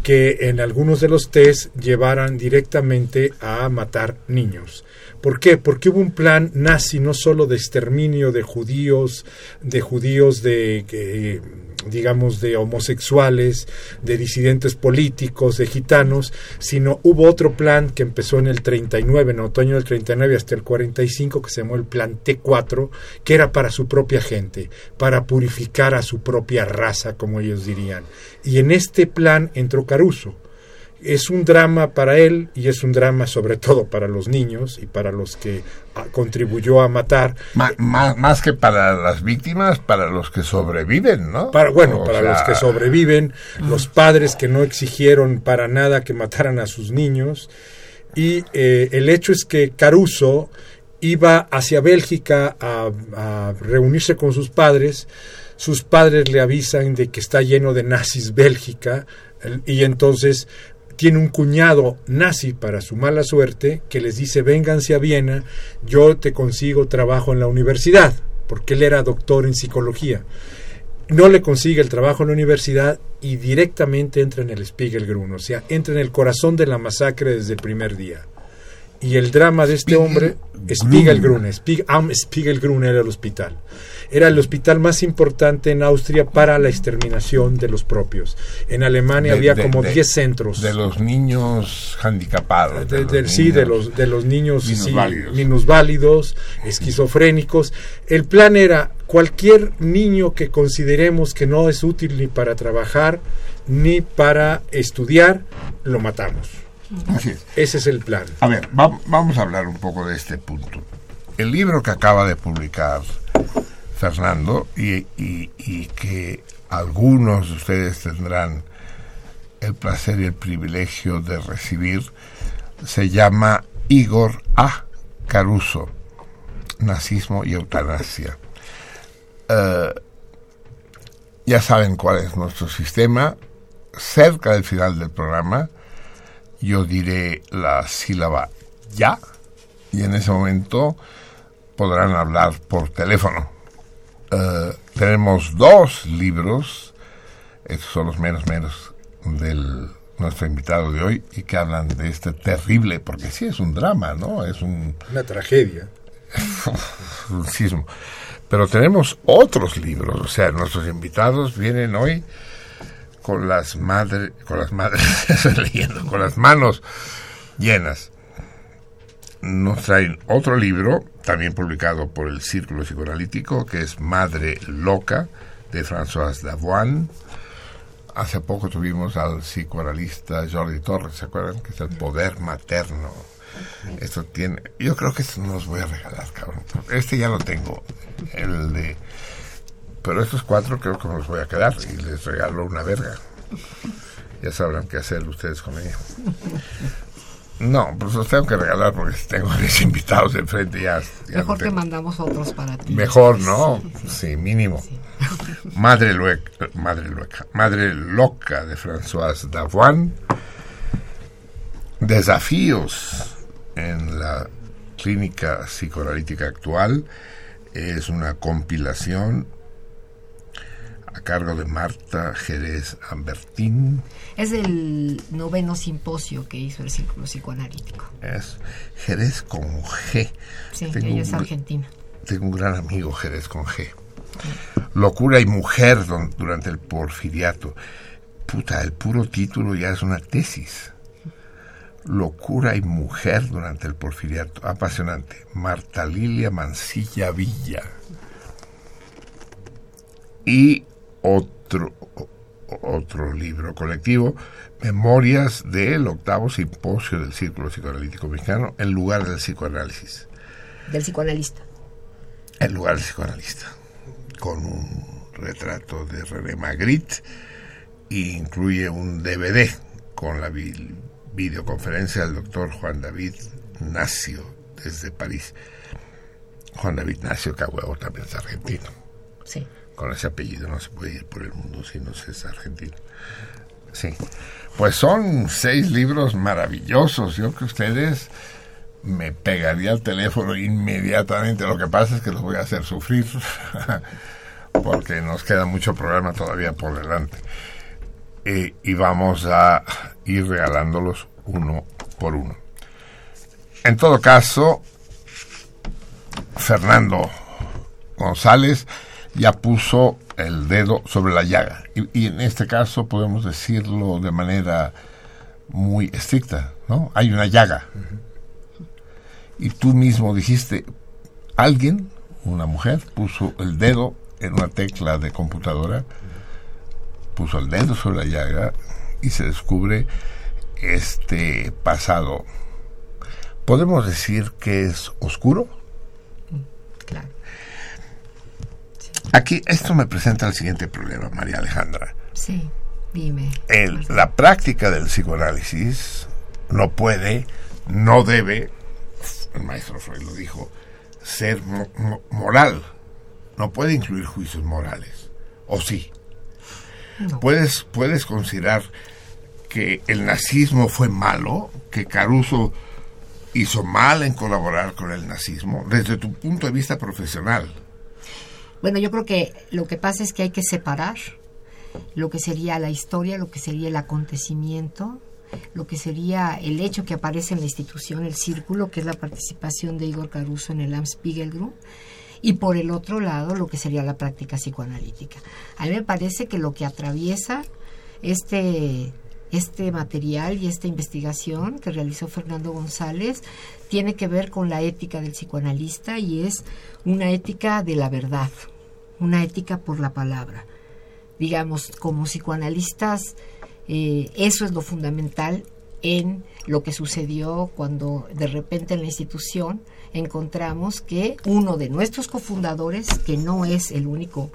que 0.02 0.48
en 0.48 0.60
algunos 0.60 1.00
de 1.00 1.08
los 1.08 1.30
test 1.30 1.74
llevaran 1.76 2.38
directamente 2.38 3.32
a 3.40 3.68
matar 3.68 4.16
niños. 4.28 4.84
¿Por 5.20 5.40
qué? 5.40 5.56
Porque 5.56 5.88
hubo 5.88 6.00
un 6.00 6.12
plan 6.12 6.50
nazi 6.54 7.00
no 7.00 7.14
solo 7.14 7.46
de 7.46 7.56
exterminio 7.56 8.32
de 8.32 8.42
judíos, 8.42 9.24
de 9.62 9.80
judíos 9.80 10.42
de 10.42 11.40
digamos 11.86 12.40
de 12.40 12.56
homosexuales, 12.56 13.68
de 14.02 14.16
disidentes 14.16 14.74
políticos, 14.74 15.56
de 15.58 15.66
gitanos, 15.66 16.32
sino 16.58 17.00
hubo 17.02 17.28
otro 17.28 17.56
plan 17.56 17.90
que 17.90 18.02
empezó 18.02 18.38
en 18.38 18.46
el 18.46 18.62
39, 18.62 19.32
en 19.32 19.40
otoño 19.40 19.74
del 19.74 19.84
39 19.84 20.36
hasta 20.36 20.54
el 20.54 20.62
45 20.62 21.42
que 21.42 21.50
se 21.50 21.62
llamó 21.62 21.76
el 21.76 21.84
plan 21.84 22.18
T4, 22.24 22.90
que 23.24 23.34
era 23.34 23.52
para 23.52 23.70
su 23.70 23.88
propia 23.88 24.20
gente, 24.20 24.70
para 24.96 25.26
purificar 25.26 25.94
a 25.94 26.02
su 26.02 26.20
propia 26.20 26.64
raza, 26.64 27.14
como 27.16 27.40
ellos 27.40 27.66
dirían. 27.66 28.04
Y 28.42 28.58
en 28.58 28.70
este 28.70 29.06
plan 29.06 29.50
entró 29.54 29.86
Caruso 29.86 30.34
es 31.04 31.30
un 31.30 31.44
drama 31.44 31.92
para 31.92 32.18
él 32.18 32.48
y 32.54 32.68
es 32.68 32.82
un 32.82 32.92
drama 32.92 33.26
sobre 33.26 33.56
todo 33.56 33.86
para 33.86 34.08
los 34.08 34.26
niños 34.28 34.78
y 34.82 34.86
para 34.86 35.12
los 35.12 35.36
que 35.36 35.62
ah, 35.94 36.06
contribuyó 36.10 36.80
a 36.80 36.88
matar. 36.88 37.36
más, 37.54 38.42
que 38.42 38.54
para 38.54 38.94
las 38.94 39.22
víctimas, 39.22 39.78
para 39.78 40.08
los 40.08 40.30
que 40.30 40.42
sobreviven, 40.42 41.30
¿no? 41.30 41.50
Para, 41.50 41.70
bueno, 41.70 42.04
para 42.04 42.22
los 42.22 42.42
que 42.42 42.54
sobreviven, 42.54 43.32
los 43.68 43.86
padres 43.86 44.34
que 44.34 44.48
no 44.48 44.62
exigieron 44.62 45.40
para 45.40 45.68
nada 45.68 46.02
que 46.02 46.14
mataran 46.14 46.58
a 46.58 46.66
sus 46.66 46.90
niños. 46.90 47.50
Y 48.14 48.44
eh, 48.52 48.88
el 48.92 49.08
hecho 49.08 49.32
es 49.32 49.44
que 49.44 49.70
Caruso 49.70 50.48
iba 51.00 51.48
hacia 51.50 51.80
Bélgica 51.80 52.56
a, 52.58 52.90
a 53.16 53.54
reunirse 53.60 54.16
con 54.16 54.32
sus 54.32 54.48
padres. 54.48 55.06
Sus 55.56 55.82
padres 55.82 56.30
le 56.30 56.40
avisan 56.40 56.94
de 56.94 57.08
que 57.08 57.20
está 57.20 57.42
lleno 57.42 57.74
de 57.74 57.82
nazis 57.82 58.34
Bélgica 58.34 59.06
y 59.66 59.84
entonces 59.84 60.48
tiene 60.96 61.18
un 61.18 61.28
cuñado 61.28 61.98
nazi 62.06 62.52
para 62.52 62.80
su 62.80 62.96
mala 62.96 63.22
suerte 63.22 63.82
que 63.88 64.00
les 64.00 64.16
dice 64.16 64.42
vénganse 64.42 64.94
a 64.94 64.98
Viena, 64.98 65.44
yo 65.86 66.16
te 66.16 66.32
consigo 66.32 66.88
trabajo 66.88 67.32
en 67.32 67.40
la 67.40 67.46
universidad, 67.46 68.14
porque 68.46 68.74
él 68.74 68.82
era 68.82 69.02
doctor 69.02 69.46
en 69.46 69.54
psicología. 69.54 70.24
No 71.08 71.28
le 71.28 71.42
consigue 71.42 71.82
el 71.82 71.88
trabajo 71.88 72.22
en 72.22 72.28
la 72.28 72.34
universidad 72.34 72.98
y 73.20 73.36
directamente 73.36 74.20
entra 74.20 74.42
en 74.42 74.50
el 74.50 74.64
Spiegelgrun, 74.64 75.32
o 75.32 75.38
sea, 75.38 75.62
entra 75.68 75.94
en 75.94 76.00
el 76.00 76.10
corazón 76.10 76.56
de 76.56 76.66
la 76.66 76.78
masacre 76.78 77.34
desde 77.34 77.52
el 77.54 77.60
primer 77.60 77.96
día. 77.96 78.26
Y 79.00 79.16
el 79.16 79.30
drama 79.30 79.66
de 79.66 79.74
este 79.74 79.96
hombre, 79.96 80.36
Spiegelgrun, 80.72 81.46
Spiegelgrun 81.52 82.84
era 82.84 83.00
el 83.00 83.08
hospital 83.08 83.58
era 84.14 84.28
el 84.28 84.38
hospital 84.38 84.78
más 84.78 85.02
importante 85.02 85.72
en 85.72 85.82
Austria 85.82 86.24
para 86.24 86.58
la 86.60 86.68
exterminación 86.68 87.56
de 87.56 87.68
los 87.68 87.82
propios. 87.82 88.36
En 88.68 88.84
Alemania 88.84 89.32
había 89.32 89.56
como 89.56 89.82
10 89.82 90.08
centros. 90.08 90.60
De 90.60 90.72
los 90.72 91.00
niños 91.00 91.98
handicapados. 92.00 92.86
sí, 93.26 93.50
de 93.50 93.66
los, 93.66 93.96
de 93.96 94.06
los 94.06 94.24
niños 94.24 94.66
minusválidos, 95.34 96.36
esquizofrénicos. 96.64 97.72
El 98.06 98.24
plan 98.24 98.56
era 98.56 98.92
cualquier 99.06 99.72
niño 99.80 100.32
que 100.32 100.48
consideremos 100.48 101.34
que 101.34 101.46
no 101.48 101.68
es 101.68 101.82
útil 101.82 102.16
ni 102.16 102.28
para 102.28 102.54
trabajar 102.54 103.20
ni 103.66 104.00
para 104.00 104.62
estudiar, 104.70 105.40
lo 105.84 105.98
matamos. 105.98 106.63
Así 107.08 107.30
es. 107.30 107.46
Ese 107.56 107.78
es 107.78 107.86
el 107.86 108.00
plan. 108.00 108.24
A 108.40 108.48
ver, 108.48 108.68
vamos 108.72 109.38
a 109.38 109.42
hablar 109.42 109.66
un 109.66 109.78
poco 109.78 110.06
de 110.06 110.16
este 110.16 110.38
punto. 110.38 110.82
El 111.36 111.50
libro 111.50 111.82
que 111.82 111.90
acaba 111.90 112.26
de 112.26 112.36
publicar 112.36 113.02
Fernando 113.96 114.68
y, 114.76 115.06
y, 115.16 115.86
que 115.86 116.44
algunos 116.68 117.48
de 117.48 117.56
ustedes 117.56 118.00
tendrán 118.00 118.64
el 119.60 119.74
placer 119.74 120.20
y 120.20 120.26
el 120.26 120.34
privilegio 120.34 121.20
de 121.20 121.38
recibir, 121.38 122.02
se 122.84 123.08
llama 123.08 123.64
Igor 123.88 124.42
A. 124.56 124.84
Caruso, 125.26 125.88
Nazismo 126.80 127.44
y 127.44 127.54
Eutanasia. 127.54 128.36
Eh, 129.48 129.94
ya 131.46 131.60
saben 131.62 131.96
cuál 131.96 132.18
es 132.18 132.36
nuestro 132.36 132.68
sistema. 132.68 133.36
Cerca 133.96 134.52
del 134.52 134.64
final 134.64 134.98
del 134.98 135.10
programa, 135.10 135.70
yo 136.64 136.84
diré 136.84 137.42
la 137.50 137.86
sílaba 137.86 138.50
ya, 138.94 139.18
y 139.92 140.02
en 140.02 140.14
ese 140.14 140.30
momento 140.30 140.96
podrán 141.76 142.12
hablar 142.12 142.54
por 142.68 142.88
teléfono 142.90 143.54
eh, 144.34 144.72
tenemos 144.94 145.56
dos 145.56 146.06
libros, 146.06 146.92
estos 147.64 147.92
son 147.92 148.06
los 148.06 148.18
menos 148.18 148.46
menos 148.46 148.92
del 149.24 149.88
nuestro 150.18 150.46
invitado 150.46 150.92
de 150.92 151.02
hoy 151.02 151.24
y 151.32 151.42
que 151.42 151.56
hablan 151.56 151.88
de 151.88 152.08
este 152.08 152.32
terrible, 152.32 153.00
porque 153.00 153.30
sí 153.30 153.46
es 153.46 153.60
un 153.60 153.74
drama, 153.74 154.14
¿no? 154.14 154.44
Es 154.44 154.62
un, 154.62 154.96
una 155.10 155.22
tragedia. 155.22 155.88
un 157.30 157.46
sismo. 157.46 157.86
Pero 158.48 158.66
tenemos 158.66 159.18
otros 159.24 159.76
libros, 159.76 160.20
o 160.20 160.28
sea, 160.28 160.50
nuestros 160.50 160.86
invitados 160.88 161.56
vienen 161.56 161.94
hoy 161.94 162.24
con 163.24 163.48
las 163.48 163.76
madres, 163.76 164.32
con 164.46 164.58
las 164.58 164.70
madres, 164.70 165.02
leyendo, 165.56 166.06
con 166.06 166.20
las 166.20 166.36
manos 166.36 166.82
llenas 167.58 168.10
nos 169.44 169.82
traen 169.82 170.18
otro 170.26 170.56
libro, 170.56 171.04
también 171.22 171.52
publicado 171.52 172.08
por 172.08 172.28
el 172.28 172.40
Círculo 172.40 172.82
Psicoanalítico, 172.82 173.66
que 173.66 173.82
es 173.82 174.00
Madre 174.00 174.58
Loca, 174.66 175.28
de 175.70 175.84
François 175.84 176.40
Davoine. 176.40 177.08
Hace 178.14 178.40
poco 178.40 178.68
tuvimos 178.68 179.16
al 179.16 179.40
psicoanalista 179.40 180.46
Jordi 180.50 180.80
Torres, 180.80 181.16
¿se 181.16 181.26
acuerdan? 181.26 181.60
Que 181.60 181.72
es 181.72 181.80
el 181.80 181.88
poder 181.90 182.40
materno. 182.40 183.12
Esto 184.00 184.24
tiene, 184.24 184.62
yo 184.78 184.96
creo 184.96 185.12
que 185.12 185.22
esto 185.22 185.40
no 185.40 185.54
los 185.54 185.66
voy 185.66 185.80
a 185.80 185.86
regalar, 185.86 186.26
cabrón. 186.32 186.62
Este 186.90 187.18
ya 187.18 187.28
lo 187.28 187.38
tengo, 187.38 187.82
el 188.32 188.72
de, 188.72 188.96
pero 190.04 190.22
estos 190.22 190.42
cuatro 190.42 190.78
creo 190.78 190.98
que 190.98 191.08
me 191.08 191.14
los 191.14 191.26
voy 191.26 191.40
a 191.40 191.46
quedar 191.46 191.74
y 191.90 191.96
les 191.96 192.24
regalo 192.26 192.66
una 192.66 192.82
verga. 192.82 193.14
Ya 194.42 194.52
sabrán 194.52 194.86
qué 194.86 194.98
hacer 194.98 195.26
ustedes 195.26 195.62
con 195.62 195.78
ella. 195.78 195.96
No, 197.58 197.96
pues 197.98 198.12
los 198.12 198.28
tengo 198.28 198.46
que 198.46 198.56
regalar 198.56 198.92
porque 198.92 199.16
tengo 199.26 199.50
a 199.50 199.56
mis 199.56 199.80
invitados 199.80 200.34
enfrente 200.34 200.82
ya. 200.82 201.00
Mejor 201.28 201.56
que 201.56 201.70
mandamos 201.70 202.20
otros 202.20 202.52
para 202.52 202.76
ti. 202.76 202.92
Mejor, 202.94 203.38
¿no? 203.40 203.82
Sí, 204.06 204.36
mínimo. 204.36 204.82
Madre, 205.76 206.12
Lueca, 206.12 206.68
Madre 206.74 207.08
Lueca, 207.08 207.46
Madre 207.54 207.94
Loca 207.94 208.66
de 208.66 208.76
François 208.76 209.48
Davoine. 209.50 210.12
Desafíos 212.00 213.36
en 213.74 214.20
la 214.20 214.50
clínica 214.98 215.60
psicoanalítica 215.64 216.44
actual. 216.46 217.06
Es 217.72 218.10
una 218.10 218.34
compilación 218.34 219.46
a 221.14 221.20
cargo 221.20 221.54
de 221.54 221.64
Marta 221.64 222.34
Jerez 222.34 222.96
Ambertín. 223.10 224.02
Es 224.36 224.52
el 224.52 225.22
noveno 225.30 225.76
simposio 225.76 226.48
que 226.48 226.56
hizo 226.56 226.82
el 226.82 226.90
Círculo 226.90 227.24
Psicoanalítico. 227.26 228.04
Es 228.20 228.56
Jerez 228.96 229.42
con 229.42 229.82
G. 229.82 230.30
Sí, 230.72 230.90
Tengo 230.90 231.06
ella 231.06 231.22
es 231.22 231.28
un- 231.28 231.34
argentina. 231.36 231.88
Tengo 232.26 232.46
un 232.46 232.52
gran 232.52 232.74
amigo, 232.74 233.12
Jerez 233.12 233.48
con 233.48 233.64
G. 233.64 233.88
Locura 234.94 235.38
y 235.40 235.46
mujer 235.46 236.04
don- 236.06 236.30
durante 236.36 236.68
el 236.70 236.78
porfiriato. 236.78 237.74
Puta, 238.46 238.82
el 238.82 238.92
puro 238.92 239.24
título 239.28 239.74
ya 239.74 239.90
es 239.90 240.02
una 240.02 240.18
tesis. 240.18 240.90
Locura 242.04 242.74
y 242.76 242.80
mujer 242.82 243.48
durante 243.48 243.86
el 243.86 243.94
porfiriato. 243.94 244.66
Apasionante. 244.66 245.46
Marta 245.54 246.04
Lilia 246.06 246.50
Mancilla 246.50 247.30
Villa. 247.30 247.82
Y 250.44 250.84
otro, 251.24 251.92
otro 252.82 253.32
libro 253.32 253.74
colectivo, 253.74 254.36
Memorias 254.82 255.62
del 255.70 256.06
octavo 256.06 256.50
simposio 256.50 257.18
del 257.18 257.32
Círculo 257.32 257.68
Psicoanalítico 257.70 258.28
Mexicano 258.28 258.74
en 258.78 258.90
lugar 258.90 259.24
del 259.24 259.36
psicoanálisis. 259.36 260.28
Del 260.92 261.02
psicoanalista. 261.02 261.62
En 262.60 262.74
lugar 262.74 262.96
del 262.96 263.04
psicoanalista, 263.04 263.66
con 264.38 264.64
un 264.66 265.24
retrato 265.32 266.04
de 266.04 266.22
René 266.24 266.54
Magritte 266.56 267.22
e 268.10 268.16
incluye 268.18 268.88
un 268.90 269.22
DVD 269.22 269.70
con 270.14 270.40
la 270.40 270.50
vi- 270.50 270.94
videoconferencia 271.34 272.26
del 272.26 272.34
doctor 272.36 272.70
Juan 272.70 273.00
David 273.00 273.34
Nacio 273.80 274.44
desde 274.82 275.10
París. 275.10 275.54
Juan 276.76 276.96
David 276.96 277.18
Nacio, 277.22 277.54
que 277.56 277.64
a 277.64 277.68
huevo 277.68 277.96
también 277.96 278.26
es 278.26 278.34
argentino. 278.34 278.90
Sí. 279.44 279.66
Con 279.94 280.12
ese 280.12 280.26
apellido 280.26 280.68
no 280.68 280.80
se 280.80 280.90
puede 280.90 281.14
ir 281.14 281.26
por 281.26 281.42
el 281.42 281.52
mundo 281.52 281.84
si 281.84 282.00
no 282.00 282.14
se 282.14 282.32
es 282.32 282.44
argentino. 282.44 282.96
Sí. 283.92 284.14
Pues 284.76 284.96
son 284.96 285.48
seis 285.48 285.90
libros 285.90 286.34
maravillosos. 286.34 287.36
Yo 287.36 287.54
que 287.54 287.64
ustedes 287.64 288.28
me 289.02 289.32
pegaría 289.32 289.92
el 289.92 290.02
teléfono 290.02 290.56
inmediatamente. 290.56 291.64
Lo 291.64 291.78
que 291.78 291.86
pasa 291.86 292.16
es 292.16 292.22
que 292.22 292.32
los 292.32 292.42
voy 292.42 292.56
a 292.56 292.60
hacer 292.60 292.84
sufrir 292.84 293.26
porque 294.72 295.20
nos 295.20 295.44
queda 295.44 295.64
mucho 295.64 295.94
programa 295.94 296.32
todavía 296.32 296.72
por 296.72 297.00
delante. 297.00 297.38
Eh, 298.44 298.74
y 298.82 298.94
vamos 298.94 299.46
a 299.46 299.84
ir 300.24 300.46
regalándolos 300.46 301.28
uno 301.44 301.86
por 302.18 302.34
uno. 302.34 302.56
En 303.84 303.96
todo 303.96 304.20
caso, 304.20 304.82
Fernando 306.56 307.30
González 308.16 308.86
ya 309.34 309.52
puso 309.52 310.18
el 310.36 310.68
dedo 310.68 311.02
sobre 311.06 311.34
la 311.34 311.42
llaga. 311.42 311.84
Y, 311.94 312.26
en 312.26 312.40
este 312.40 312.66
caso 312.66 313.06
podemos 313.06 313.44
decirlo 313.44 314.18
de 314.20 314.30
manera 314.30 314.92
muy 315.68 316.10
estricta, 316.12 316.72
¿no? 316.88 317.10
Hay 317.14 317.32
una 317.32 317.46
llaga. 317.46 317.86
Y 319.58 319.70
tú 319.70 319.94
mismo 319.94 320.34
dijiste, 320.34 320.84
alguien, 321.56 322.10
una 322.44 322.66
mujer, 322.66 323.00
puso 323.14 323.54
el 323.58 323.78
dedo 323.78 324.14
en 324.40 324.54
una 324.54 324.68
tecla 324.68 325.18
de 325.18 325.30
computadora, 325.30 326.04
puso 327.34 327.58
el 327.58 327.70
dedo 327.70 327.94
sobre 327.94 328.18
la 328.18 328.24
llaga 328.24 328.72
y 329.22 329.30
se 329.30 329.44
descubre 329.44 330.06
este 330.76 331.72
pasado. 331.82 332.44
¿Podemos 333.64 334.06
decir 334.06 334.52
que 334.60 334.84
es 334.84 335.12
oscuro? 335.20 335.68
Claro. 337.06 337.33
Aquí 339.32 339.62
esto 339.66 339.94
me 339.94 340.06
presenta 340.06 340.46
el 340.46 340.54
siguiente 340.54 340.86
problema, 340.88 341.28
María 341.30 341.58
Alejandra. 341.58 342.14
Sí, 342.34 342.68
dime. 343.12 343.50
El- 343.68 344.04
la 344.08 344.32
práctica 344.32 344.90
del 344.90 345.04
psicoanálisis 345.06 346.28
no 346.70 346.90
puede, 346.90 347.46
no 347.88 348.22
debe, 348.22 348.70
el 349.54 349.62
maestro 349.64 349.98
Freud 349.98 350.22
lo 350.22 350.34
dijo, 350.34 350.70
ser 351.22 351.62
mo- 351.62 351.88
mo- 351.96 352.22
moral. 352.30 352.82
No 353.56 353.70
puede 353.72 353.94
incluir 353.94 354.24
juicios 354.24 354.64
morales. 354.64 355.30
¿O 355.66 355.80
sí? 355.80 356.10
No. 357.18 357.40
¿Puedes, 357.40 357.84
puedes 357.84 358.26
considerar 358.26 358.82
que 359.68 360.02
el 360.08 360.26
nazismo 360.26 360.88
fue 360.88 361.08
malo, 361.08 361.70
que 361.90 362.06
Caruso 362.06 362.72
hizo 363.54 363.84
mal 363.84 364.22
en 364.24 364.34
colaborar 364.34 364.94
con 364.94 365.12
el 365.12 365.26
nazismo, 365.28 365.84
desde 365.88 366.16
tu 366.16 366.32
punto 366.34 366.66
de 366.66 366.72
vista 366.72 366.98
profesional. 366.98 367.72
Bueno, 368.84 368.98
yo 368.98 369.10
creo 369.10 369.24
que 369.24 369.54
lo 369.70 369.86
que 369.86 369.96
pasa 369.96 370.22
es 370.22 370.34
que 370.34 370.42
hay 370.42 370.50
que 370.50 370.62
separar 370.62 371.16
lo 372.14 372.28
que 372.28 372.38
sería 372.38 372.78
la 372.78 372.90
historia, 372.90 373.38
lo 373.38 373.50
que 373.50 373.58
sería 373.58 373.88
el 373.88 373.96
acontecimiento, 373.96 375.22
lo 375.72 375.86
que 375.86 375.96
sería 375.96 376.60
el 376.62 376.78
hecho 376.80 377.06
que 377.06 377.14
aparece 377.14 377.54
en 377.54 377.60
la 377.60 377.64
institución, 377.64 378.26
el 378.26 378.34
círculo, 378.34 378.90
que 378.90 379.00
es 379.00 379.06
la 379.06 379.14
participación 379.14 379.96
de 379.96 380.04
Igor 380.04 380.28
Caruso 380.28 380.74
en 380.74 380.82
el 380.82 380.92
Amtsspiegelgrupp, 380.92 381.72
y 382.42 382.52
por 382.52 382.76
el 382.76 382.90
otro 382.90 383.20
lado 383.20 383.54
lo 383.54 383.68
que 383.68 383.78
sería 383.78 384.02
la 384.02 384.18
práctica 384.18 384.58
psicoanalítica. 384.58 385.38
A 385.78 385.86
mí 385.86 385.92
me 385.92 386.02
parece 386.02 386.44
que 386.44 386.58
lo 386.58 386.74
que 386.74 386.84
atraviesa 386.84 387.64
este 388.20 389.14
este 389.50 389.92
material 389.92 390.60
y 390.60 390.66
esta 390.66 390.88
investigación 390.88 391.78
que 391.78 391.92
realizó 391.92 392.26
Fernando 392.26 392.72
González 392.72 393.42
tiene 393.88 394.14
que 394.14 394.26
ver 394.26 394.50
con 394.50 394.68
la 394.68 394.82
ética 394.82 395.20
del 395.20 395.30
psicoanalista 395.30 396.18
y 396.18 396.44
es 396.44 396.64
una 397.04 397.30
ética 397.30 397.82
de 397.84 397.94
la 397.94 398.08
verdad, 398.08 398.50
una 399.20 399.42
ética 399.42 399.78
por 399.78 400.00
la 400.00 400.12
palabra. 400.12 400.66
Digamos, 401.38 401.92
como 401.98 402.24
psicoanalistas, 402.24 403.36
eh, 403.88 404.30
eso 404.36 404.64
es 404.64 404.72
lo 404.72 404.80
fundamental 404.80 405.64
en 406.02 406.44
lo 406.66 406.82
que 406.82 406.92
sucedió 406.92 407.70
cuando 407.74 408.28
de 408.32 408.46
repente 408.46 408.94
en 408.94 409.00
la 409.00 409.06
institución 409.06 409.80
encontramos 410.12 411.00
que 411.00 411.36
uno 411.46 411.76
de 411.76 411.88
nuestros 411.88 412.28
cofundadores, 412.28 413.08
que 413.18 413.36
no 413.36 413.64
es 413.64 413.90
el 413.90 414.06
único 414.06 414.50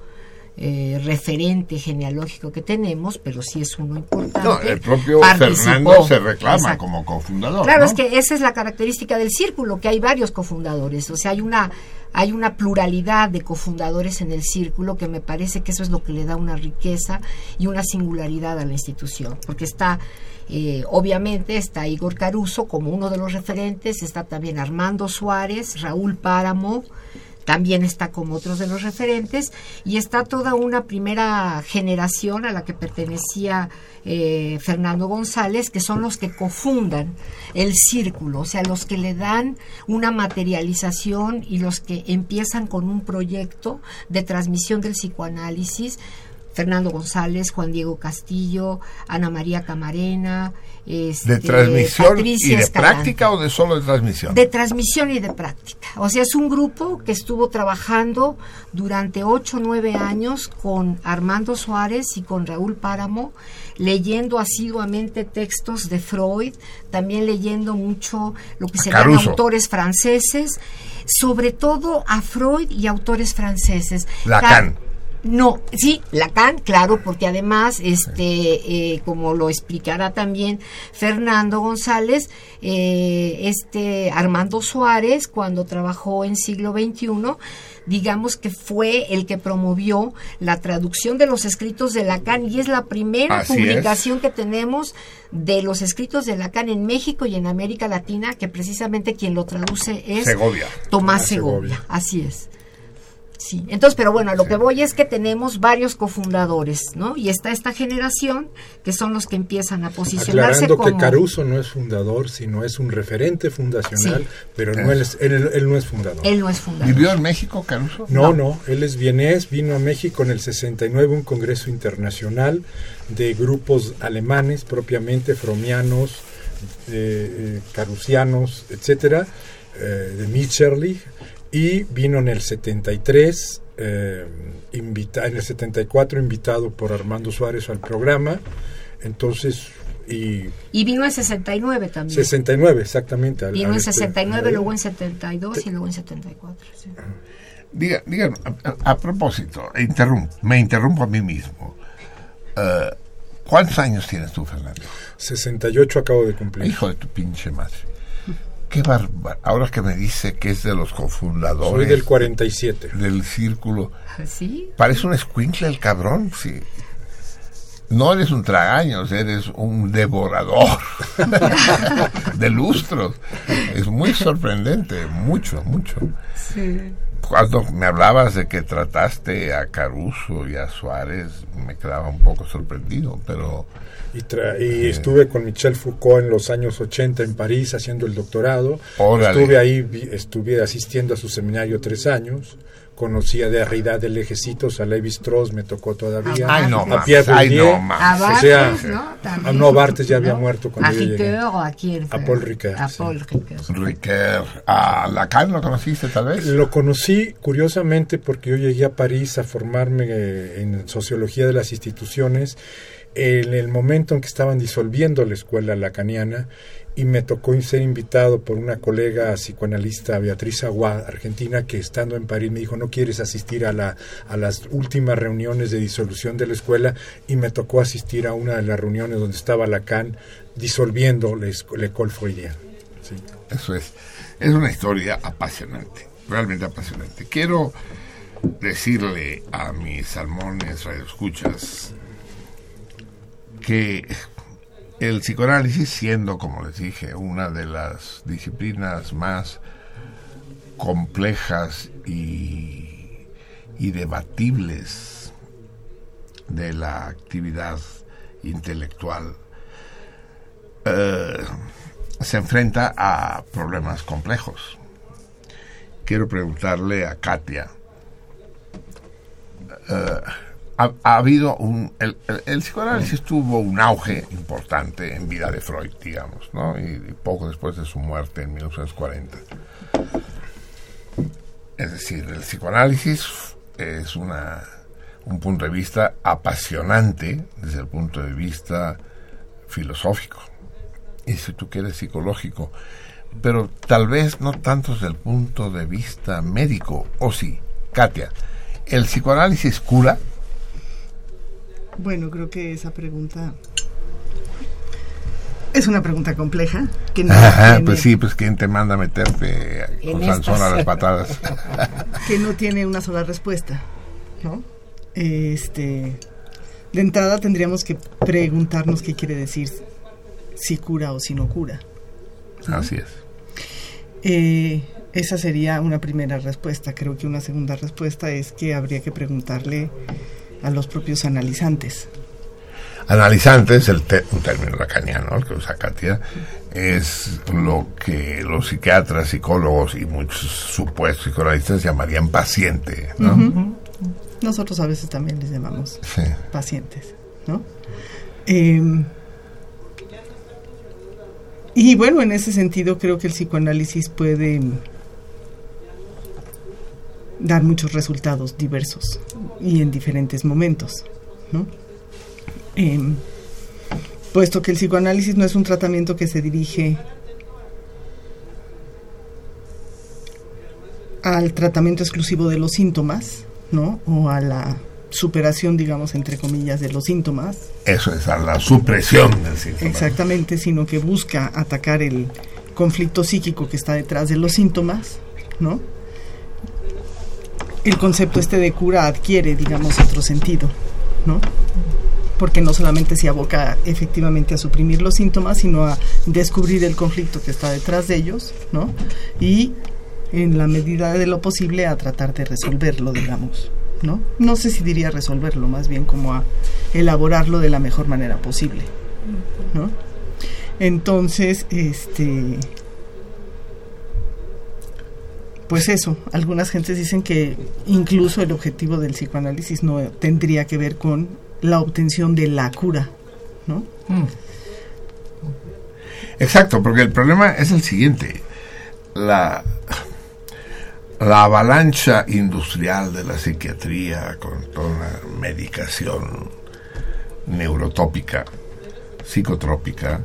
eh, 0.61 0.99
referente 1.05 1.79
genealógico 1.79 2.51
que 2.51 2.61
tenemos, 2.61 3.17
pero 3.17 3.41
sí 3.41 3.61
es 3.61 3.79
uno 3.79 3.97
importante. 3.97 4.41
No, 4.43 4.59
el 4.59 4.79
propio. 4.79 5.21
Fernando 5.21 6.05
se 6.05 6.19
reclama 6.19 6.57
Exacto. 6.57 6.83
como 6.83 7.05
cofundador. 7.05 7.63
Claro, 7.63 7.79
¿no? 7.79 7.85
es 7.85 7.93
que 7.93 8.17
esa 8.17 8.35
es 8.35 8.41
la 8.41 8.53
característica 8.53 9.17
del 9.17 9.31
círculo, 9.31 9.79
que 9.79 9.87
hay 9.87 9.99
varios 9.99 10.31
cofundadores, 10.31 11.09
o 11.11 11.17
sea, 11.17 11.31
hay 11.31 11.41
una 11.41 11.71
hay 12.13 12.31
una 12.31 12.57
pluralidad 12.57 13.29
de 13.29 13.41
cofundadores 13.41 14.21
en 14.21 14.31
el 14.31 14.43
círculo 14.43 14.97
que 14.97 15.07
me 15.07 15.21
parece 15.21 15.61
que 15.61 15.71
eso 15.71 15.83
es 15.83 15.89
lo 15.89 16.03
que 16.03 16.13
le 16.13 16.25
da 16.25 16.35
una 16.35 16.55
riqueza 16.55 17.21
y 17.57 17.67
una 17.67 17.83
singularidad 17.83 18.59
a 18.59 18.65
la 18.65 18.73
institución, 18.73 19.37
porque 19.45 19.65
está 19.65 19.99
eh, 20.51 20.83
obviamente 20.89 21.57
está 21.57 21.87
Igor 21.87 22.15
Caruso 22.15 22.67
como 22.67 22.89
uno 22.89 23.11
de 23.11 23.17
los 23.17 23.33
referentes, 23.33 24.01
está 24.01 24.23
también 24.23 24.57
Armando 24.57 25.07
Suárez, 25.07 25.79
Raúl 25.81 26.15
Páramo, 26.15 26.83
también 27.45 27.83
está 27.83 28.11
como 28.11 28.35
otros 28.35 28.57
de 28.57 28.65
los 28.65 28.81
referentes 28.81 29.51
y 29.85 29.97
está 29.97 30.23
toda 30.23 30.55
una 30.55 30.85
primera 30.85 31.61
generación 31.63 32.45
a 32.45 32.51
la 32.51 32.65
que 32.65 32.73
pertenecía 32.73 33.69
eh, 34.05 34.57
Fernando 34.61 35.07
González, 35.07 35.69
que 35.69 35.79
son 35.79 36.01
los 36.01 36.17
que 36.17 36.35
cofundan 36.35 37.13
el 37.53 37.73
círculo, 37.75 38.41
o 38.41 38.45
sea, 38.45 38.63
los 38.63 38.85
que 38.85 38.97
le 38.97 39.13
dan 39.13 39.57
una 39.87 40.11
materialización 40.11 41.45
y 41.47 41.59
los 41.59 41.79
que 41.79 42.03
empiezan 42.07 42.67
con 42.67 42.89
un 42.89 43.01
proyecto 43.01 43.81
de 44.09 44.23
transmisión 44.23 44.81
del 44.81 44.93
psicoanálisis. 44.93 45.99
Fernando 46.51 46.89
González, 46.89 47.51
Juan 47.51 47.71
Diego 47.71 47.99
Castillo, 47.99 48.79
Ana 49.07 49.29
María 49.29 49.63
Camarena, 49.63 50.53
este, 50.89 51.33
¿De 51.33 51.39
transmisión 51.39 52.15
Patricia 52.15 52.53
y 52.53 52.55
de 52.55 52.63
Escalante. 52.63 52.95
práctica 52.95 53.31
o 53.31 53.39
de 53.39 53.49
solo 53.51 53.75
de 53.75 53.81
transmisión? 53.81 54.33
De 54.33 54.47
transmisión 54.47 55.11
y 55.11 55.19
de 55.19 55.31
práctica. 55.33 55.87
O 55.97 56.09
sea, 56.09 56.23
es 56.23 56.33
un 56.33 56.49
grupo 56.49 56.97
que 56.97 57.11
estuvo 57.11 57.49
trabajando 57.49 58.37
durante 58.73 59.23
ocho 59.23 59.57
o 59.57 59.59
nueve 59.59 59.93
años 59.93 60.47
con 60.47 60.99
Armando 61.03 61.55
Suárez 61.55 62.17
y 62.17 62.23
con 62.23 62.47
Raúl 62.47 62.75
Páramo, 62.75 63.33
leyendo 63.79 64.37
asiduamente 64.37 65.23
textos 65.23 65.89
de 65.89 65.97
Freud, 65.97 66.53
también 66.91 67.25
leyendo 67.25 67.73
mucho 67.73 68.35
lo 68.59 68.67
que 68.67 68.77
serían 68.77 69.01
Caruso. 69.03 69.29
autores 69.31 69.67
franceses, 69.67 70.59
sobre 71.07 71.51
todo 71.51 72.03
a 72.07 72.21
Freud 72.21 72.69
y 72.69 72.85
autores 72.85 73.33
franceses. 73.33 74.07
Lacan. 74.25 74.73
Ca- 74.73 74.79
no, 75.21 75.59
sí, 75.73 75.99
Lacan, 76.11 76.59
claro, 76.59 77.01
porque 77.03 77.27
además, 77.27 77.81
este, 77.83 78.23
eh, 78.93 79.01
como 79.03 79.33
lo 79.33 79.49
explicará 79.49 80.13
también 80.13 80.61
Fernando 80.93 81.59
González, 81.59 82.29
eh, 82.61 83.37
este 83.43 84.11
Armando 84.11 84.61
Suárez, 84.61 85.27
cuando 85.27 85.65
trabajó 85.65 86.23
en 86.23 86.37
siglo 86.37 86.71
XXI, 86.71 87.09
digamos 87.89 88.37
que 88.37 88.49
fue 88.49 89.13
el 89.13 89.25
que 89.25 89.37
promovió 89.37 90.13
la 90.39 90.61
traducción 90.61 91.17
de 91.17 91.25
los 91.25 91.43
escritos 91.43 91.93
de 91.93 92.03
Lacan 92.03 92.47
y 92.49 92.59
es 92.59 92.67
la 92.67 92.85
primera 92.85 93.39
Así 93.39 93.53
es. 93.53 93.59
publicación 93.59 94.19
que 94.19 94.29
tenemos 94.29 94.95
de 95.31 95.61
los 95.61 95.81
escritos 95.81 96.25
de 96.25 96.37
Lacan 96.37 96.69
en 96.69 96.85
México 96.85 97.25
y 97.25 97.35
en 97.35 97.47
América 97.47 97.87
Latina, 97.87 98.35
que 98.35 98.47
precisamente 98.47 99.15
quien 99.15 99.33
lo 99.33 99.45
traduce 99.45 100.03
es 100.07 100.25
Segovia. 100.25 100.67
Tomás 100.67 100.89
Tomás 100.89 101.25
Segovia. 101.25 101.75
Segovia. 101.77 101.85
Así 101.89 102.21
es. 102.21 102.49
Sí, 103.41 103.63
entonces, 103.69 103.95
pero 103.95 104.11
bueno, 104.11 104.31
a 104.31 104.35
lo 104.35 104.43
que 104.45 104.57
voy 104.57 104.81
es 104.81 104.93
que 104.93 105.05
tenemos 105.05 105.61
varios 105.61 105.95
cofundadores, 105.95 106.81
¿no? 106.95 107.15
Y 107.15 107.29
está 107.29 107.51
esta 107.51 107.71
generación 107.71 108.49
que 108.83 108.91
son 108.91 109.13
los 109.13 109.27
que 109.27 109.37
empiezan 109.37 109.85
a 109.85 109.91
posicionarse 109.91 110.65
Aclarando 110.65 110.77
como... 110.77 110.89
que 110.97 110.97
Caruso 111.01 111.45
no 111.45 111.57
es 111.57 111.69
fundador, 111.69 112.29
sino 112.29 112.65
es 112.65 112.79
un 112.79 112.91
referente 112.91 113.49
fundacional, 113.49 114.23
Sí. 114.23 114.27
pero 114.57 114.73
no 114.73 114.91
él, 114.91 115.01
es- 115.01 115.17
él- 115.21 115.49
él 115.53 115.69
no 115.69 115.77
es 115.77 115.85
fundador. 115.85 116.19
Él 116.27 116.41
no 116.41 116.49
es 116.49 116.59
fundador. 116.59 116.93
¿Vivió 116.93 117.11
en 117.13 117.21
México, 117.21 117.63
Caruso? 117.65 118.05
No, 118.09 118.33
no, 118.33 118.59
él 118.67 118.83
es 118.83 118.97
vienés, 118.97 119.49
vino 119.49 119.73
a 119.73 119.79
México 119.79 120.21
en 120.23 120.31
el 120.31 120.41
69, 120.41 121.07
un 121.13 121.23
congreso 121.23 121.69
internacional 121.69 122.61
de 123.07 123.33
grupos 123.35 123.93
alemanes, 124.01 124.65
propiamente 124.65 125.33
fromianos, 125.35 126.11
eh, 126.89 126.91
eh, 126.91 127.61
carusianos, 127.71 128.65
etcétera, 128.69 129.27
eh, 129.79 130.13
de 130.17 130.27
Mitscherlich, 130.27 130.99
y 131.51 131.83
vino 131.83 132.19
en 132.19 132.27
el 132.27 132.41
73, 132.41 133.61
eh, 133.77 134.25
invita- 134.73 135.25
en 135.27 135.35
el 135.37 135.41
74 135.43 136.19
invitado 136.19 136.69
por 136.71 136.91
Armando 136.93 137.31
Suárez 137.31 137.69
al 137.69 137.79
programa, 137.79 138.39
entonces, 139.01 139.67
y 140.07 140.45
Y 140.71 140.83
vino 140.85 141.05
en 141.05 141.11
69 141.11 141.89
también. 141.89 142.15
69 142.15 142.81
exactamente. 142.81 143.45
al- 143.45 143.51
Vino 143.53 143.69
al 143.69 143.75
en 143.75 143.79
espe- 143.79 143.83
69, 143.93 144.51
luego 144.51 144.71
en 144.71 144.77
72 144.77 145.65
y 145.65 145.69
luego 145.69 145.87
en 145.87 145.93
74. 145.93 146.67
sí. 146.75 146.89
Diga, 147.71 148.01
dígame, 148.07 148.35
a, 148.63 148.91
a- 148.91 148.97
propósito, 148.97 149.69
interrum- 149.75 150.27
me 150.41 150.57
interrumpo 150.59 151.03
a 151.03 151.07
mí 151.07 151.21
mismo. 151.21 151.75
Eh, 152.57 152.89
¿Cuántos 153.45 153.77
años 153.79 154.07
tienes 154.07 154.31
tú, 154.31 154.43
Fernando? 154.45 154.81
68 155.17 155.99
acabo 155.99 156.25
de 156.25 156.33
cumplir. 156.33 156.65
Hijo 156.67 156.87
de 156.87 156.95
tu 156.95 157.07
pinche 157.07 157.51
madre. 157.51 157.75
Qué 158.69 158.81
bárbaro. 158.83 159.39
Ahora 159.43 159.67
que 159.69 159.81
me 159.81 159.95
dice 159.95 160.35
que 160.35 160.51
es 160.51 160.63
de 160.63 160.75
los 160.75 160.93
cofundadores 160.93 161.71
Soy 161.71 161.85
del 161.87 162.03
47. 162.03 162.89
del 162.93 163.23
círculo. 163.23 163.91
¿Sí? 164.25 164.71
Parece 164.77 165.07
un 165.07 165.13
escuincle 165.13 165.67
el 165.67 165.79
cabrón, 165.79 166.31
sí. 166.35 166.59
No 167.89 168.13
eres 168.13 168.29
un 168.29 168.43
tragaños, 168.43 169.11
eres 169.11 169.47
un 169.55 169.91
devorador 169.91 170.77
de 172.35 172.49
lustros. 172.51 173.15
Es 173.73 173.87
muy 173.87 174.13
sorprendente, 174.13 175.07
mucho, 175.07 175.63
mucho. 175.63 175.95
Cuando 177.27 177.63
me 177.71 177.85
hablabas 177.85 178.33
de 178.35 178.47
que 178.47 178.61
trataste 178.61 179.53
a 179.53 179.67
Caruso 179.67 180.47
y 180.47 180.55
a 180.55 180.67
Suárez, 180.69 181.27
me 181.65 181.75
quedaba 181.77 182.09
un 182.09 182.19
poco 182.19 182.45
sorprendido, 182.45 183.19
pero 183.27 183.65
Y, 184.13 184.19
tra- 184.21 184.59
y 184.59 184.87
estuve 184.87 185.27
con 185.27 185.45
Michel 185.45 185.75
Foucault 185.75 186.23
en 186.23 186.29
los 186.31 186.49
años 186.49 186.81
80 186.81 187.21
en 187.23 187.35
París 187.35 187.73
haciendo 187.75 188.07
el 188.07 188.15
doctorado. 188.15 188.79
Órale. 188.97 189.39
Estuve 189.39 189.57
ahí, 189.57 190.09
estuve 190.11 190.61
asistiendo 190.61 191.13
a 191.13 191.17
su 191.17 191.29
seminario 191.29 191.79
tres 191.79 192.07
años. 192.07 192.57
Conocí 192.99 193.41
a 193.41 193.47
Derrida 193.49 193.97
de 193.97 194.09
Lejecitos, 194.09 194.81
a 194.81 194.85
Levi 194.85 195.07
Strauss, 195.07 195.53
me 195.53 195.63
tocó 195.63 195.95
todavía. 195.95 196.45
Ay, 196.49 196.69
no 196.69 196.79
a 196.81 197.05
Pierre 197.05 197.31
ay, 197.31 197.47
Bourdieu. 197.47 197.81
no. 197.81 197.93
A 197.93 198.33
O 198.35 198.41
sea, 198.41 198.75
¿no? 199.41 199.53
no, 199.53 199.71
Barthes 199.71 200.05
ya 200.05 200.17
había 200.17 200.35
muerto 200.35 200.69
cuando 200.69 200.89
¿A 200.89 200.91
yo 200.91 200.99
llegué. 200.99 201.13
Ricoeur 201.31 201.43
o 201.45 201.59
a 201.61 201.71
quién? 201.71 202.07
A 202.11 202.19
Paul 202.25 202.41
Ricoeur, 202.41 202.75
A 202.77 202.89
sí. 202.89 202.95
Paul 202.97 203.21
Ricoeur. 203.21 203.61
Riquet, 203.69 204.43
a 204.65 205.07
Lacan 205.07 205.49
lo 205.53 205.61
conociste 205.61 206.09
tal 206.09 206.25
vez. 206.25 206.45
Lo 206.45 206.69
conocí 206.69 207.33
curiosamente 207.39 208.17
porque 208.17 208.49
yo 208.49 208.57
llegué 208.57 208.83
a 208.83 208.89
París 208.89 209.37
a 209.37 209.45
formarme 209.45 210.03
eh, 210.09 210.61
en 210.61 210.85
sociología 210.89 211.47
de 211.47 211.53
las 211.53 211.71
instituciones 211.71 212.57
en 213.15 213.53
el 213.53 213.69
momento 213.69 214.13
en 214.13 214.19
que 214.19 214.27
estaban 214.27 214.59
disolviendo 214.59 215.23
la 215.23 215.35
escuela 215.35 215.77
lacaniana 215.77 216.49
y 216.99 217.05
me 217.05 217.21
tocó 217.21 217.59
ser 217.61 217.81
invitado 217.81 218.41
por 218.41 218.57
una 218.57 218.79
colega 218.81 219.33
psicoanalista 219.35 220.19
Beatriz 220.19 220.65
Aguad, 220.65 221.05
argentina, 221.05 221.65
que 221.65 221.77
estando 221.77 222.17
en 222.17 222.27
París 222.27 222.51
me 222.51 222.59
dijo 222.59 222.75
no 222.75 222.89
quieres 222.89 223.21
asistir 223.21 223.65
a, 223.65 223.71
la, 223.71 223.95
a 224.27 224.35
las 224.35 224.63
últimas 224.69 225.17
reuniones 225.17 225.71
de 225.71 225.79
disolución 225.79 226.35
de 226.35 226.47
la 226.47 226.53
escuela 226.53 226.95
y 227.25 227.37
me 227.37 227.51
tocó 227.51 227.79
asistir 227.79 228.27
a 228.27 228.33
una 228.33 228.57
de 228.57 228.63
las 228.63 228.77
reuniones 228.77 229.17
donde 229.17 229.37
estaba 229.37 229.65
Lacan 229.65 230.17
disolviendo 230.55 231.37
la 231.37 232.09
Freudienne. 232.09 232.55
Sí. 233.01 233.15
Eso 233.49 233.75
es. 233.75 233.93
Es 234.37 234.49
una 234.49 234.69
historia 234.69 235.19
apasionante, 235.23 236.05
realmente 236.27 236.65
apasionante. 236.65 237.27
Quiero 237.29 237.71
decirle 238.59 239.43
a 239.53 239.71
mis 239.71 240.05
salmones 240.05 240.83
radioescuchas 240.83 241.93
que 243.61 244.05
el 244.99 245.21
psicoanálisis, 245.21 245.89
siendo, 245.89 246.37
como 246.37 246.65
les 246.65 246.77
dije, 246.77 247.15
una 247.15 247.49
de 247.49 247.65
las 247.65 248.21
disciplinas 248.25 249.13
más 249.13 249.61
complejas 250.77 251.89
y, 252.05 253.27
debatibles 253.77 255.31
de 256.49 256.73
la 256.73 257.07
actividad 257.07 257.79
intelectual, 258.43 259.35
eh, 260.85 261.45
se 262.19 262.37
enfrenta 262.37 262.93
a 262.97 263.43
problemas 263.53 264.03
complejos. 264.03 264.77
Quiero 266.03 266.27
preguntarle 266.27 267.07
a 267.07 267.15
Katia. 267.15 267.69
eh, 269.89 270.21
ha, 270.79 270.91
ha 271.03 271.17
habido 271.17 271.55
un. 271.57 271.93
El, 271.99 272.17
el- 272.27 272.41
el 272.45 272.59
psicoanálisis 272.59 273.21
tuvo 273.21 273.59
un 273.59 273.79
auge 273.79 274.25
importante 274.31 275.13
en 275.15 275.27
vida 275.27 275.51
de 275.51 275.59
Freud, 275.61 275.91
digamos, 276.01 276.49
¿no? 276.53 276.79
Y, 276.79 276.83
y 277.09 277.15
poco 277.21 277.47
después 277.49 277.75
de 277.75 277.83
su 277.85 277.99
muerte 277.99 278.43
en 278.43 278.53
1940. 278.53 279.37
Es 281.77 281.91
decir, 281.91 282.25
el 282.29 282.39
psicoanálisis 282.41 283.55
es 283.77 284.15
una, 284.15 284.63
un 285.25 285.39
punto 285.39 285.65
de 285.65 285.71
vista 285.71 286.15
apasionante 286.23 287.43
desde 287.57 287.79
el 287.79 287.87
punto 287.87 288.21
de 288.21 288.33
vista 288.33 288.97
filosófico 289.67 290.39
y 291.25 291.33
si 291.35 291.53
tú 291.53 291.69
quieres 291.69 291.95
psicológico, 291.95 292.71
pero 293.41 293.69
tal 293.87 294.07
vez 294.07 294.41
no 294.41 294.51
tanto 294.53 294.93
desde 294.93 295.07
el 295.07 295.15
punto 295.15 295.69
de 295.69 295.85
vista 295.85 296.41
médico, 296.41 297.05
o 297.19 297.31
sí, 297.31 297.59
Katia, 297.93 298.29
¿el 298.87 299.03
psicoanálisis 299.05 299.79
cura? 299.79 300.17
Bueno, 302.01 302.29
creo 302.29 302.49
que 302.49 302.71
esa 302.71 302.91
pregunta 302.91 303.53
es 305.73 305.87
una 305.87 306.01
pregunta 306.01 306.35
compleja. 306.35 306.87
Que 307.13 307.23
no, 307.23 307.33
Ajá, 307.33 307.75
tiene, 307.75 307.85
pues 307.85 307.99
sí, 307.99 308.15
pues 308.15 308.35
¿quién 308.35 308.55
te 308.55 308.67
manda 308.67 308.95
a 308.95 308.97
meterte 308.97 309.85
con 310.09 310.23
Sansón 310.23 310.61
a 310.61 310.69
las 310.69 310.85
patadas? 310.85 311.39
que 312.27 312.39
no 312.39 312.53
tiene 312.53 312.85
una 312.85 313.01
sola 313.01 313.23
respuesta. 313.23 313.81
¿no? 314.43 314.63
Este, 315.13 316.15
de 316.93 317.01
entrada 317.01 317.37
tendríamos 317.39 317.83
que 317.83 317.97
preguntarnos 318.25 319.01
qué 319.01 319.13
quiere 319.13 319.35
decir 319.35 319.69
si 320.55 320.77
cura 320.77 321.11
o 321.11 321.19
si 321.19 321.33
no 321.33 321.49
cura. 321.49 321.79
Así 322.67 322.95
es. 322.95 323.07
Eh, 324.23 324.83
esa 325.11 325.37
sería 325.37 325.81
una 325.81 325.99
primera 325.99 326.39
respuesta. 326.39 326.95
Creo 326.95 327.17
que 327.17 327.27
una 327.27 327.41
segunda 327.41 327.75
respuesta 327.75 328.31
es 328.31 328.53
que 328.53 328.73
habría 328.73 329.01
que 329.01 329.11
preguntarle 329.11 329.89
a 330.63 330.69
los 330.69 330.87
propios 330.87 331.25
analizantes. 331.25 332.07
Analizante 333.07 333.75
es 333.77 333.89
el 333.89 334.03
te- 334.03 334.23
un 334.31 334.41
término 334.41 334.75
lacaniano 334.77 335.35
el 335.35 335.43
que 335.45 335.53
usa 335.55 335.75
Katia, 335.75 336.19
es 336.71 337.39
lo 337.51 337.87
que 338.03 338.41
los 338.43 338.67
psiquiatras, 338.67 339.29
psicólogos 339.29 339.95
y 339.95 340.05
muchos 340.05 340.41
supuestos 340.41 341.25
psicoanalistas 341.27 341.81
llamarían 341.81 342.29
paciente, 342.29 343.09
¿no? 343.17 343.75
Nosotros 344.41 344.79
a 344.79 344.85
veces 344.87 345.09
también 345.09 345.39
les 345.39 345.49
llamamos 345.49 345.99
Sí. 346.03 346.21
pacientes, 346.51 347.15
¿no? 347.47 347.63
Eh, 348.45 348.81
y 351.73 351.95
bueno, 351.95 352.21
en 352.21 352.31
ese 352.31 352.51
sentido 352.51 352.97
creo 352.99 353.17
que 353.17 353.27
el 353.27 353.33
psicoanálisis 353.33 354.09
puede 354.09 354.61
dar 357.39 357.63
muchos 357.63 357.93
resultados 357.93 358.57
diversos 358.57 359.19
y 359.61 359.81
en 359.81 359.91
diferentes 359.91 360.45
momentos, 360.45 361.05
¿no? 361.51 361.65
Em, 362.75 363.15
puesto 364.33 364.61
que 364.61 364.71
el 364.71 364.77
psicoanálisis 364.77 365.35
no 365.35 365.45
es 365.45 365.55
un 365.55 365.63
tratamiento 365.63 366.15
que 366.15 366.27
se 366.27 366.41
dirige 366.41 366.97
al 371.23 371.53
tratamiento 371.53 372.03
exclusivo 372.03 372.47
de 372.47 372.57
los 372.57 372.71
síntomas, 372.71 373.43
¿no? 373.71 373.99
O 374.05 374.29
a 374.29 374.39
la 374.41 374.77
superación, 375.09 375.75
digamos, 375.75 376.15
entre 376.15 376.37
comillas, 376.37 376.79
de 376.79 376.89
los 376.91 377.05
síntomas, 377.05 377.57
Eso 377.85 378.13
es 378.13 378.27
a 378.27 378.37
la 378.37 378.59
supresión 378.59 379.31
del 379.43 379.57
síntoma. 379.57 379.89
exactamente, 379.89 380.57
sino 380.57 380.85
que 380.85 380.99
busca 380.99 381.51
atacar 381.53 382.01
el 382.01 382.27
conflicto 382.75 383.23
psíquico 383.23 383.67
que 383.67 383.75
está 383.75 383.93
detrás 383.93 384.29
de 384.29 384.37
los 384.37 384.53
síntomas, 384.53 385.17
¿no? 385.59 385.79
El 387.83 387.97
concepto 387.97 388.39
este 388.39 388.57
de 388.57 388.71
cura 388.71 389.07
adquiere, 389.07 389.55
digamos, 389.55 389.99
otro 389.99 390.21
sentido, 390.21 390.69
¿no? 391.25 391.39
Porque 392.37 392.61
no 392.61 392.73
solamente 392.73 393.15
se 393.15 393.29
aboca 393.29 393.77
efectivamente 393.85 394.53
a 394.53 394.57
suprimir 394.57 395.01
los 395.01 395.15
síntomas, 395.15 395.59
sino 395.59 395.85
a 395.85 395.97
descubrir 396.25 396.83
el 396.83 396.95
conflicto 396.95 397.41
que 397.41 397.51
está 397.51 397.71
detrás 397.71 398.07
de 398.07 398.15
ellos, 398.15 398.53
¿no? 398.71 398.89
Y 399.39 399.73
en 400.31 400.57
la 400.57 400.67
medida 400.67 401.13
de 401.13 401.25
lo 401.25 401.41
posible 401.41 401.87
a 401.87 401.97
tratar 401.97 402.33
de 402.33 402.45
resolverlo, 402.45 403.11
digamos, 403.11 403.71
¿no? 404.01 404.19
No 404.37 404.55
sé 404.55 404.69
si 404.69 404.83
diría 404.83 405.09
resolverlo, 405.11 405.67
más 405.67 405.87
bien 405.87 406.05
como 406.05 406.33
a 406.33 406.43
elaborarlo 406.93 407.59
de 407.59 407.69
la 407.69 407.79
mejor 407.79 408.07
manera 408.07 408.37
posible, 408.37 408.83
¿no? 409.73 409.89
Entonces, 410.79 411.65
este 411.69 412.57
pues 415.69 415.87
eso, 415.87 416.17
algunas 416.33 416.71
gentes 416.71 416.97
dicen 416.97 417.21
que 417.21 417.55
incluso 417.85 418.41
el 418.41 418.51
objetivo 418.51 418.97
del 418.97 419.11
psicoanálisis 419.11 419.83
no 419.83 420.01
tendría 420.01 420.65
que 420.65 420.79
ver 420.79 420.95
con 420.95 421.29
la 421.61 421.79
obtención 421.79 422.33
de 422.33 422.47
la 422.47 422.71
cura, 422.71 423.11
¿no? 423.67 423.83
Exacto, 426.39 426.81
porque 426.81 427.03
el 427.03 427.11
problema 427.11 427.51
es 427.51 427.71
el 427.71 427.83
siguiente. 427.83 428.41
La, 429.13 429.63
la 431.19 431.43
avalancha 431.43 432.25
industrial 432.27 433.13
de 433.13 433.23
la 433.25 433.37
psiquiatría 433.37 434.37
con 434.39 434.71
toda 434.71 434.87
una 434.87 435.39
medicación 435.39 436.49
neurotópica, 437.45 438.43
psicotrópica, 439.23 440.21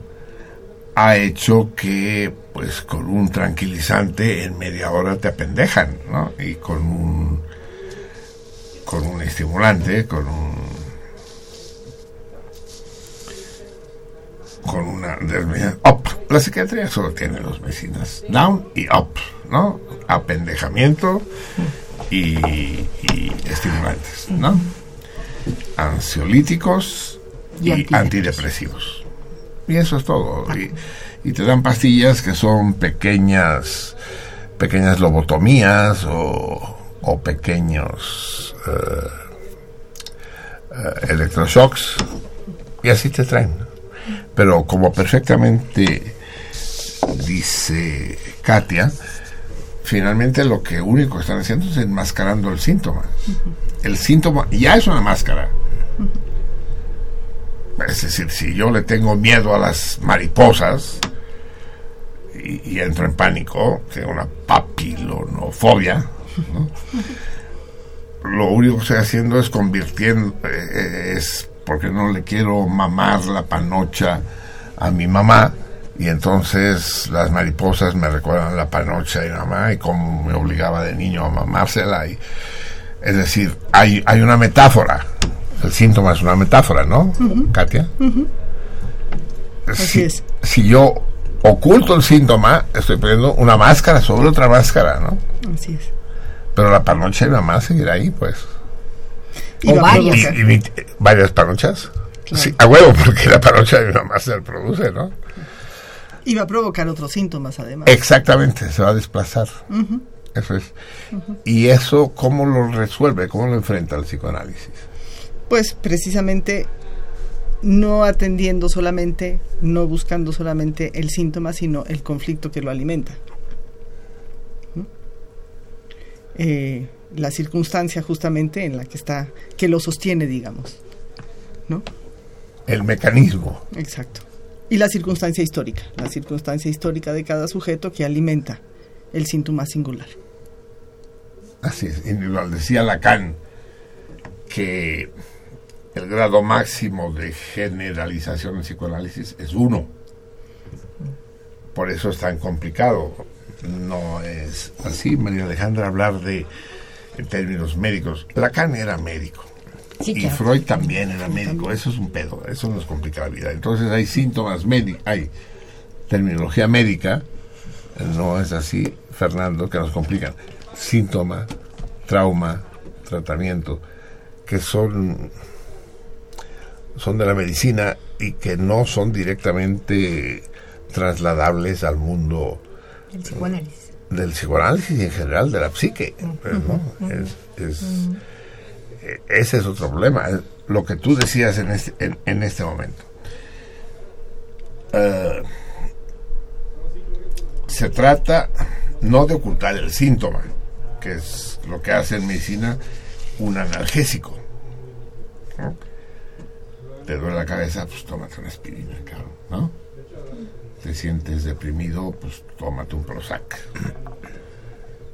ha 0.95 1.17
hecho 1.17 1.71
que 1.75 2.33
pues 2.53 2.83
con 2.83 3.07
un 3.07 3.29
tranquilizante 3.31 4.45
en 4.45 4.59
media 4.59 4.91
hora 4.91 5.17
te 5.17 5.29
apendejan, 5.29 5.99
¿no? 6.11 6.33
Y 6.39 6.55
con 6.55 6.79
un 6.79 7.43
con 8.85 9.05
un 9.07 9.23
estimulante, 9.23 10.07
con 10.07 10.27
un 10.29 10.55
con 14.63 14.87
una 14.87 15.19
up. 15.83 16.09
La 16.29 16.41
psiquiatría 16.41 16.89
solo 16.89 17.13
tiene 17.13 17.41
dos 17.41 17.61
medicinas, 17.61 18.25
down 18.29 18.69
y 18.75 18.87
up, 18.89 19.09
¿no? 19.51 19.81
Apendejamiento 20.09 21.23
y, 22.11 22.39
y 23.03 23.33
estimulantes, 23.49 24.31
¿no? 24.31 24.59
Ansiolíticos 25.77 27.21
y, 27.61 27.95
antidepresivos. 27.95 29.04
Y 29.67 29.77
eso 29.77 29.97
es 29.97 30.05
todo. 30.05 30.47
Y, 30.55 30.71
y, 31.29 31.33
te 31.33 31.45
dan 31.45 31.63
pastillas 31.63 32.21
que 32.23 32.35
son 32.35 32.75
pequeñas, 32.75 33.97
pequeñas 34.59 35.01
lobotomías 35.01 36.05
o, 36.05 36.79
o 37.01 37.21
pequeños 37.21 38.55
uh, 38.67 39.07
uh, 40.75 41.11
electroshocks 41.11 41.97
y 42.83 42.91
así 42.91 43.11
te 43.11 43.25
traen. 43.25 43.55
Pero 44.35 44.65
como 44.65 44.93
perfectamente 44.93 46.15
dice 47.27 48.19
Katia, 48.43 48.91
finalmente 49.83 50.45
lo 50.45 50.63
que 50.63 50.81
único 50.81 51.17
que 51.17 51.23
están 51.23 51.39
haciendo 51.39 51.67
es 51.67 51.77
enmascarando 51.77 52.51
el 52.51 52.59
síntoma. 52.59 53.03
El 53.83 53.97
síntoma 53.97 54.47
ya 54.51 54.77
es 54.77 54.87
una 54.87 55.01
máscara. 55.01 55.49
Es 57.89 58.03
decir, 58.03 58.31
si 58.31 58.55
yo 58.55 58.71
le 58.71 58.83
tengo 58.83 59.17
miedo 59.17 59.55
a 59.55 59.59
las 59.59 59.99
mariposas 60.01 60.99
y, 62.35 62.79
entro 62.79 63.07
en 63.07 63.15
pánico, 63.15 63.83
que 63.93 64.05
una 64.05 64.27
papilonofobia, 64.47 66.05
lo 68.25 68.47
único 68.49 68.77
que 68.77 68.83
estoy 68.83 68.97
haciendo 68.99 69.39
es 69.39 69.51
convirtiendo, 69.51 70.35
eh, 70.45 71.15
es 71.17 71.49
porque 71.65 71.89
no 71.89 72.13
le 72.13 72.23
quiero 72.23 72.67
mamar 72.67 73.25
la 73.25 73.43
panocha 73.43 74.21
a 74.77 74.91
mi 74.91 75.07
mamá 75.07 75.53
y 75.99 76.09
entonces 76.09 77.09
las 77.09 77.31
mariposas 77.31 77.95
me 77.95 78.09
recuerdan 78.09 78.57
la 78.57 78.69
panocha 78.69 79.21
de 79.21 79.31
mi 79.31 79.37
mamá 79.37 79.73
y 79.73 79.79
cómo 79.79 80.25
me 80.25 80.35
obligaba 80.35 80.83
de 80.83 80.95
niño 80.95 81.25
a 81.25 81.31
mamársela 81.31 82.05
es 82.07 83.17
decir 83.17 83.57
hay, 83.71 84.03
hay 84.05 84.21
una 84.21 84.37
metáfora 84.37 85.07
el 85.65 85.73
síntoma 85.73 86.13
es 86.13 86.23
una 86.23 86.37
metáfora 86.37 86.85
¿no? 86.85 87.13
Katia 87.53 87.89
Así 89.67 90.03
es. 90.03 90.23
si 90.43 90.67
yo 90.67 90.95
oculto 91.43 91.95
el 91.95 92.03
síntoma 92.03 92.67
estoy 92.75 92.97
poniendo 92.99 93.35
una 93.35 93.57
máscara 93.57 94.01
sobre 94.01 94.29
otra 94.29 94.49
máscara 94.49 95.01
¿no? 95.01 95.19
Así 95.53 95.75
es 95.75 95.91
pero 96.55 96.71
la 96.71 96.85
panocha 96.85 97.25
de 97.25 97.33
mi 97.33 97.37
mamá 97.37 97.61
seguirá 97.61 97.95
ahí 97.95 98.11
pues 98.11 98.47
o 99.67 99.81
varias. 99.81 100.17
Y, 100.17 100.63
varias 100.99 101.33
panochas. 101.33 101.91
Sí, 102.33 102.55
a 102.59 102.67
huevo, 102.67 102.93
porque 103.05 103.29
la 103.29 103.41
panocha 103.41 103.81
de 103.81 103.89
mi 103.89 103.93
mamá 103.93 104.19
se 104.19 104.41
produce, 104.41 104.91
¿no? 104.93 105.11
Y 106.25 106.35
va 106.35 106.43
a 106.43 106.47
provocar 106.47 106.89
otros 106.89 107.13
síntomas, 107.13 107.59
además. 107.61 107.89
Exactamente, 107.89 108.71
se 108.71 108.83
va 108.83 108.91
a 108.91 108.95
desplazar. 108.95 109.49
Eso 110.35 110.57
es. 110.57 110.73
¿Y 111.45 111.69
eso 111.69 112.13
cómo 112.15 112.47
lo 112.47 112.73
resuelve? 112.73 113.29
¿Cómo 113.29 113.47
lo 113.47 113.55
enfrenta 113.55 113.97
el 113.97 114.05
psicoanálisis? 114.05 114.71
Pues 115.49 115.75
precisamente 115.75 116.67
no 117.63 118.05
atendiendo 118.05 118.69
solamente, 118.69 119.41
no 119.61 119.87
buscando 119.87 120.33
solamente 120.33 120.93
el 120.95 121.11
síntoma, 121.11 121.53
sino 121.53 121.85
el 121.87 122.03
conflicto 122.03 122.51
que 122.51 122.61
lo 122.61 122.71
alimenta. 122.71 123.17
Eh, 126.37 126.89
la 127.15 127.31
circunstancia 127.31 128.03
justamente 128.03 128.65
en 128.65 128.77
la 128.77 128.85
que 128.85 128.97
está, 128.97 129.31
que 129.57 129.69
lo 129.69 129.79
sostiene, 129.81 130.27
digamos. 130.27 130.79
¿No? 131.69 131.83
El 132.67 132.83
mecanismo. 132.83 133.63
Exacto. 133.77 134.21
Y 134.69 134.79
la 134.79 134.89
circunstancia 134.89 135.45
histórica, 135.45 135.83
la 135.97 136.09
circunstancia 136.09 136.71
histórica 136.71 137.13
de 137.13 137.23
cada 137.25 137.47
sujeto 137.47 137.93
que 137.93 138.05
alimenta 138.05 138.61
el 139.13 139.27
síntoma 139.27 139.65
singular. 139.67 140.09
Así 141.63 141.87
es, 141.87 142.05
individual. 142.07 142.51
Decía 142.51 142.83
Lacan 142.83 143.37
que 144.49 145.11
el 145.95 146.09
grado 146.09 146.43
máximo 146.43 147.13
de 147.13 147.33
generalización 147.33 148.57
en 148.57 148.63
psicoanálisis 148.63 149.37
es 149.39 149.55
uno. 149.55 149.87
Por 151.75 151.91
eso 151.91 152.11
es 152.11 152.19
tan 152.19 152.39
complicado. 152.39 153.15
No 153.69 154.21
es 154.21 154.73
así, 154.85 155.17
María 155.17 155.45
Alejandra, 155.45 155.87
hablar 155.87 156.21
de 156.21 156.47
en 157.17 157.27
términos 157.27 157.77
médicos. 157.77 158.27
Lacan 158.35 158.75
era 158.75 158.99
médico. 158.99 159.45
y 160.05 160.29
Freud 160.29 160.63
también 160.63 161.11
era 161.11 161.29
médico. 161.29 161.71
Eso 161.71 161.91
es 161.91 161.99
un 161.99 162.11
pedo. 162.11 162.43
Eso 162.47 162.69
nos 162.69 162.85
complica 162.85 163.23
la 163.23 163.29
vida. 163.29 163.53
Entonces 163.53 163.91
hay 163.91 164.07
síntomas 164.07 164.67
médicos, 164.67 165.03
hay 165.05 165.31
terminología 166.09 166.69
médica, 166.69 167.23
no 168.17 168.41
es 168.41 168.53
así, 168.53 168.95
Fernando, 169.13 169.71
que 169.71 169.79
nos 169.79 169.91
complican. 169.91 170.35
Síntoma, 170.75 171.47
trauma, 172.07 172.63
tratamiento, 173.09 173.81
que 174.45 174.59
son, 174.59 175.31
son 176.97 177.19
de 177.19 177.27
la 177.27 177.35
medicina 177.35 177.97
y 178.19 178.33
que 178.33 178.57
no 178.57 178.87
son 178.87 179.13
directamente 179.13 180.45
trasladables 180.93 181.85
al 181.85 181.97
mundo 181.97 182.61
psicoanálisis 183.11 183.85
del 184.11 184.31
psicoanálisis 184.31 184.99
y 184.99 185.05
en 185.05 185.11
general 185.11 185.51
de 185.51 185.61
la 185.61 185.71
psique. 185.71 186.15
es, 187.59 187.83
e, 189.03 189.21
ese 189.29 189.59
es 189.59 189.67
otro 189.67 189.91
problema, 189.91 190.29
lo 190.69 190.85
que 190.85 190.97
tú 190.97 191.15
decías 191.15 191.59
en 191.59 191.71
este, 191.71 191.95
en, 192.25 192.43
este 192.43 192.65
momento. 192.65 193.03
Eh, 194.93 195.43
se 197.67 197.91
trata 197.91 198.49
no 199.01 199.27
de 199.27 199.35
ocultar 199.35 199.77
el 199.77 199.91
síntoma, 199.91 200.43
que 201.01 201.15
es 201.15 201.61
lo 201.69 201.83
que 201.83 201.93
hace 201.93 202.17
en 202.17 202.27
medicina 202.27 202.79
un 203.39 203.59
analgésico. 203.59 204.39
Te 207.07 207.17
duele 207.17 207.37
la 207.37 207.45
cabeza, 207.45 207.87
pues 207.87 208.05
tómate 208.05 208.41
una 208.41 208.49
aspirina, 208.49 208.97
claro, 209.05 209.29
¿no? 209.51 209.71
te 210.85 210.95
sientes 210.95 211.45
deprimido, 211.45 212.13
pues 212.13 212.45
tómate 212.59 212.95
un 212.95 213.05
Prozac. 213.05 213.59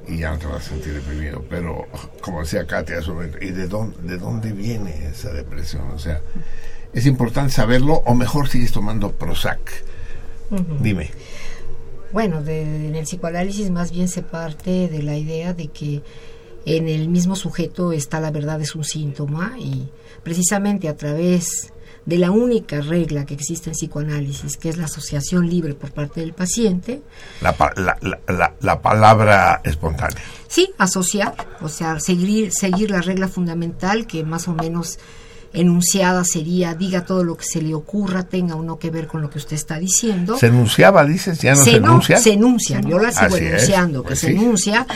Y 0.05 0.17
ya 0.17 0.31
no 0.31 0.37
te 0.37 0.47
vas 0.47 0.65
a 0.65 0.69
sentir 0.69 0.95
deprimido. 0.95 1.45
Pero, 1.49 1.87
como 2.19 2.41
decía 2.41 2.67
Katia, 2.67 2.97
¿y 3.39 3.51
de 3.51 3.67
dónde, 3.67 4.01
de 4.01 4.17
dónde 4.17 4.51
viene 4.51 5.07
esa 5.07 5.31
depresión? 5.31 5.89
O 5.91 5.99
sea, 5.99 6.19
es 6.91 7.05
importante 7.05 7.53
saberlo, 7.53 8.01
o 8.05 8.13
mejor 8.13 8.49
sigues 8.49 8.73
tomando 8.73 9.13
Prozac. 9.13 9.85
Dime. 10.81 11.09
Bueno, 12.11 12.39
en 12.45 12.93
el 12.93 13.05
psicoanálisis 13.05 13.69
más 13.69 13.91
bien 13.91 14.09
se 14.09 14.23
parte 14.23 14.89
de 14.89 15.01
la 15.01 15.15
idea 15.15 15.53
de 15.53 15.69
que 15.69 16.01
en 16.65 16.89
el 16.89 17.07
mismo 17.07 17.37
sujeto 17.37 17.93
está 17.93 18.19
la 18.19 18.31
verdad 18.31 18.59
es 18.59 18.75
un 18.75 18.83
síntoma 18.83 19.55
y 19.57 19.89
precisamente 20.21 20.89
a 20.89 20.97
través 20.97 21.71
de 22.05 22.17
la 22.17 22.31
única 22.31 22.81
regla 22.81 23.25
que 23.25 23.33
existe 23.33 23.69
en 23.69 23.75
psicoanálisis, 23.75 24.57
que 24.57 24.69
es 24.69 24.77
la 24.77 24.85
asociación 24.85 25.49
libre 25.49 25.75
por 25.75 25.91
parte 25.91 26.21
del 26.21 26.33
paciente. 26.33 27.01
La, 27.41 27.55
la, 27.75 28.53
la, 28.59 28.81
palabra 28.81 29.61
espontánea. 29.63 30.17
Sí, 30.47 30.73
asociar, 30.77 31.35
o 31.61 31.69
sea, 31.69 31.99
seguir, 31.99 32.51
seguir 32.51 32.89
la 32.89 33.01
regla 33.01 33.27
fundamental 33.27 34.07
que 34.07 34.23
más 34.23 34.47
o 34.47 34.53
menos 34.53 34.97
enunciada 35.53 36.23
sería 36.23 36.73
diga 36.73 37.05
todo 37.05 37.23
lo 37.23 37.35
que 37.35 37.45
se 37.45 37.61
le 37.61 37.73
ocurra, 37.73 38.23
tenga 38.23 38.55
o 38.55 38.63
no 38.63 38.79
que 38.79 38.89
ver 38.89 39.07
con 39.07 39.21
lo 39.21 39.29
que 39.29 39.37
usted 39.37 39.55
está 39.55 39.77
diciendo. 39.77 40.37
Se 40.37 40.47
enunciaba, 40.47 41.05
dices, 41.05 41.39
ya 41.39 41.51
no 41.51 41.63
se, 41.63 41.71
se, 41.71 41.79
no, 41.79 41.87
enuncia. 41.87 42.17
se 42.17 42.33
enuncia, 42.33 42.81
yo 42.81 42.99
la 42.99 43.11
sigo 43.11 43.35
Así 43.35 43.45
es, 43.45 43.51
enunciando, 43.51 44.01
que 44.01 44.07
pues 44.07 44.19
se 44.19 44.31
enuncia. 44.31 44.87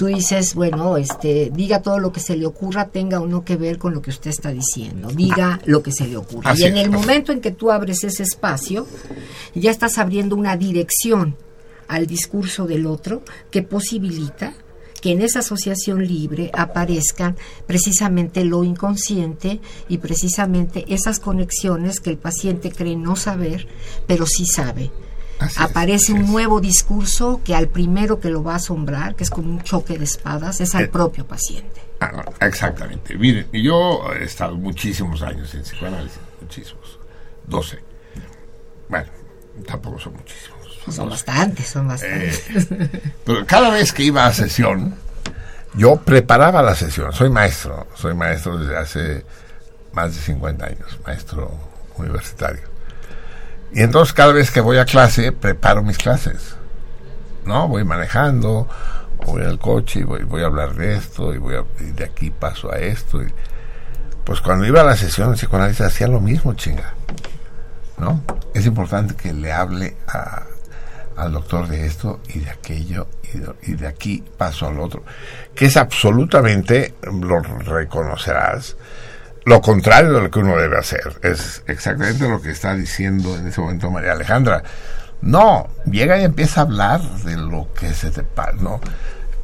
Tú 0.00 0.06
dices, 0.06 0.54
bueno, 0.54 0.96
este, 0.96 1.50
diga 1.54 1.82
todo 1.82 1.98
lo 1.98 2.10
que 2.10 2.20
se 2.20 2.34
le 2.34 2.46
ocurra, 2.46 2.88
tenga 2.88 3.20
o 3.20 3.26
no 3.26 3.44
que 3.44 3.56
ver 3.56 3.76
con 3.76 3.92
lo 3.92 4.00
que 4.00 4.08
usted 4.08 4.30
está 4.30 4.50
diciendo. 4.50 5.10
Diga 5.10 5.60
lo 5.66 5.82
que 5.82 5.92
se 5.92 6.06
le 6.06 6.16
ocurra. 6.16 6.52
Así 6.52 6.62
y 6.62 6.64
en 6.64 6.78
el 6.78 6.90
momento 6.90 7.32
en 7.32 7.42
que 7.42 7.50
tú 7.50 7.70
abres 7.70 8.02
ese 8.02 8.22
espacio, 8.22 8.86
ya 9.54 9.70
estás 9.70 9.98
abriendo 9.98 10.36
una 10.36 10.56
dirección 10.56 11.36
al 11.86 12.06
discurso 12.06 12.66
del 12.66 12.86
otro 12.86 13.20
que 13.50 13.60
posibilita 13.60 14.54
que 15.02 15.12
en 15.12 15.20
esa 15.20 15.40
asociación 15.40 16.06
libre 16.06 16.50
aparezcan 16.54 17.36
precisamente 17.66 18.42
lo 18.42 18.64
inconsciente 18.64 19.60
y 19.86 19.98
precisamente 19.98 20.86
esas 20.88 21.20
conexiones 21.20 22.00
que 22.00 22.08
el 22.08 22.16
paciente 22.16 22.72
cree 22.72 22.96
no 22.96 23.16
saber, 23.16 23.68
pero 24.06 24.24
sí 24.24 24.46
sabe. 24.46 24.90
Así 25.40 25.56
Aparece 25.62 26.12
un 26.12 26.26
nuevo 26.30 26.60
discurso 26.60 27.40
que 27.44 27.54
al 27.54 27.68
primero 27.68 28.20
que 28.20 28.28
lo 28.30 28.42
va 28.44 28.52
a 28.52 28.56
asombrar, 28.56 29.14
que 29.16 29.24
es 29.24 29.30
como 29.30 29.50
un 29.50 29.62
choque 29.62 29.98
de 29.98 30.04
espadas, 30.04 30.60
es 30.60 30.74
al 30.74 30.84
Eh. 30.84 30.88
propio 30.88 31.26
paciente. 31.26 31.80
Ah, 32.00 32.22
exactamente. 32.40 33.16
Miren, 33.16 33.46
yo 33.52 34.02
he 34.14 34.24
estado 34.24 34.54
muchísimos 34.56 35.22
años 35.22 35.52
en 35.54 35.62
psicoanálisis, 35.62 36.18
muchísimos. 36.40 36.98
12. 37.46 37.78
Bueno, 38.88 39.06
tampoco 39.66 39.98
son 39.98 40.14
muchísimos. 40.14 40.60
Son 40.94 41.08
bastantes, 41.10 41.66
son 41.68 41.88
bastantes. 41.88 42.42
Eh, 42.70 42.90
pero 43.24 43.44
cada 43.46 43.70
vez 43.70 43.92
que 43.92 44.02
iba 44.02 44.26
a 44.26 44.32
sesión, 44.32 44.94
yo 45.74 45.96
preparaba 45.96 46.62
la 46.62 46.74
sesión. 46.74 47.12
Soy 47.12 47.28
maestro, 47.30 47.86
soy 47.94 48.14
maestro 48.14 48.58
desde 48.58 48.76
hace 48.76 49.24
más 49.92 50.14
de 50.14 50.20
50 50.22 50.64
años, 50.66 50.98
maestro 51.06 51.50
universitario. 51.96 52.62
Y 53.72 53.82
entonces 53.82 54.12
cada 54.12 54.32
vez 54.32 54.50
que 54.50 54.60
voy 54.60 54.78
a 54.78 54.84
clase, 54.84 55.32
preparo 55.32 55.82
mis 55.82 55.98
clases. 55.98 56.56
¿No? 57.44 57.68
Voy 57.68 57.84
manejando, 57.84 58.68
voy 59.26 59.42
al 59.42 59.58
coche 59.58 60.00
y 60.00 60.04
voy, 60.04 60.24
voy 60.24 60.42
a 60.42 60.46
hablar 60.46 60.74
de 60.74 60.96
esto 60.96 61.32
y, 61.34 61.38
voy 61.38 61.54
a- 61.54 61.64
y 61.82 61.90
de 61.92 62.04
aquí 62.04 62.30
paso 62.30 62.72
a 62.72 62.78
esto. 62.78 63.22
y- 63.22 63.32
pues 64.24 64.40
cuando 64.40 64.64
iba 64.66 64.82
a 64.82 64.84
la 64.84 64.96
sesión 64.96 65.30
de 65.30 65.36
psicoanálisis 65.36 65.80
hacía 65.80 66.06
lo 66.06 66.20
mismo, 66.20 66.54
chinga. 66.54 66.94
¿No? 67.98 68.22
Es 68.54 68.66
importante 68.66 69.14
que 69.14 69.32
le 69.32 69.52
hable 69.52 69.96
a, 70.08 70.44
al 71.16 71.32
doctor 71.32 71.66
de 71.68 71.86
esto 71.86 72.20
y 72.28 72.40
de 72.40 72.50
aquello 72.50 73.08
y 73.32 73.38
de, 73.38 73.54
y 73.62 73.72
de 73.74 73.86
aquí 73.86 74.24
paso 74.38 74.66
al 74.66 74.78
otro. 74.80 75.02
Que 75.54 75.66
es 75.66 75.76
absolutamente, 75.76 76.94
lo 77.02 77.40
reconocerás, 77.40 78.76
lo 79.44 79.60
contrario 79.60 80.12
de 80.12 80.22
lo 80.22 80.30
que 80.30 80.38
uno 80.38 80.56
debe 80.56 80.78
hacer. 80.78 81.18
Es 81.22 81.62
exactamente 81.66 82.28
lo 82.28 82.40
que 82.40 82.50
está 82.50 82.74
diciendo 82.74 83.36
en 83.36 83.48
ese 83.48 83.60
momento 83.60 83.90
María 83.90 84.12
Alejandra. 84.12 84.62
No, 85.22 85.68
llega 85.90 86.18
y 86.18 86.24
empieza 86.24 86.60
a 86.60 86.64
hablar 86.64 87.00
de 87.00 87.36
lo 87.36 87.72
que 87.74 87.92
se 87.92 88.10
te 88.10 88.22
pasa, 88.22 88.52
¿no? 88.60 88.80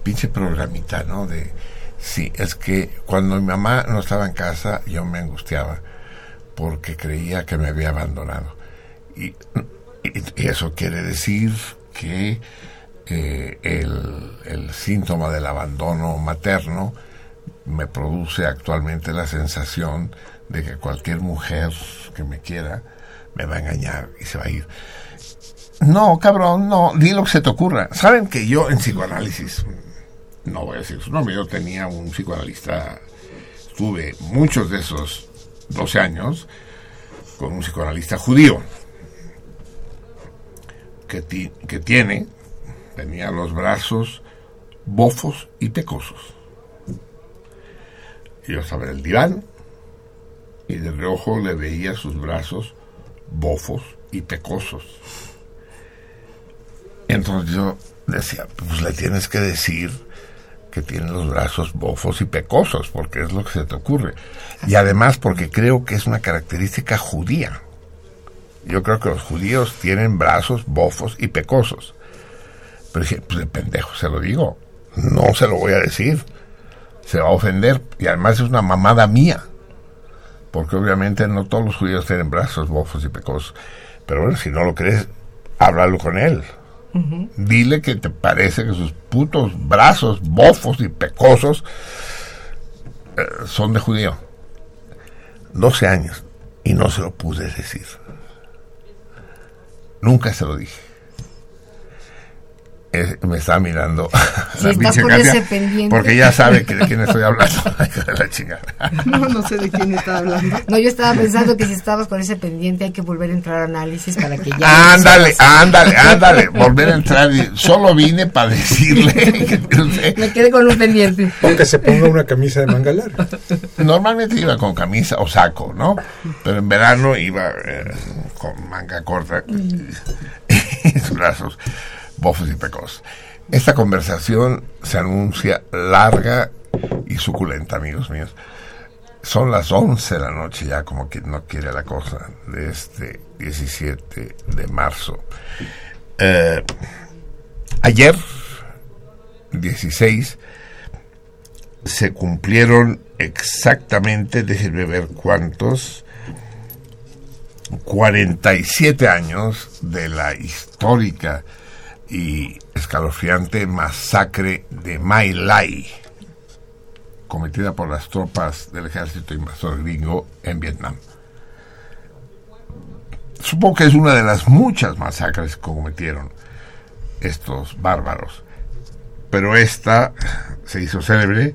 Pinche 0.02 0.28
programita, 0.28 1.02
¿no? 1.04 1.26
De, 1.26 1.52
sí, 1.98 2.32
es 2.36 2.54
que 2.54 2.90
cuando 3.04 3.36
mi 3.36 3.42
mamá 3.42 3.84
no 3.88 4.00
estaba 4.00 4.26
en 4.26 4.32
casa, 4.32 4.82
yo 4.86 5.04
me 5.04 5.18
angustiaba 5.18 5.80
porque 6.54 6.96
creía 6.96 7.44
que 7.44 7.58
me 7.58 7.68
había 7.68 7.90
abandonado. 7.90 8.56
Y, 9.16 9.34
eso 10.36 10.72
quiere 10.74 11.02
decir 11.02 11.52
que 11.92 12.40
eh, 13.06 13.58
el 13.62 14.72
síntoma 14.72 15.30
del 15.30 15.46
abandono 15.46 16.16
materno 16.18 16.94
me 17.66 17.86
produce 17.86 18.46
actualmente 18.46 19.12
la 19.12 19.26
sensación 19.26 20.14
de 20.48 20.62
que 20.62 20.76
cualquier 20.76 21.20
mujer 21.20 21.70
que 22.14 22.24
me 22.24 22.40
quiera 22.40 22.82
me 23.34 23.44
va 23.44 23.56
a 23.56 23.58
engañar 23.60 24.08
y 24.20 24.24
se 24.24 24.38
va 24.38 24.44
a 24.44 24.50
ir. 24.50 24.66
No, 25.80 26.18
cabrón, 26.18 26.68
no, 26.68 26.92
di 26.96 27.10
lo 27.12 27.24
que 27.24 27.30
se 27.30 27.40
te 27.42 27.50
ocurra. 27.50 27.88
Saben 27.92 28.28
que 28.28 28.46
yo 28.46 28.70
en 28.70 28.78
psicoanálisis, 28.78 29.66
no 30.44 30.64
voy 30.64 30.76
a 30.76 30.80
decir 30.80 31.00
su 31.02 31.10
nombre, 31.10 31.34
yo 31.34 31.46
tenía 31.46 31.86
un 31.86 32.10
psicoanalista, 32.10 32.98
estuve 33.68 34.14
muchos 34.20 34.70
de 34.70 34.78
esos 34.78 35.28
12 35.68 35.98
años 36.00 36.48
con 37.36 37.52
un 37.52 37.60
psicoanalista 37.60 38.16
judío 38.16 38.62
que, 41.08 41.20
ti- 41.22 41.52
que 41.68 41.78
tiene, 41.80 42.26
tenía 42.94 43.30
los 43.30 43.52
brazos 43.52 44.22
bofos 44.86 45.48
y 45.58 45.70
pecosos. 45.70 46.34
Yo 48.46 48.60
estaba 48.60 48.84
el 48.90 49.02
diván 49.02 49.44
y 50.68 50.76
de 50.76 50.90
reojo 50.90 51.38
le 51.38 51.54
veía 51.54 51.94
sus 51.94 52.20
brazos 52.20 52.74
bofos 53.30 53.82
y 54.12 54.22
pecosos. 54.22 54.84
Entonces 57.08 57.54
yo 57.54 57.76
decía, 58.06 58.46
pues 58.56 58.82
le 58.82 58.92
tienes 58.92 59.28
que 59.28 59.40
decir 59.40 59.90
que 60.70 60.82
tiene 60.82 61.10
los 61.10 61.28
brazos 61.30 61.72
bofos 61.72 62.20
y 62.20 62.26
pecosos, 62.26 62.88
porque 62.88 63.22
es 63.22 63.32
lo 63.32 63.44
que 63.44 63.52
se 63.52 63.64
te 63.64 63.74
ocurre. 63.74 64.14
Y 64.66 64.74
además 64.74 65.18
porque 65.18 65.48
creo 65.48 65.84
que 65.84 65.94
es 65.94 66.06
una 66.06 66.20
característica 66.20 66.98
judía. 66.98 67.62
Yo 68.64 68.82
creo 68.82 69.00
que 69.00 69.08
los 69.08 69.22
judíos 69.22 69.74
tienen 69.80 70.18
brazos 70.18 70.64
bofos 70.66 71.16
y 71.18 71.28
pecosos. 71.28 71.94
Pero 72.92 73.04
dije, 73.04 73.22
pues 73.22 73.38
de 73.38 73.46
pendejo 73.46 73.94
se 73.94 74.08
lo 74.08 74.20
digo. 74.20 74.58
No 74.96 75.34
se 75.34 75.46
lo 75.46 75.56
voy 75.56 75.72
a 75.72 75.78
decir. 75.78 76.22
Se 77.06 77.18
va 77.20 77.28
a 77.28 77.32
ofender. 77.32 77.80
Y 77.98 78.06
además 78.06 78.34
es 78.34 78.40
una 78.40 78.60
mamada 78.60 79.06
mía. 79.06 79.44
Porque 80.50 80.76
obviamente 80.76 81.26
no 81.26 81.46
todos 81.46 81.64
los 81.64 81.76
judíos 81.76 82.06
tienen 82.06 82.28
brazos 82.28 82.68
bofos 82.68 83.04
y 83.04 83.08
pecosos. 83.08 83.54
Pero 84.04 84.22
bueno, 84.22 84.36
si 84.36 84.50
no 84.50 84.64
lo 84.64 84.74
crees, 84.74 85.08
háblalo 85.58 85.96
con 85.98 86.18
él. 86.18 86.42
Dile 87.36 87.82
que 87.82 87.96
te 87.96 88.08
parece 88.08 88.64
que 88.64 88.72
sus 88.72 88.92
putos 88.92 89.52
brazos 89.68 90.20
bofos 90.22 90.80
y 90.80 90.88
pecosos 90.88 91.62
eh, 93.16 93.22
son 93.46 93.72
de 93.72 93.80
judío. 93.80 94.16
12 95.52 95.86
años. 95.86 96.24
Y 96.64 96.74
no 96.74 96.90
se 96.90 97.02
lo 97.02 97.12
pude 97.12 97.44
decir. 97.44 97.86
Nunca 100.00 100.32
se 100.32 100.44
lo 100.44 100.56
dije. 100.56 100.85
Es- 102.92 103.22
me 103.22 103.36
está 103.38 103.58
mirando. 103.60 104.08
Si 104.58 104.64
la 104.64 104.70
estás 104.70 104.76
pinche 104.78 105.00
con 105.02 105.10
Katia, 105.10 105.30
ese 105.32 105.42
pendiente. 105.42 105.94
Porque 105.94 106.16
ya 106.16 106.32
sabe 106.32 106.64
que 106.64 106.74
de 106.74 106.86
quién 106.86 107.00
estoy 107.02 107.22
hablando. 107.22 107.54
De 108.06 108.12
la 108.12 108.28
chingada. 108.30 108.62
No, 109.04 109.18
no 109.28 109.46
sé 109.46 109.56
de 109.56 109.70
quién 109.70 109.94
está 109.94 110.18
hablando. 110.18 110.58
No, 110.68 110.78
yo 110.78 110.88
estaba 110.88 111.14
pensando 111.14 111.56
que 111.56 111.66
si 111.66 111.72
estabas 111.72 112.06
con 112.08 112.20
ese 112.20 112.36
pendiente 112.36 112.84
hay 112.84 112.92
que 112.92 113.02
volver 113.02 113.30
a 113.30 113.32
entrar 113.34 113.62
a 113.62 113.64
análisis 113.64 114.16
para 114.16 114.36
que 114.38 114.50
ya... 114.50 114.94
Ándale, 114.94 115.34
ándale, 115.38 115.96
ándale. 115.96 116.48
Volver 116.48 116.90
a 116.90 116.94
entrar. 116.94 117.32
y 117.32 117.50
Solo 117.54 117.94
vine 117.94 118.26
para 118.26 118.50
decirle 118.50 119.12
que 119.70 120.14
Me 120.16 120.32
quedé 120.32 120.50
con 120.50 120.66
un 120.66 120.78
pendiente. 120.78 121.30
O 121.42 121.54
que 121.56 121.64
se 121.66 121.78
ponga 121.78 122.08
una 122.08 122.24
camisa 122.24 122.60
de 122.60 122.66
manga 122.66 122.92
larga. 122.92 123.26
Normalmente 123.78 124.38
iba 124.38 124.56
con 124.56 124.74
camisa 124.74 125.16
o 125.18 125.26
saco, 125.26 125.74
¿no? 125.76 125.96
Pero 126.44 126.58
en 126.58 126.68
verano 126.68 127.16
iba 127.16 127.48
eh, 127.50 127.84
con 128.38 128.68
manga 128.68 129.02
corta 129.02 129.42
y 129.48 130.98
sus 131.00 131.10
brazos 131.10 131.58
bofos 132.18 132.48
y 132.48 132.54
pecos. 132.54 133.02
Esta 133.50 133.74
conversación 133.74 134.64
se 134.82 134.98
anuncia 134.98 135.62
larga 135.72 136.50
y 137.06 137.16
suculenta, 137.16 137.76
amigos 137.76 138.10
míos. 138.10 138.34
Son 139.22 139.50
las 139.50 139.72
11 139.72 140.14
de 140.14 140.20
la 140.20 140.30
noche 140.30 140.66
ya, 140.66 140.84
como 140.84 141.08
que 141.08 141.20
no 141.20 141.44
quiere 141.44 141.72
la 141.72 141.82
cosa, 141.82 142.30
de 142.46 142.70
este 142.70 143.20
17 143.38 144.36
de 144.46 144.66
marzo. 144.68 145.24
Eh, 146.18 146.62
ayer, 147.82 148.16
16, 149.52 150.38
se 151.84 152.12
cumplieron 152.12 153.00
exactamente, 153.18 154.42
déjenme 154.42 154.84
ver 154.84 155.08
cuántos, 155.08 156.04
47 157.84 159.08
años 159.08 159.78
de 159.82 160.08
la 160.08 160.34
histórica 160.34 161.44
y 162.08 162.58
escalofriante 162.74 163.66
masacre 163.66 164.66
de 164.70 164.98
My 164.98 165.32
Lai, 165.32 165.86
cometida 167.26 167.72
por 167.72 167.88
las 167.88 168.08
tropas 168.08 168.72
del 168.72 168.86
ejército 168.86 169.34
invasor 169.34 169.82
gringo 169.82 170.26
en 170.42 170.60
Vietnam. 170.60 170.96
Supongo 173.40 173.76
que 173.76 173.84
es 173.84 173.94
una 173.94 174.14
de 174.14 174.22
las 174.22 174.48
muchas 174.48 174.98
masacres 174.98 175.56
que 175.56 175.62
cometieron 175.62 176.32
estos 177.20 177.80
bárbaros, 177.80 178.42
pero 179.30 179.56
esta 179.56 180.12
se 180.64 180.82
hizo 180.82 181.02
célebre 181.02 181.54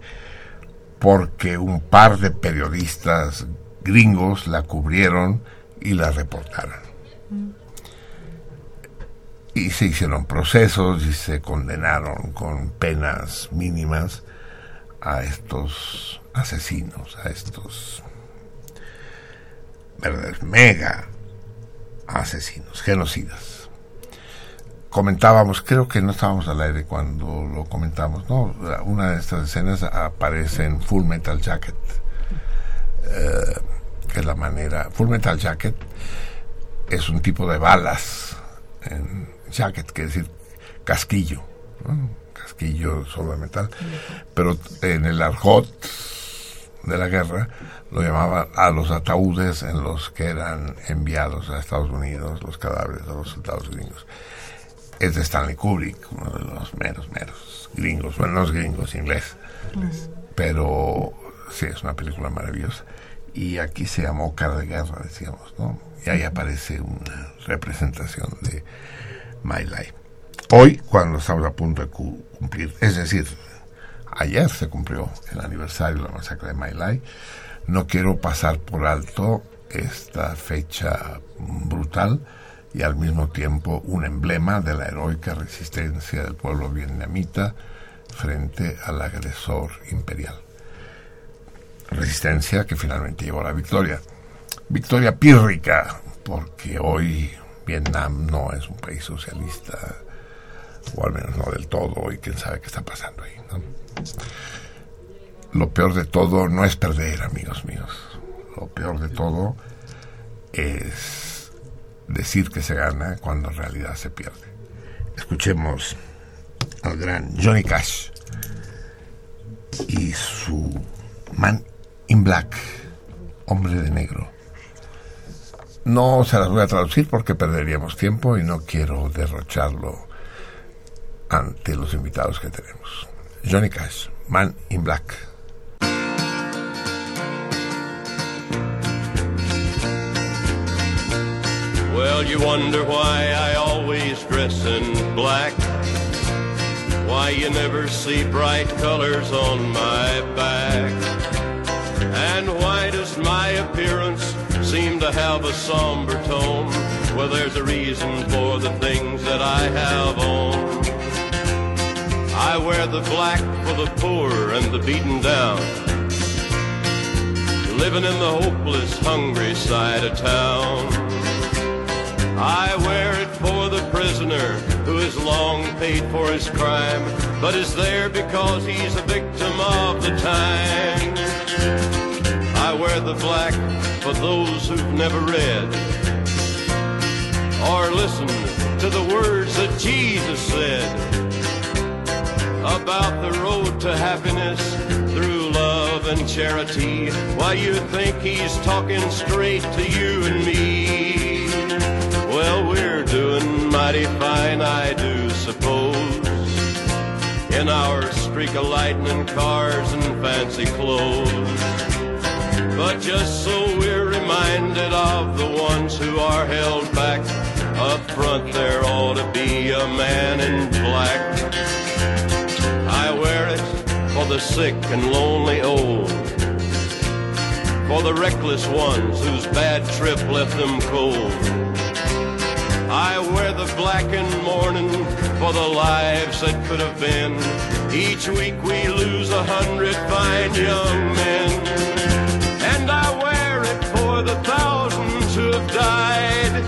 porque 0.99 1.57
un 1.57 1.81
par 1.81 2.19
de 2.19 2.31
periodistas 2.31 3.47
gringos 3.83 4.47
la 4.47 4.63
cubrieron 4.63 5.41
y 5.79 5.93
la 5.93 6.11
reportaron. 6.11 6.79
Y 9.53 9.71
se 9.71 9.85
hicieron 9.85 10.25
procesos 10.25 11.03
y 11.05 11.13
se 11.13 11.41
condenaron 11.41 12.31
con 12.31 12.69
penas 12.69 13.49
mínimas 13.51 14.23
a 15.01 15.23
estos 15.23 16.21
asesinos, 16.33 17.17
a 17.23 17.29
estos 17.29 18.03
verdaderos 19.99 20.43
mega 20.43 21.07
asesinos, 22.07 22.81
genocidas. 22.81 23.69
Comentábamos, 24.89 25.61
creo 25.61 25.87
que 25.87 26.01
no 26.01 26.11
estábamos 26.11 26.47
al 26.47 26.61
aire 26.61 26.83
cuando 26.83 27.43
lo 27.43 27.65
comentamos, 27.65 28.29
¿no? 28.29 28.53
Una 28.83 29.11
de 29.11 29.19
estas 29.19 29.47
escenas 29.47 29.83
aparece 29.83 30.65
en 30.65 30.81
Full 30.81 31.05
Metal 31.05 31.39
Jacket, 31.39 31.75
eh, 33.05 33.59
que 34.11 34.19
es 34.19 34.25
la 34.25 34.35
manera. 34.35 34.89
Full 34.91 35.07
Metal 35.07 35.37
Jacket 35.37 35.75
es 36.89 37.07
un 37.07 37.21
tipo 37.21 37.49
de 37.49 37.57
balas 37.57 38.35
en 38.85 39.29
jacket, 39.49 39.91
que 39.91 40.05
decir 40.05 40.29
casquillo, 40.83 41.41
casquillo 42.33 43.05
solo 43.05 43.31
de 43.31 43.37
metal, 43.37 43.69
pero 44.33 44.57
en 44.81 45.05
el 45.05 45.21
argot 45.21 45.67
de 46.83 46.97
la 46.97 47.07
guerra 47.07 47.47
lo 47.91 48.01
llamaban 48.01 48.47
a 48.55 48.71
los 48.71 48.89
ataúdes 48.91 49.63
en 49.63 49.83
los 49.83 50.09
que 50.09 50.25
eran 50.25 50.75
enviados 50.87 51.49
a 51.49 51.59
Estados 51.59 51.89
Unidos 51.89 52.41
los 52.43 52.57
cadáveres 52.57 53.05
de 53.05 53.13
los 53.13 53.29
soldados 53.29 53.69
gringos. 53.69 54.05
Es 54.99 55.15
de 55.15 55.21
Stanley 55.21 55.55
Kubrick, 55.55 56.11
uno 56.11 56.29
de 56.31 56.43
los 56.43 56.73
meros, 56.75 57.09
meros 57.11 57.69
gringos, 57.73 58.17
bueno, 58.17 58.33
no 58.33 58.43
es 58.43 58.51
gringos, 58.51 58.95
inglés, 58.95 59.35
pero 60.35 61.13
sí, 61.51 61.65
es 61.67 61.83
una 61.83 61.95
película 61.95 62.29
maravillosa. 62.29 62.83
Y 63.33 63.57
aquí 63.59 63.85
se 63.85 64.03
llamó 64.03 64.35
Cara 64.35 64.57
de 64.57 64.65
Guerra, 64.65 65.01
decíamos, 65.03 65.53
¿no? 65.57 65.79
Y 66.05 66.09
ahí 66.09 66.23
aparece 66.23 66.81
una 66.81 67.33
representación 67.45 68.29
de 68.41 68.63
My 69.43 69.63
Life. 69.63 69.93
Hoy, 70.51 70.77
cuando 70.77 71.19
estamos 71.19 71.45
a 71.45 71.53
punto 71.53 71.81
de 71.81 71.89
cumplir, 71.89 72.73
es 72.81 72.95
decir, 72.95 73.27
ayer 74.11 74.49
se 74.49 74.67
cumplió 74.67 75.09
el 75.31 75.39
aniversario 75.39 75.97
de 75.97 76.09
la 76.09 76.15
masacre 76.15 76.49
de 76.49 76.53
My 76.55 76.71
Life, 76.71 77.01
no 77.67 77.87
quiero 77.87 78.19
pasar 78.19 78.59
por 78.59 78.85
alto 78.85 79.43
esta 79.69 80.35
fecha 80.35 81.21
brutal 81.39 82.19
y 82.73 82.81
al 82.83 82.95
mismo 82.95 83.29
tiempo 83.29 83.81
un 83.85 84.05
emblema 84.05 84.61
de 84.61 84.73
la 84.73 84.85
heroica 84.87 85.35
resistencia 85.35 86.23
del 86.23 86.35
pueblo 86.35 86.69
vietnamita 86.69 87.55
frente 88.09 88.77
al 88.83 89.01
agresor 89.01 89.71
imperial. 89.91 90.35
Resistencia 91.89 92.65
que 92.65 92.75
finalmente 92.75 93.25
llevó 93.25 93.41
a 93.41 93.45
la 93.45 93.53
victoria. 93.53 93.99
Victoria 94.71 95.13
pírrica, 95.17 95.99
porque 96.23 96.79
hoy 96.79 97.29
Vietnam 97.65 98.25
no 98.27 98.53
es 98.53 98.69
un 98.69 98.77
país 98.77 99.03
socialista, 99.03 99.77
o 100.95 101.05
al 101.05 101.11
menos 101.11 101.35
no 101.35 101.51
del 101.51 101.67
todo, 101.67 102.09
y 102.09 102.17
quién 102.19 102.37
sabe 102.37 102.61
qué 102.61 102.67
está 102.67 102.81
pasando 102.81 103.23
ahí. 103.23 103.33
Lo 105.51 105.69
peor 105.69 105.93
de 105.93 106.05
todo 106.05 106.47
no 106.47 106.63
es 106.63 106.77
perder, 106.77 107.21
amigos 107.21 107.65
míos. 107.65 107.91
Lo 108.55 108.67
peor 108.67 108.97
de 109.01 109.09
todo 109.09 109.57
es 110.53 111.51
decir 112.07 112.49
que 112.49 112.61
se 112.61 112.73
gana 112.73 113.17
cuando 113.17 113.49
en 113.49 113.57
realidad 113.57 113.95
se 113.95 114.09
pierde. 114.09 114.47
Escuchemos 115.17 115.97
al 116.83 116.95
gran 116.95 117.35
Johnny 117.37 117.63
Cash 117.63 118.09
y 119.89 120.13
su 120.13 120.81
Man 121.33 121.65
in 122.07 122.23
Black, 122.23 122.55
hombre 123.45 123.73
de 123.75 123.89
negro. 123.89 124.31
No 125.83 126.23
se 126.23 126.37
las 126.37 126.49
voy 126.49 126.61
a 126.61 126.67
traducir 126.67 127.07
porque 127.07 127.33
perderíamos 127.33 127.97
tiempo 127.97 128.37
y 128.37 128.43
no 128.43 128.61
quiero 128.61 129.09
derrocharlo 129.09 130.07
ante 131.29 131.75
los 131.75 131.93
invitados 131.93 132.39
que 132.39 132.49
tenemos. 132.49 133.07
Johnny 133.43 133.69
Cash, 133.69 134.07
Man 134.27 134.55
in 134.69 134.83
Black. 134.83 135.15
Well, 141.95 142.23
you 142.23 142.39
wonder 142.39 142.83
why 142.83 143.33
I 143.35 143.55
always 143.55 144.23
dress 144.25 144.65
in 144.65 145.15
black. 145.15 145.53
Why 147.07 147.31
you 147.31 147.49
never 147.49 147.87
see 147.87 148.23
bright 148.23 148.69
colors 148.77 149.31
on 149.31 149.71
my 149.71 150.21
back. 150.35 151.10
And 152.13 152.49
why 152.55 152.89
does 152.89 153.17
my 153.17 153.49
appearance 153.49 154.23
seem 154.61 154.99
to 154.99 155.11
have 155.11 155.45
a 155.45 155.53
somber 155.53 156.21
tone? 156.25 156.67
Well, 157.15 157.29
there's 157.29 157.55
a 157.55 157.63
reason 157.63 158.23
for 158.29 158.59
the 158.59 158.71
things 158.79 159.23
that 159.23 159.41
I 159.41 159.61
have 159.69 160.19
on. 160.19 160.81
I 162.33 162.57
wear 162.57 162.85
the 162.87 163.01
black 163.01 163.39
for 163.39 163.73
the 163.73 163.91
poor 163.97 164.51
and 164.51 164.65
the 164.73 164.79
beaten 164.79 165.21
down. 165.21 165.59
Living 167.77 168.03
in 168.03 168.19
the 168.19 168.39
hopeless, 168.41 168.97
hungry 168.99 169.55
side 169.55 170.03
of 170.03 170.17
town. 170.17 170.87
I 172.37 172.75
wear 172.77 173.13
it 173.21 173.29
for 173.35 173.69
the 173.69 173.87
prisoner 173.91 174.53
who 174.85 174.97
has 174.97 175.15
long 175.17 175.63
paid 175.77 176.03
for 176.11 176.31
his 176.31 176.49
crime, 176.49 177.03
but 177.39 177.55
is 177.55 177.75
there 177.75 178.09
because 178.09 178.65
he's 178.65 178.95
a 178.95 179.01
victim 179.03 179.59
of 179.59 180.01
the 180.01 180.17
time. 180.17 182.00
I 182.71 182.73
wear 182.73 183.01
the 183.01 183.15
black 183.15 183.53
for 184.01 184.13
those 184.13 184.69
who've 184.69 184.93
never 184.93 185.19
read 185.19 185.65
or 187.67 187.91
listened 187.91 188.29
to 188.79 188.89
the 188.89 189.09
words 189.13 189.57
that 189.57 189.77
Jesus 189.77 190.39
said 190.39 190.89
about 192.59 193.21
the 193.21 193.37
road 193.41 193.81
to 193.81 193.97
happiness 193.97 194.73
through 195.13 195.49
love 195.49 196.07
and 196.07 196.25
charity. 196.29 197.09
Why 197.35 197.55
you 197.55 197.73
think 197.73 198.17
he's 198.21 198.55
talking 198.59 199.01
straight 199.11 199.63
to 199.63 199.89
you 199.89 200.23
and 200.23 200.45
me? 200.45 201.47
Well, 202.33 202.69
we're 202.69 203.03
doing 203.03 203.69
mighty 203.69 204.05
fine, 204.05 204.61
I 204.61 204.93
do 204.93 205.29
suppose. 205.31 206.15
In 207.53 207.67
our 207.67 208.09
streak 208.13 208.55
of 208.55 208.65
lightning 208.67 209.25
cars 209.25 209.91
and 209.91 210.03
fancy 210.21 210.67
clothes. 210.67 211.90
Just 213.01 213.43
so 213.43 213.79
we're 213.79 214.05
reminded 214.05 214.93
of 214.93 215.35
the 215.35 215.47
ones 215.59 215.97
who 215.97 216.19
are 216.19 216.45
held 216.45 216.83
back. 216.93 217.19
Up 217.77 217.99
front 218.11 218.53
there 218.53 218.85
ought 218.85 219.15
to 219.15 219.31
be 219.33 219.71
a 219.71 219.87
man 219.87 220.39
in 220.39 220.69
black. 220.69 221.51
I 222.87 223.11
wear 223.11 223.47
it 223.49 223.59
for 224.13 224.25
the 224.25 224.37
sick 224.37 224.75
and 224.93 225.11
lonely 225.11 225.61
old. 225.61 226.11
For 227.87 228.03
the 228.03 228.13
reckless 228.13 228.67
ones 228.67 229.19
whose 229.25 229.47
bad 229.47 229.83
trip 229.97 230.21
left 230.29 230.55
them 230.55 230.79
cold. 230.81 231.31
I 232.91 233.17
wear 233.33 233.51
the 233.51 233.73
black 233.77 234.05
in 234.13 234.29
mourning 234.43 234.91
for 235.39 235.51
the 235.53 235.67
lives 235.75 236.41
that 236.41 236.67
could 236.67 236.79
have 236.79 236.99
been. 236.99 237.33
Each 237.91 238.29
week 238.29 238.61
we 238.61 238.87
lose 238.89 239.31
a 239.31 239.43
hundred 239.43 239.95
fine 239.95 240.53
young 240.53 241.15
men. 241.15 242.00
The 244.21 244.35
thousands 244.43 245.35
who 245.35 245.51
have 245.51 245.71
died, 245.73 246.63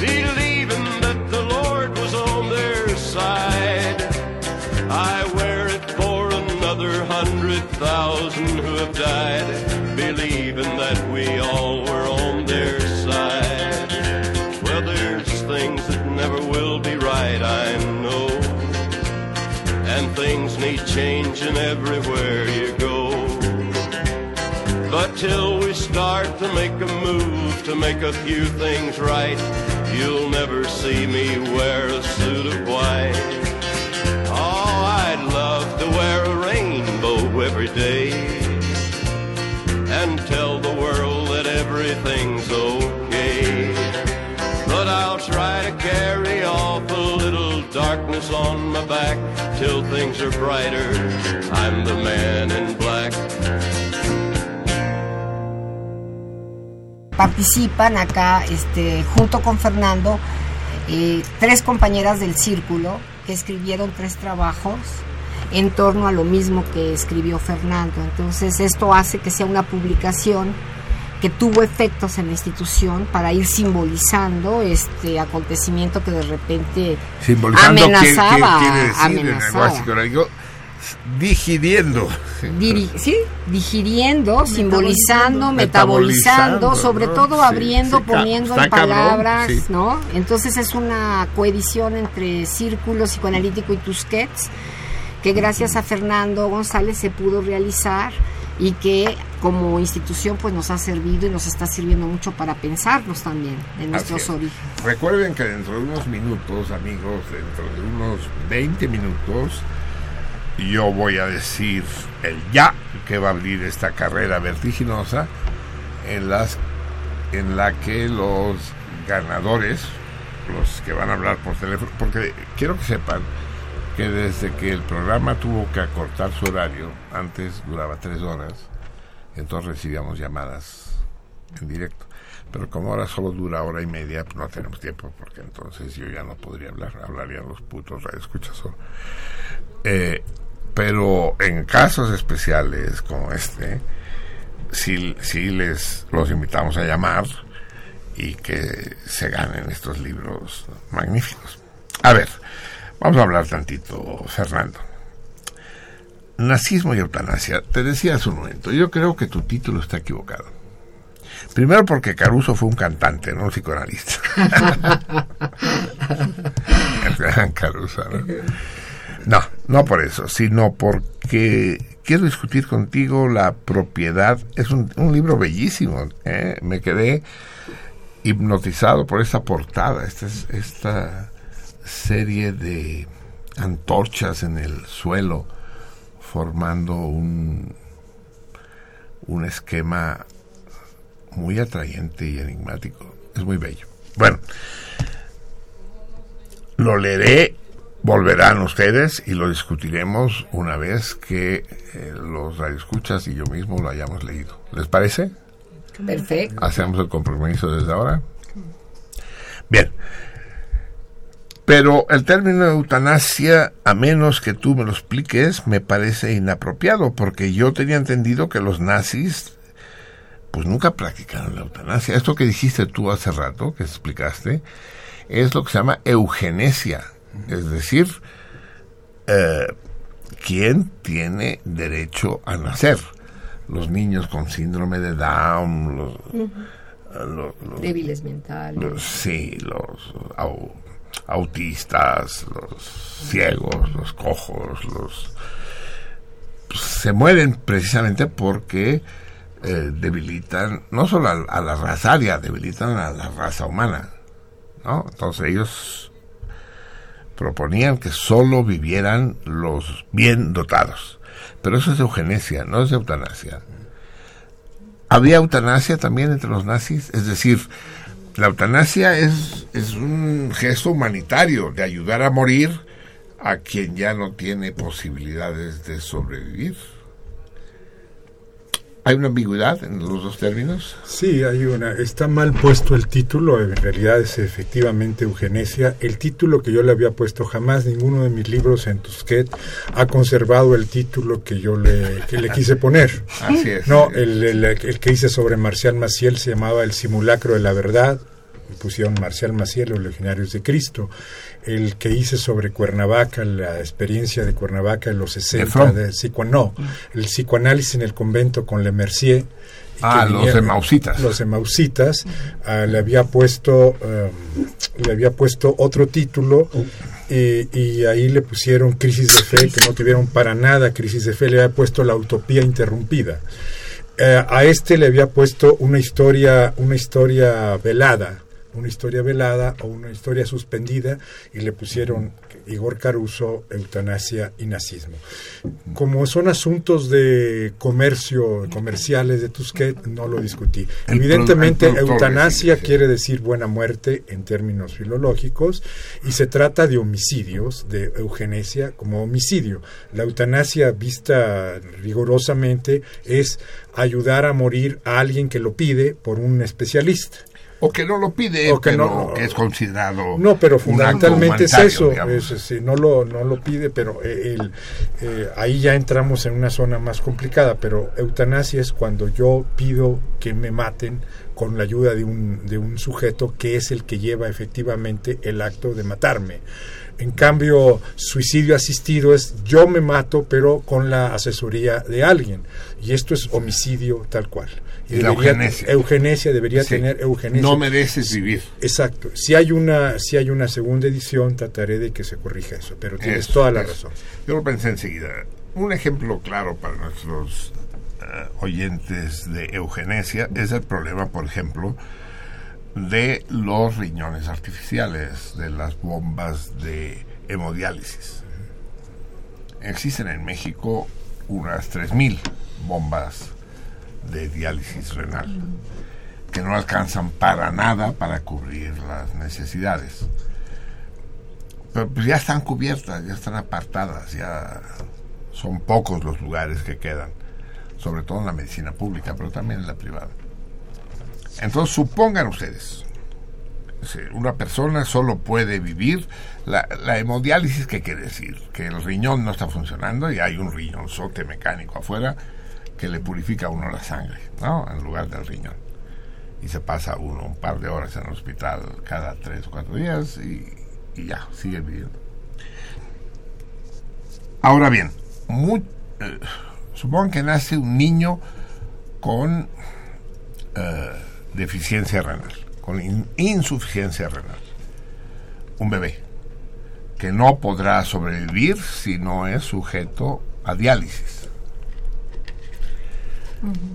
believing 0.00 0.84
that 1.00 1.28
the 1.28 1.42
Lord 1.42 1.98
was 1.98 2.14
on 2.14 2.48
their 2.48 2.88
side. 2.96 4.00
I 4.88 5.28
wear 5.34 5.66
it 5.66 5.90
for 5.90 6.30
another 6.32 7.04
hundred 7.04 7.62
thousand 7.80 8.58
who 8.58 8.74
have 8.76 8.94
died, 8.94 9.96
believing 9.96 10.76
that 10.78 10.98
we 11.12 11.40
all 11.40 11.82
were 11.82 12.06
on 12.06 12.46
their 12.46 12.80
side. 12.80 13.90
Well, 14.62 14.82
there's 14.82 15.42
things 15.42 15.84
that 15.88 16.06
never 16.12 16.40
will 16.40 16.78
be 16.78 16.94
right, 16.94 17.42
I 17.42 17.76
know. 18.02 18.28
And 19.94 20.14
things 20.14 20.56
need 20.58 20.86
changing 20.86 21.56
everywhere 21.56 22.48
you 22.48 22.72
go. 22.78 23.10
But 24.90 25.16
till 25.16 25.59
start 25.90 26.38
to 26.38 26.46
make 26.54 26.70
a 26.70 26.86
move 27.04 27.64
to 27.64 27.74
make 27.74 28.00
a 28.02 28.12
few 28.12 28.44
things 28.44 29.00
right, 29.00 29.38
you'll 29.92 30.30
never 30.30 30.62
see 30.64 31.04
me 31.04 31.36
wear 31.56 31.88
a 31.88 32.00
suit 32.00 32.46
of 32.46 32.68
white. 32.68 33.12
Oh, 34.28 35.02
I'd 35.02 35.20
love 35.32 35.66
to 35.80 35.86
wear 35.98 36.24
a 36.26 36.36
rainbow 36.46 37.40
every 37.40 37.66
day 37.68 38.12
and 39.98 40.16
tell 40.28 40.60
the 40.60 40.74
world 40.74 41.26
that 41.28 41.46
everything's 41.46 42.48
okay. 42.52 43.74
But 44.66 44.86
I'll 44.86 45.18
try 45.18 45.68
to 45.68 45.76
carry 45.78 46.44
off 46.44 46.88
a 46.88 47.00
little 47.00 47.62
darkness 47.72 48.32
on 48.32 48.68
my 48.68 48.84
back 48.86 49.18
till 49.58 49.82
things 49.90 50.22
are 50.22 50.30
brighter. 50.30 50.90
I'm 51.50 51.84
the 51.84 51.94
man 51.94 52.52
in 52.52 52.78
black. 52.78 53.29
Participan 57.20 57.98
acá, 57.98 58.42
este, 58.46 59.04
junto 59.14 59.42
con 59.42 59.58
Fernando, 59.58 60.18
eh, 60.88 61.22
tres 61.38 61.60
compañeras 61.60 62.18
del 62.18 62.34
círculo 62.34 62.98
que 63.26 63.34
escribieron 63.34 63.92
tres 63.94 64.16
trabajos 64.16 64.78
en 65.52 65.68
torno 65.68 66.06
a 66.06 66.12
lo 66.12 66.24
mismo 66.24 66.64
que 66.72 66.94
escribió 66.94 67.38
Fernando. 67.38 68.02
Entonces 68.02 68.58
esto 68.60 68.94
hace 68.94 69.18
que 69.18 69.30
sea 69.30 69.44
una 69.44 69.64
publicación 69.64 70.54
que 71.20 71.28
tuvo 71.28 71.62
efectos 71.62 72.16
en 72.16 72.28
la 72.28 72.32
institución 72.32 73.06
para 73.12 73.34
ir 73.34 73.46
simbolizando 73.46 74.62
este 74.62 75.20
acontecimiento 75.20 76.02
que 76.02 76.12
de 76.12 76.22
repente 76.22 76.96
Simbolizando 77.20 77.84
amenazaba, 77.84 78.60
quiere 78.60 78.88
decir 78.88 79.18
en 79.18 79.28
el 79.28 79.42
digiriendo. 81.18 82.08
Diri- 82.58 82.88
sí, 82.96 83.16
digiriendo, 83.46 84.46
simbolizando, 84.46 85.52
Metabolizando, 85.52 85.52
metabolizando, 85.52 86.74
sobre 86.74 87.06
¿no? 87.06 87.12
todo 87.12 87.42
abriendo, 87.42 87.98
sí, 87.98 88.04
poniendo 88.06 88.54
en 88.54 88.70
cabrón, 88.70 88.88
palabras, 88.88 89.46
sí. 89.48 89.62
¿no? 89.68 90.00
Entonces 90.14 90.56
es 90.56 90.74
una 90.74 91.28
coedición 91.36 91.96
entre 91.96 92.46
Círculo 92.46 93.04
Psicoanalítico 93.04 93.72
y 93.72 93.76
Tusquets, 93.78 94.48
que 95.22 95.32
gracias 95.32 95.76
a 95.76 95.82
Fernando 95.82 96.48
González 96.48 96.96
se 96.96 97.10
pudo 97.10 97.42
realizar 97.42 98.12
y 98.58 98.72
que 98.72 99.16
como 99.40 99.78
institución 99.80 100.36
pues 100.36 100.52
nos 100.52 100.70
ha 100.70 100.76
servido 100.76 101.26
y 101.26 101.30
nos 101.30 101.46
está 101.46 101.66
sirviendo 101.66 102.06
mucho 102.06 102.30
para 102.32 102.54
pensarnos 102.54 103.22
también 103.22 103.56
en 103.80 103.90
nuestros 103.90 104.28
orígenes. 104.28 104.52
Recuerden 104.84 105.34
que 105.34 105.44
dentro 105.44 105.74
de 105.74 105.80
unos 105.80 106.06
minutos, 106.06 106.70
amigos, 106.70 107.22
dentro 107.32 107.64
de 107.74 107.88
unos 107.96 108.20
20 108.50 108.86
minutos, 108.88 109.60
yo 110.68 110.92
voy 110.92 111.18
a 111.18 111.26
decir 111.26 111.84
el 112.22 112.36
ya 112.52 112.74
que 113.06 113.18
va 113.18 113.28
a 113.28 113.30
abrir 113.32 113.62
esta 113.62 113.92
carrera 113.92 114.38
vertiginosa 114.38 115.26
en 116.08 116.28
las 116.28 116.58
en 117.32 117.56
la 117.56 117.72
que 117.80 118.08
los 118.08 118.56
ganadores, 119.06 119.84
los 120.52 120.80
que 120.82 120.92
van 120.92 121.10
a 121.10 121.14
hablar 121.14 121.36
por 121.38 121.54
teléfono, 121.54 121.90
porque 121.98 122.34
quiero 122.56 122.76
que 122.76 122.84
sepan 122.84 123.22
que 123.96 124.08
desde 124.08 124.52
que 124.52 124.72
el 124.72 124.82
programa 124.82 125.34
tuvo 125.36 125.70
que 125.72 125.80
acortar 125.80 126.32
su 126.32 126.46
horario, 126.46 126.90
antes 127.12 127.62
duraba 127.66 127.96
tres 127.96 128.20
horas, 128.22 128.52
entonces 129.36 129.68
recibíamos 129.68 130.18
llamadas 130.18 130.96
en 131.60 131.68
directo. 131.68 132.06
Pero 132.52 132.68
como 132.68 132.90
ahora 132.90 133.06
solo 133.06 133.30
dura 133.30 133.62
hora 133.62 133.80
y 133.80 133.86
media, 133.86 134.24
no 134.34 134.48
tenemos 134.48 134.80
tiempo, 134.80 135.12
porque 135.16 135.40
entonces 135.40 135.94
yo 135.94 136.06
ya 136.08 136.24
no 136.24 136.34
podría 136.34 136.70
hablar, 136.70 136.92
hablarían 137.06 137.48
los 137.48 137.60
putos 137.60 138.02
radioescuchas 138.02 138.56
solo. 138.56 138.74
Eh, 139.84 140.22
pero 140.74 141.36
en 141.40 141.64
casos 141.64 142.12
especiales 142.12 143.02
como 143.02 143.32
este, 143.32 143.80
sí, 144.72 145.16
sí 145.20 145.50
les 145.50 146.06
los 146.12 146.30
invitamos 146.30 146.76
a 146.76 146.84
llamar 146.84 147.24
y 148.16 148.34
que 148.34 148.96
se 149.06 149.28
ganen 149.30 149.70
estos 149.70 149.98
libros 149.98 150.66
magníficos. 150.90 151.58
A 152.02 152.12
ver, 152.12 152.28
vamos 152.98 153.18
a 153.18 153.22
hablar 153.22 153.46
tantito, 153.46 154.24
Fernando. 154.28 154.78
Nazismo 156.38 156.94
y 156.94 156.98
eutanasia. 156.98 157.62
Te 157.62 157.82
decía 157.82 158.14
hace 158.14 158.30
un 158.30 158.36
momento, 158.36 158.72
yo 158.72 158.90
creo 158.90 159.16
que 159.16 159.26
tu 159.26 159.42
título 159.42 159.80
está 159.80 159.98
equivocado. 159.98 160.46
Primero 161.54 161.84
porque 161.84 162.14
Caruso 162.14 162.54
fue 162.54 162.68
un 162.68 162.76
cantante, 162.76 163.32
no 163.32 163.44
un 163.44 163.50
psicoanalista. 163.50 164.14
El 167.06 167.16
gran 167.16 167.52
Caruso, 167.52 168.04
¿no? 168.08 168.24
No, 169.26 169.42
no 169.70 169.84
por 169.84 170.02
eso, 170.04 170.26
sino 170.28 170.72
porque 170.74 171.78
quiero 172.02 172.24
discutir 172.24 172.66
contigo 172.66 173.28
la 173.28 173.52
propiedad. 173.54 174.38
Es 174.56 174.70
un, 174.70 174.92
un 174.96 175.12
libro 175.12 175.38
bellísimo. 175.38 176.08
¿eh? 176.24 176.56
Me 176.60 176.80
quedé 176.80 177.22
hipnotizado 178.24 179.06
por 179.06 179.20
esta 179.20 179.42
portada, 179.44 180.04
esta, 180.06 180.26
es- 180.26 180.46
esta 180.50 181.30
serie 181.84 182.52
de 182.52 183.06
antorchas 183.56 184.42
en 184.42 184.58
el 184.58 184.84
suelo 184.86 185.46
formando 186.20 186.94
un, 186.96 187.74
un 189.26 189.44
esquema 189.44 190.26
muy 191.32 191.58
atrayente 191.60 192.28
y 192.28 192.38
enigmático. 192.40 193.14
Es 193.36 193.44
muy 193.44 193.56
bello. 193.56 193.86
Bueno, 194.16 194.38
lo 196.76 196.96
leeré, 196.96 197.54
volverán 198.02 198.62
ustedes 198.62 199.22
y 199.26 199.34
lo 199.34 199.48
discutiremos 199.48 200.46
una 200.52 200.76
vez 200.76 201.14
que 201.14 201.64
eh, 201.94 202.12
los 202.14 202.56
radioescuchas 202.58 203.26
y 203.28 203.34
yo 203.34 203.44
mismo 203.44 203.78
lo 203.78 203.88
hayamos 203.88 204.24
leído. 204.24 204.58
¿Les 204.72 204.88
parece? 204.88 205.30
Perfecto. 206.04 206.64
Hacemos 206.64 206.98
el 206.98 207.08
compromiso 207.08 207.70
desde 207.70 207.92
ahora. 207.92 208.22
Bien. 209.68 209.92
Pero 211.64 212.06
el 212.10 212.24
término 212.24 212.64
eutanasia, 212.64 213.72
a 213.84 213.94
menos 213.94 214.40
que 214.40 214.54
tú 214.54 214.74
me 214.74 214.84
lo 214.84 214.90
expliques, 214.90 215.68
me 215.68 215.80
parece 215.80 216.32
inapropiado, 216.32 217.14
porque 217.14 217.52
yo 217.52 217.72
tenía 217.72 217.94
entendido 217.94 218.48
que 218.48 218.58
los 218.58 218.80
nazis, 218.80 219.52
pues 220.50 220.66
nunca 220.66 220.94
practicaron 220.94 221.54
la 221.54 221.60
eutanasia. 221.60 222.16
Esto 222.16 222.34
que 222.34 222.44
dijiste 222.44 222.86
tú 222.86 223.12
hace 223.12 223.30
rato, 223.30 223.74
que 223.74 223.84
explicaste, 223.84 224.62
es 225.28 225.54
lo 225.54 225.62
que 225.62 225.70
se 225.70 225.78
llama 225.78 226.00
eugenesia. 226.04 227.04
Es 227.48 227.70
decir, 227.70 228.08
eh, 229.26 229.66
¿quién 230.44 230.90
tiene 231.02 231.60
derecho 231.64 232.40
a 232.44 232.56
nacer? 232.56 232.98
Los 233.68 233.88
niños 233.90 234.26
con 234.28 234.48
síndrome 234.50 234.98
de 234.98 235.14
Down, 235.14 235.96
los, 235.96 236.14
los- 237.26 237.54
los- 237.62 237.80
Débiles 237.80 238.22
mentales. 238.24 238.82
los- 238.82 239.02
sí, 239.02 239.56
los 239.60 240.14
au- 240.36 240.72
autistas, 241.26 242.46
los 242.52 242.82
ciegos, 243.28 243.92
los 243.94 244.12
cojos, 244.12 244.84
los 244.86 245.34
pues, 246.68 246.80
se 246.80 247.12
mueren 247.12 247.54
precisamente 247.64 248.26
porque 248.26 249.02
eh, 249.62 249.90
debilitan 249.92 250.84
no 250.90 251.06
solo 251.06 251.28
a, 251.28 251.32
a 251.48 251.60
la 251.60 251.74
raza 251.76 252.12
aria, 252.12 252.38
debilitan 252.38 252.96
a 252.96 253.10
la 253.10 253.28
raza 253.30 253.66
humana, 253.66 254.10
¿no? 254.84 255.04
Entonces 255.10 255.46
ellos 255.48 256.09
proponían 257.40 257.96
que 257.96 258.10
solo 258.10 258.62
vivieran 258.62 259.34
los 259.46 260.04
bien 260.12 260.52
dotados, 260.52 261.18
pero 261.62 261.78
eso 261.78 261.94
es 261.94 261.98
eugenesia, 261.98 262.66
no 262.66 262.82
es 262.82 262.92
eutanasia. 262.92 263.62
¿Había 265.08 265.36
eutanasia 265.36 265.96
también 265.96 266.32
entre 266.32 266.50
los 266.50 266.66
nazis? 266.66 267.08
Es 267.14 267.24
decir, 267.24 267.58
la 268.36 268.48
eutanasia 268.48 269.16
es, 269.16 269.66
es 269.72 269.94
un 269.94 270.52
gesto 270.54 270.90
humanitario 270.90 271.72
de 271.72 271.82
ayudar 271.82 272.20
a 272.20 272.30
morir 272.30 272.78
a 273.38 273.56
quien 273.56 273.96
ya 273.96 274.12
no 274.12 274.32
tiene 274.32 274.72
posibilidades 274.72 275.86
de 275.86 275.98
sobrevivir. 275.98 276.76
¿Hay 279.02 279.14
una 279.16 279.28
ambigüedad 279.28 279.82
en 279.82 279.98
los 280.00 280.22
dos 280.22 280.36
términos? 280.38 280.94
Sí, 281.06 281.42
hay 281.42 281.64
una. 281.64 281.92
Está 281.92 282.28
mal 282.28 282.52
puesto 282.52 282.94
el 282.94 283.08
título, 283.08 283.60
en 283.62 283.74
realidad 283.74 284.20
es 284.20 284.38
efectivamente 284.38 285.24
eugenesia. 285.24 285.96
El 286.00 286.18
título 286.18 286.60
que 286.62 286.70
yo 286.70 286.82
le 286.82 286.92
había 286.92 287.10
puesto, 287.12 287.46
jamás 287.46 287.86
ninguno 287.86 288.24
de 288.24 288.28
mis 288.30 288.48
libros 288.48 288.86
en 288.86 288.98
Tusquet 288.98 289.48
ha 289.94 290.06
conservado 290.06 290.74
el 290.74 290.86
título 290.86 291.42
que 291.42 291.60
yo 291.60 291.76
le, 291.78 292.22
que 292.28 292.36
le 292.38 292.50
quise 292.50 292.76
poner. 292.76 293.24
Así 293.40 293.70
es. 293.70 293.88
No, 293.88 294.10
el, 294.10 294.42
el- 294.44 294.64
el 294.64 295.00
que 295.00 295.12
hice 295.12 295.30
sobre 295.30 295.56
Marcial 295.56 295.94
Maciel 295.94 296.36
se 296.36 296.50
llamaba 296.50 296.84
El 296.84 296.92
simulacro 296.92 297.54
de 297.54 297.60
la 297.60 297.72
verdad. 297.72 298.20
Pusieron 298.78 299.14
Marcial 299.14 299.52
Maciel, 299.52 299.88
los 299.90 300.00
legionarios 300.00 300.52
de 300.52 300.62
Cristo. 300.62 301.10
El 301.64 301.96
que 301.96 302.10
hice 302.10 302.36
sobre 302.38 302.70
Cuernavaca, 302.70 303.44
la 303.44 303.78
experiencia 303.80 304.44
de 304.44 304.54
Cuernavaca 304.54 305.10
en 305.10 305.18
los 305.18 305.32
60, 305.32 305.66
Fromm. 305.70 305.94
de 305.94 306.12
psico, 306.12 306.44
no, 306.44 306.74
el 307.14 307.24
psicoanálisis 307.26 307.96
en 307.96 308.02
el 308.02 308.14
convento 308.14 308.64
con 308.64 308.82
Le 308.82 308.92
Mercier. 308.92 309.40
y 309.40 309.44
Ah, 310.02 310.26
los 310.30 310.54
emausitas. 310.54 311.20
Los 311.20 311.40
emausitas. 311.42 312.24
Ah, 312.64 312.86
le 312.86 312.98
había 312.98 313.24
puesto, 313.24 313.96
em, 314.02 315.04
le 315.04 315.12
había 315.12 315.30
puesto 315.32 315.74
otro 315.78 316.06
título 316.06 316.70
y, 317.28 317.68
y 317.78 318.06
ahí 318.06 318.28
le 318.30 318.40
pusieron 318.40 318.92
crisis 318.92 319.28
de 319.36 319.42
fe, 319.42 319.68
que 319.68 319.86
no 319.86 319.92
tuvieron 319.92 320.26
para 320.26 320.54
nada 320.54 320.94
crisis 320.94 321.26
de 321.26 321.34
fe, 321.34 321.50
le 321.50 321.60
había 321.62 321.74
puesto 321.74 322.02
la 322.04 322.14
utopía 322.16 322.62
interrumpida. 322.62 323.40
Eh, 324.18 324.44
a 324.48 324.64
este 324.64 324.98
le 324.98 325.06
había 325.06 325.28
puesto 325.28 325.76
una 325.80 325.98
historia, 325.98 326.74
una 326.76 326.94
historia 326.96 327.76
velada, 327.76 328.42
una 328.74 328.88
historia 328.88 329.22
velada 329.22 329.76
o 329.82 329.86
una 329.86 330.10
historia 330.10 330.46
suspendida 330.46 331.18
y 331.52 331.60
le 331.60 331.72
pusieron 331.72 332.32
Igor 332.66 332.98
Caruso, 332.98 333.64
eutanasia 333.70 334.52
y 334.58 334.66
nazismo. 334.66 335.16
Como 335.94 336.26
son 336.26 336.48
asuntos 336.48 337.10
de 337.10 337.72
comercio, 337.78 338.68
comerciales 338.72 339.40
de 339.40 339.48
Tusquet, 339.48 340.06
no 340.06 340.28
lo 340.28 340.40
discutí. 340.40 340.86
El 341.06 341.16
Evidentemente, 341.18 341.88
eutanasia 341.88 342.76
sí. 342.76 342.82
quiere 342.82 343.08
decir 343.08 343.40
buena 343.40 343.66
muerte 343.66 344.24
en 344.28 344.44
términos 344.44 344.94
filológicos 344.94 345.82
y 346.24 346.32
se 346.32 346.46
trata 346.46 346.86
de 346.86 346.98
homicidios, 346.98 347.86
de 347.88 348.12
eugenesia 348.16 348.92
como 348.92 349.22
homicidio. 349.22 349.82
La 350.12 350.22
eutanasia 350.22 350.92
vista 350.92 351.80
rigurosamente 352.02 353.02
es 353.24 353.58
ayudar 353.94 354.44
a 354.44 354.52
morir 354.52 355.00
a 355.04 355.18
alguien 355.18 355.48
que 355.48 355.58
lo 355.58 355.74
pide 355.74 356.14
por 356.14 356.38
un 356.38 356.62
especialista. 356.62 357.38
O 357.80 357.90
que 357.90 358.04
no 358.04 358.18
lo 358.18 358.32
pide, 358.34 358.70
O 358.72 358.80
que 358.80 358.90
pero 358.90 359.06
no- 359.06 359.34
que 359.34 359.44
es 359.44 359.54
considerado. 359.54 360.36
No, 360.38 360.58
pero 360.58 360.78
fundamentalmente 360.78 361.64
es 361.64 361.72
eso, 361.78 362.10
digamos. 362.10 362.50
es, 362.50 362.60
sí, 362.62 362.78
no, 362.82 362.94
lo, 362.94 363.24
no 363.24 363.42
lo 363.42 363.60
pide, 363.60 363.88
pero 363.90 364.20
eh, 364.22 364.56
el- 364.58 364.72
eh, 365.22 365.48
ahí 365.56 365.80
ya 365.80 365.94
entramos 365.94 366.44
en 366.46 366.52
una 366.54 366.68
zona 366.70 366.98
más 366.98 367.20
complicada, 367.20 367.76
pero 367.80 368.10
eutanasia 368.18 368.80
es 368.80 368.92
cuando 368.92 369.28
yo 369.28 369.64
pido 369.76 370.18
que 370.38 370.52
me 370.52 370.70
maten 370.70 371.20
con 371.54 371.76
la 371.78 371.84
ayuda 371.84 372.14
de 372.14 372.24
un, 372.24 372.66
de 372.66 372.78
un 372.78 372.98
sujeto 372.98 373.54
que 373.58 373.76
es 373.76 373.90
el 373.90 374.04
que 374.04 374.18
lleva 374.18 374.48
efectivamente 374.48 375.38
el 375.42 375.60
acto 375.62 375.94
de 375.94 376.04
matarme. 376.04 376.60
En 377.18 377.32
cambio, 377.32 378.00
suicidio 378.14 378.74
asistido 378.74 379.34
es 379.34 379.62
yo 379.64 379.86
me 379.86 380.00
mato, 380.00 380.46
pero 380.48 380.80
con 380.80 381.10
la 381.10 381.34
asesoría 381.34 381.98
de 382.00 382.24
alguien. 382.24 382.62
Y 383.02 383.12
esto 383.12 383.34
es 383.34 383.48
homicidio 383.52 384.24
tal 384.30 384.48
cual. 384.48 384.68
Y 385.10 385.22
la 385.22 385.28
eugenesia. 385.30 385.88
eugenesia 385.90 386.52
debería 386.52 386.82
Sí. 386.84 386.90
tener 386.90 387.20
eugenesia. 387.20 387.62
No 387.62 387.76
mereces 387.76 388.32
vivir. 388.34 388.62
Exacto. 388.80 389.30
Si 389.34 389.54
hay 389.54 389.72
una, 389.72 390.18
si 390.18 390.36
hay 390.36 390.50
una 390.50 390.68
segunda 390.68 391.08
edición, 391.08 391.56
trataré 391.56 391.98
de 391.98 392.12
que 392.12 392.22
se 392.24 392.36
corrija 392.36 392.76
eso. 392.76 392.96
Pero 393.00 393.18
tienes 393.18 393.40
Eso, 393.40 393.52
toda 393.54 393.72
la 393.72 393.82
eso. 393.82 394.08
razón. 394.08 394.12
Yo 394.46 394.54
lo 394.56 394.62
pensé 394.62 394.90
enseguida. 394.90 395.28
Un 395.74 395.92
ejemplo 395.92 396.40
claro 396.40 396.76
para 396.76 396.96
nuestros 396.96 397.72
eh, 398.22 398.48
oyentes 398.60 399.52
de 399.52 399.66
eugenesia 399.72 400.48
es 400.54 400.72
el 400.72 400.82
problema, 400.82 401.30
por 401.30 401.44
ejemplo, 401.44 401.96
de 402.94 403.44
los 403.48 403.96
riñones 403.96 404.48
artificiales, 404.48 405.54
de 405.56 405.70
las 405.70 406.00
bombas 406.02 406.80
de 406.82 407.24
hemodiálisis. 407.48 408.42
Existen 409.82 410.28
en 410.28 410.44
México 410.44 411.06
unas 411.48 411.90
3.000 411.90 412.38
bombas 412.86 413.50
de 414.30 414.48
diálisis 414.48 415.14
renal 415.14 415.48
que 416.50 416.62
no 416.62 416.74
alcanzan 416.74 417.30
para 417.30 417.70
nada 417.70 418.12
para 418.12 418.40
cubrir 418.40 418.98
las 418.98 419.34
necesidades. 419.34 420.26
Pero 421.92 422.08
pues 422.08 422.26
ya 422.26 422.36
están 422.36 422.60
cubiertas, 422.60 423.24
ya 423.24 423.34
están 423.34 423.54
apartadas, 423.54 424.32
ya 424.32 424.80
son 425.52 425.80
pocos 425.80 426.22
los 426.24 426.40
lugares 426.40 426.82
que 426.82 426.98
quedan, 426.98 427.30
sobre 427.98 428.22
todo 428.22 428.40
en 428.40 428.46
la 428.46 428.52
medicina 428.52 428.92
pública, 428.92 429.34
pero 429.36 429.50
también 429.50 429.80
en 429.80 429.86
la 429.86 429.94
privada. 429.94 430.28
Entonces 431.60 431.94
supongan 431.94 432.46
ustedes, 432.46 433.04
una 434.32 434.54
persona 434.54 435.04
solo 435.04 435.38
puede 435.38 435.78
vivir 435.78 436.26
la, 436.64 436.88
la 437.04 437.18
hemodiálisis, 437.18 437.86
¿qué 437.86 438.00
quiere 438.00 438.22
decir? 438.22 438.56
Que 438.72 438.86
el 438.86 439.02
riñón 439.02 439.44
no 439.44 439.50
está 439.50 439.68
funcionando 439.68 440.32
y 440.32 440.38
hay 440.38 440.56
un 440.56 440.72
riñonzote 440.72 441.44
mecánico 441.44 441.98
afuera 441.98 442.36
que 443.00 443.08
le 443.08 443.18
purifica 443.18 443.66
a 443.66 443.70
uno 443.70 443.90
la 443.90 444.02
sangre, 444.02 444.38
¿no? 444.60 444.86
En 444.90 445.02
lugar 445.02 445.26
del 445.28 445.46
riñón. 445.46 445.72
Y 446.60 446.68
se 446.68 446.80
pasa 446.80 447.16
uno 447.16 447.44
un 447.46 447.56
par 447.56 447.80
de 447.80 447.88
horas 447.88 448.14
en 448.16 448.26
el 448.26 448.32
hospital 448.32 448.82
cada 449.04 449.36
tres 449.36 449.66
o 449.66 449.70
cuatro 449.70 449.94
días 449.94 450.36
y, 450.36 450.66
ya, 451.26 451.48
sigue 451.50 451.80
viviendo. 451.80 452.18
Ahora 454.60 454.90
bien, 454.90 455.10
muy, 455.48 455.82
eh, 456.20 456.38
supongan 456.92 457.30
que 457.30 457.42
nace 457.42 457.78
un 457.78 457.96
niño 457.96 458.38
con 459.20 459.68
eh, 460.76 461.10
deficiencia 461.54 462.20
renal, 462.20 462.52
con 462.82 463.00
in- 463.00 463.26
insuficiencia 463.38 464.28
renal. 464.28 464.58
Un 465.78 465.88
bebé 465.88 466.20
que 467.18 467.32
no 467.32 467.58
podrá 467.60 468.04
sobrevivir 468.04 468.76
si 468.78 469.18
no 469.18 469.46
es 469.46 469.64
sujeto 469.64 470.42
a 470.64 470.74
diálisis. 470.74 471.39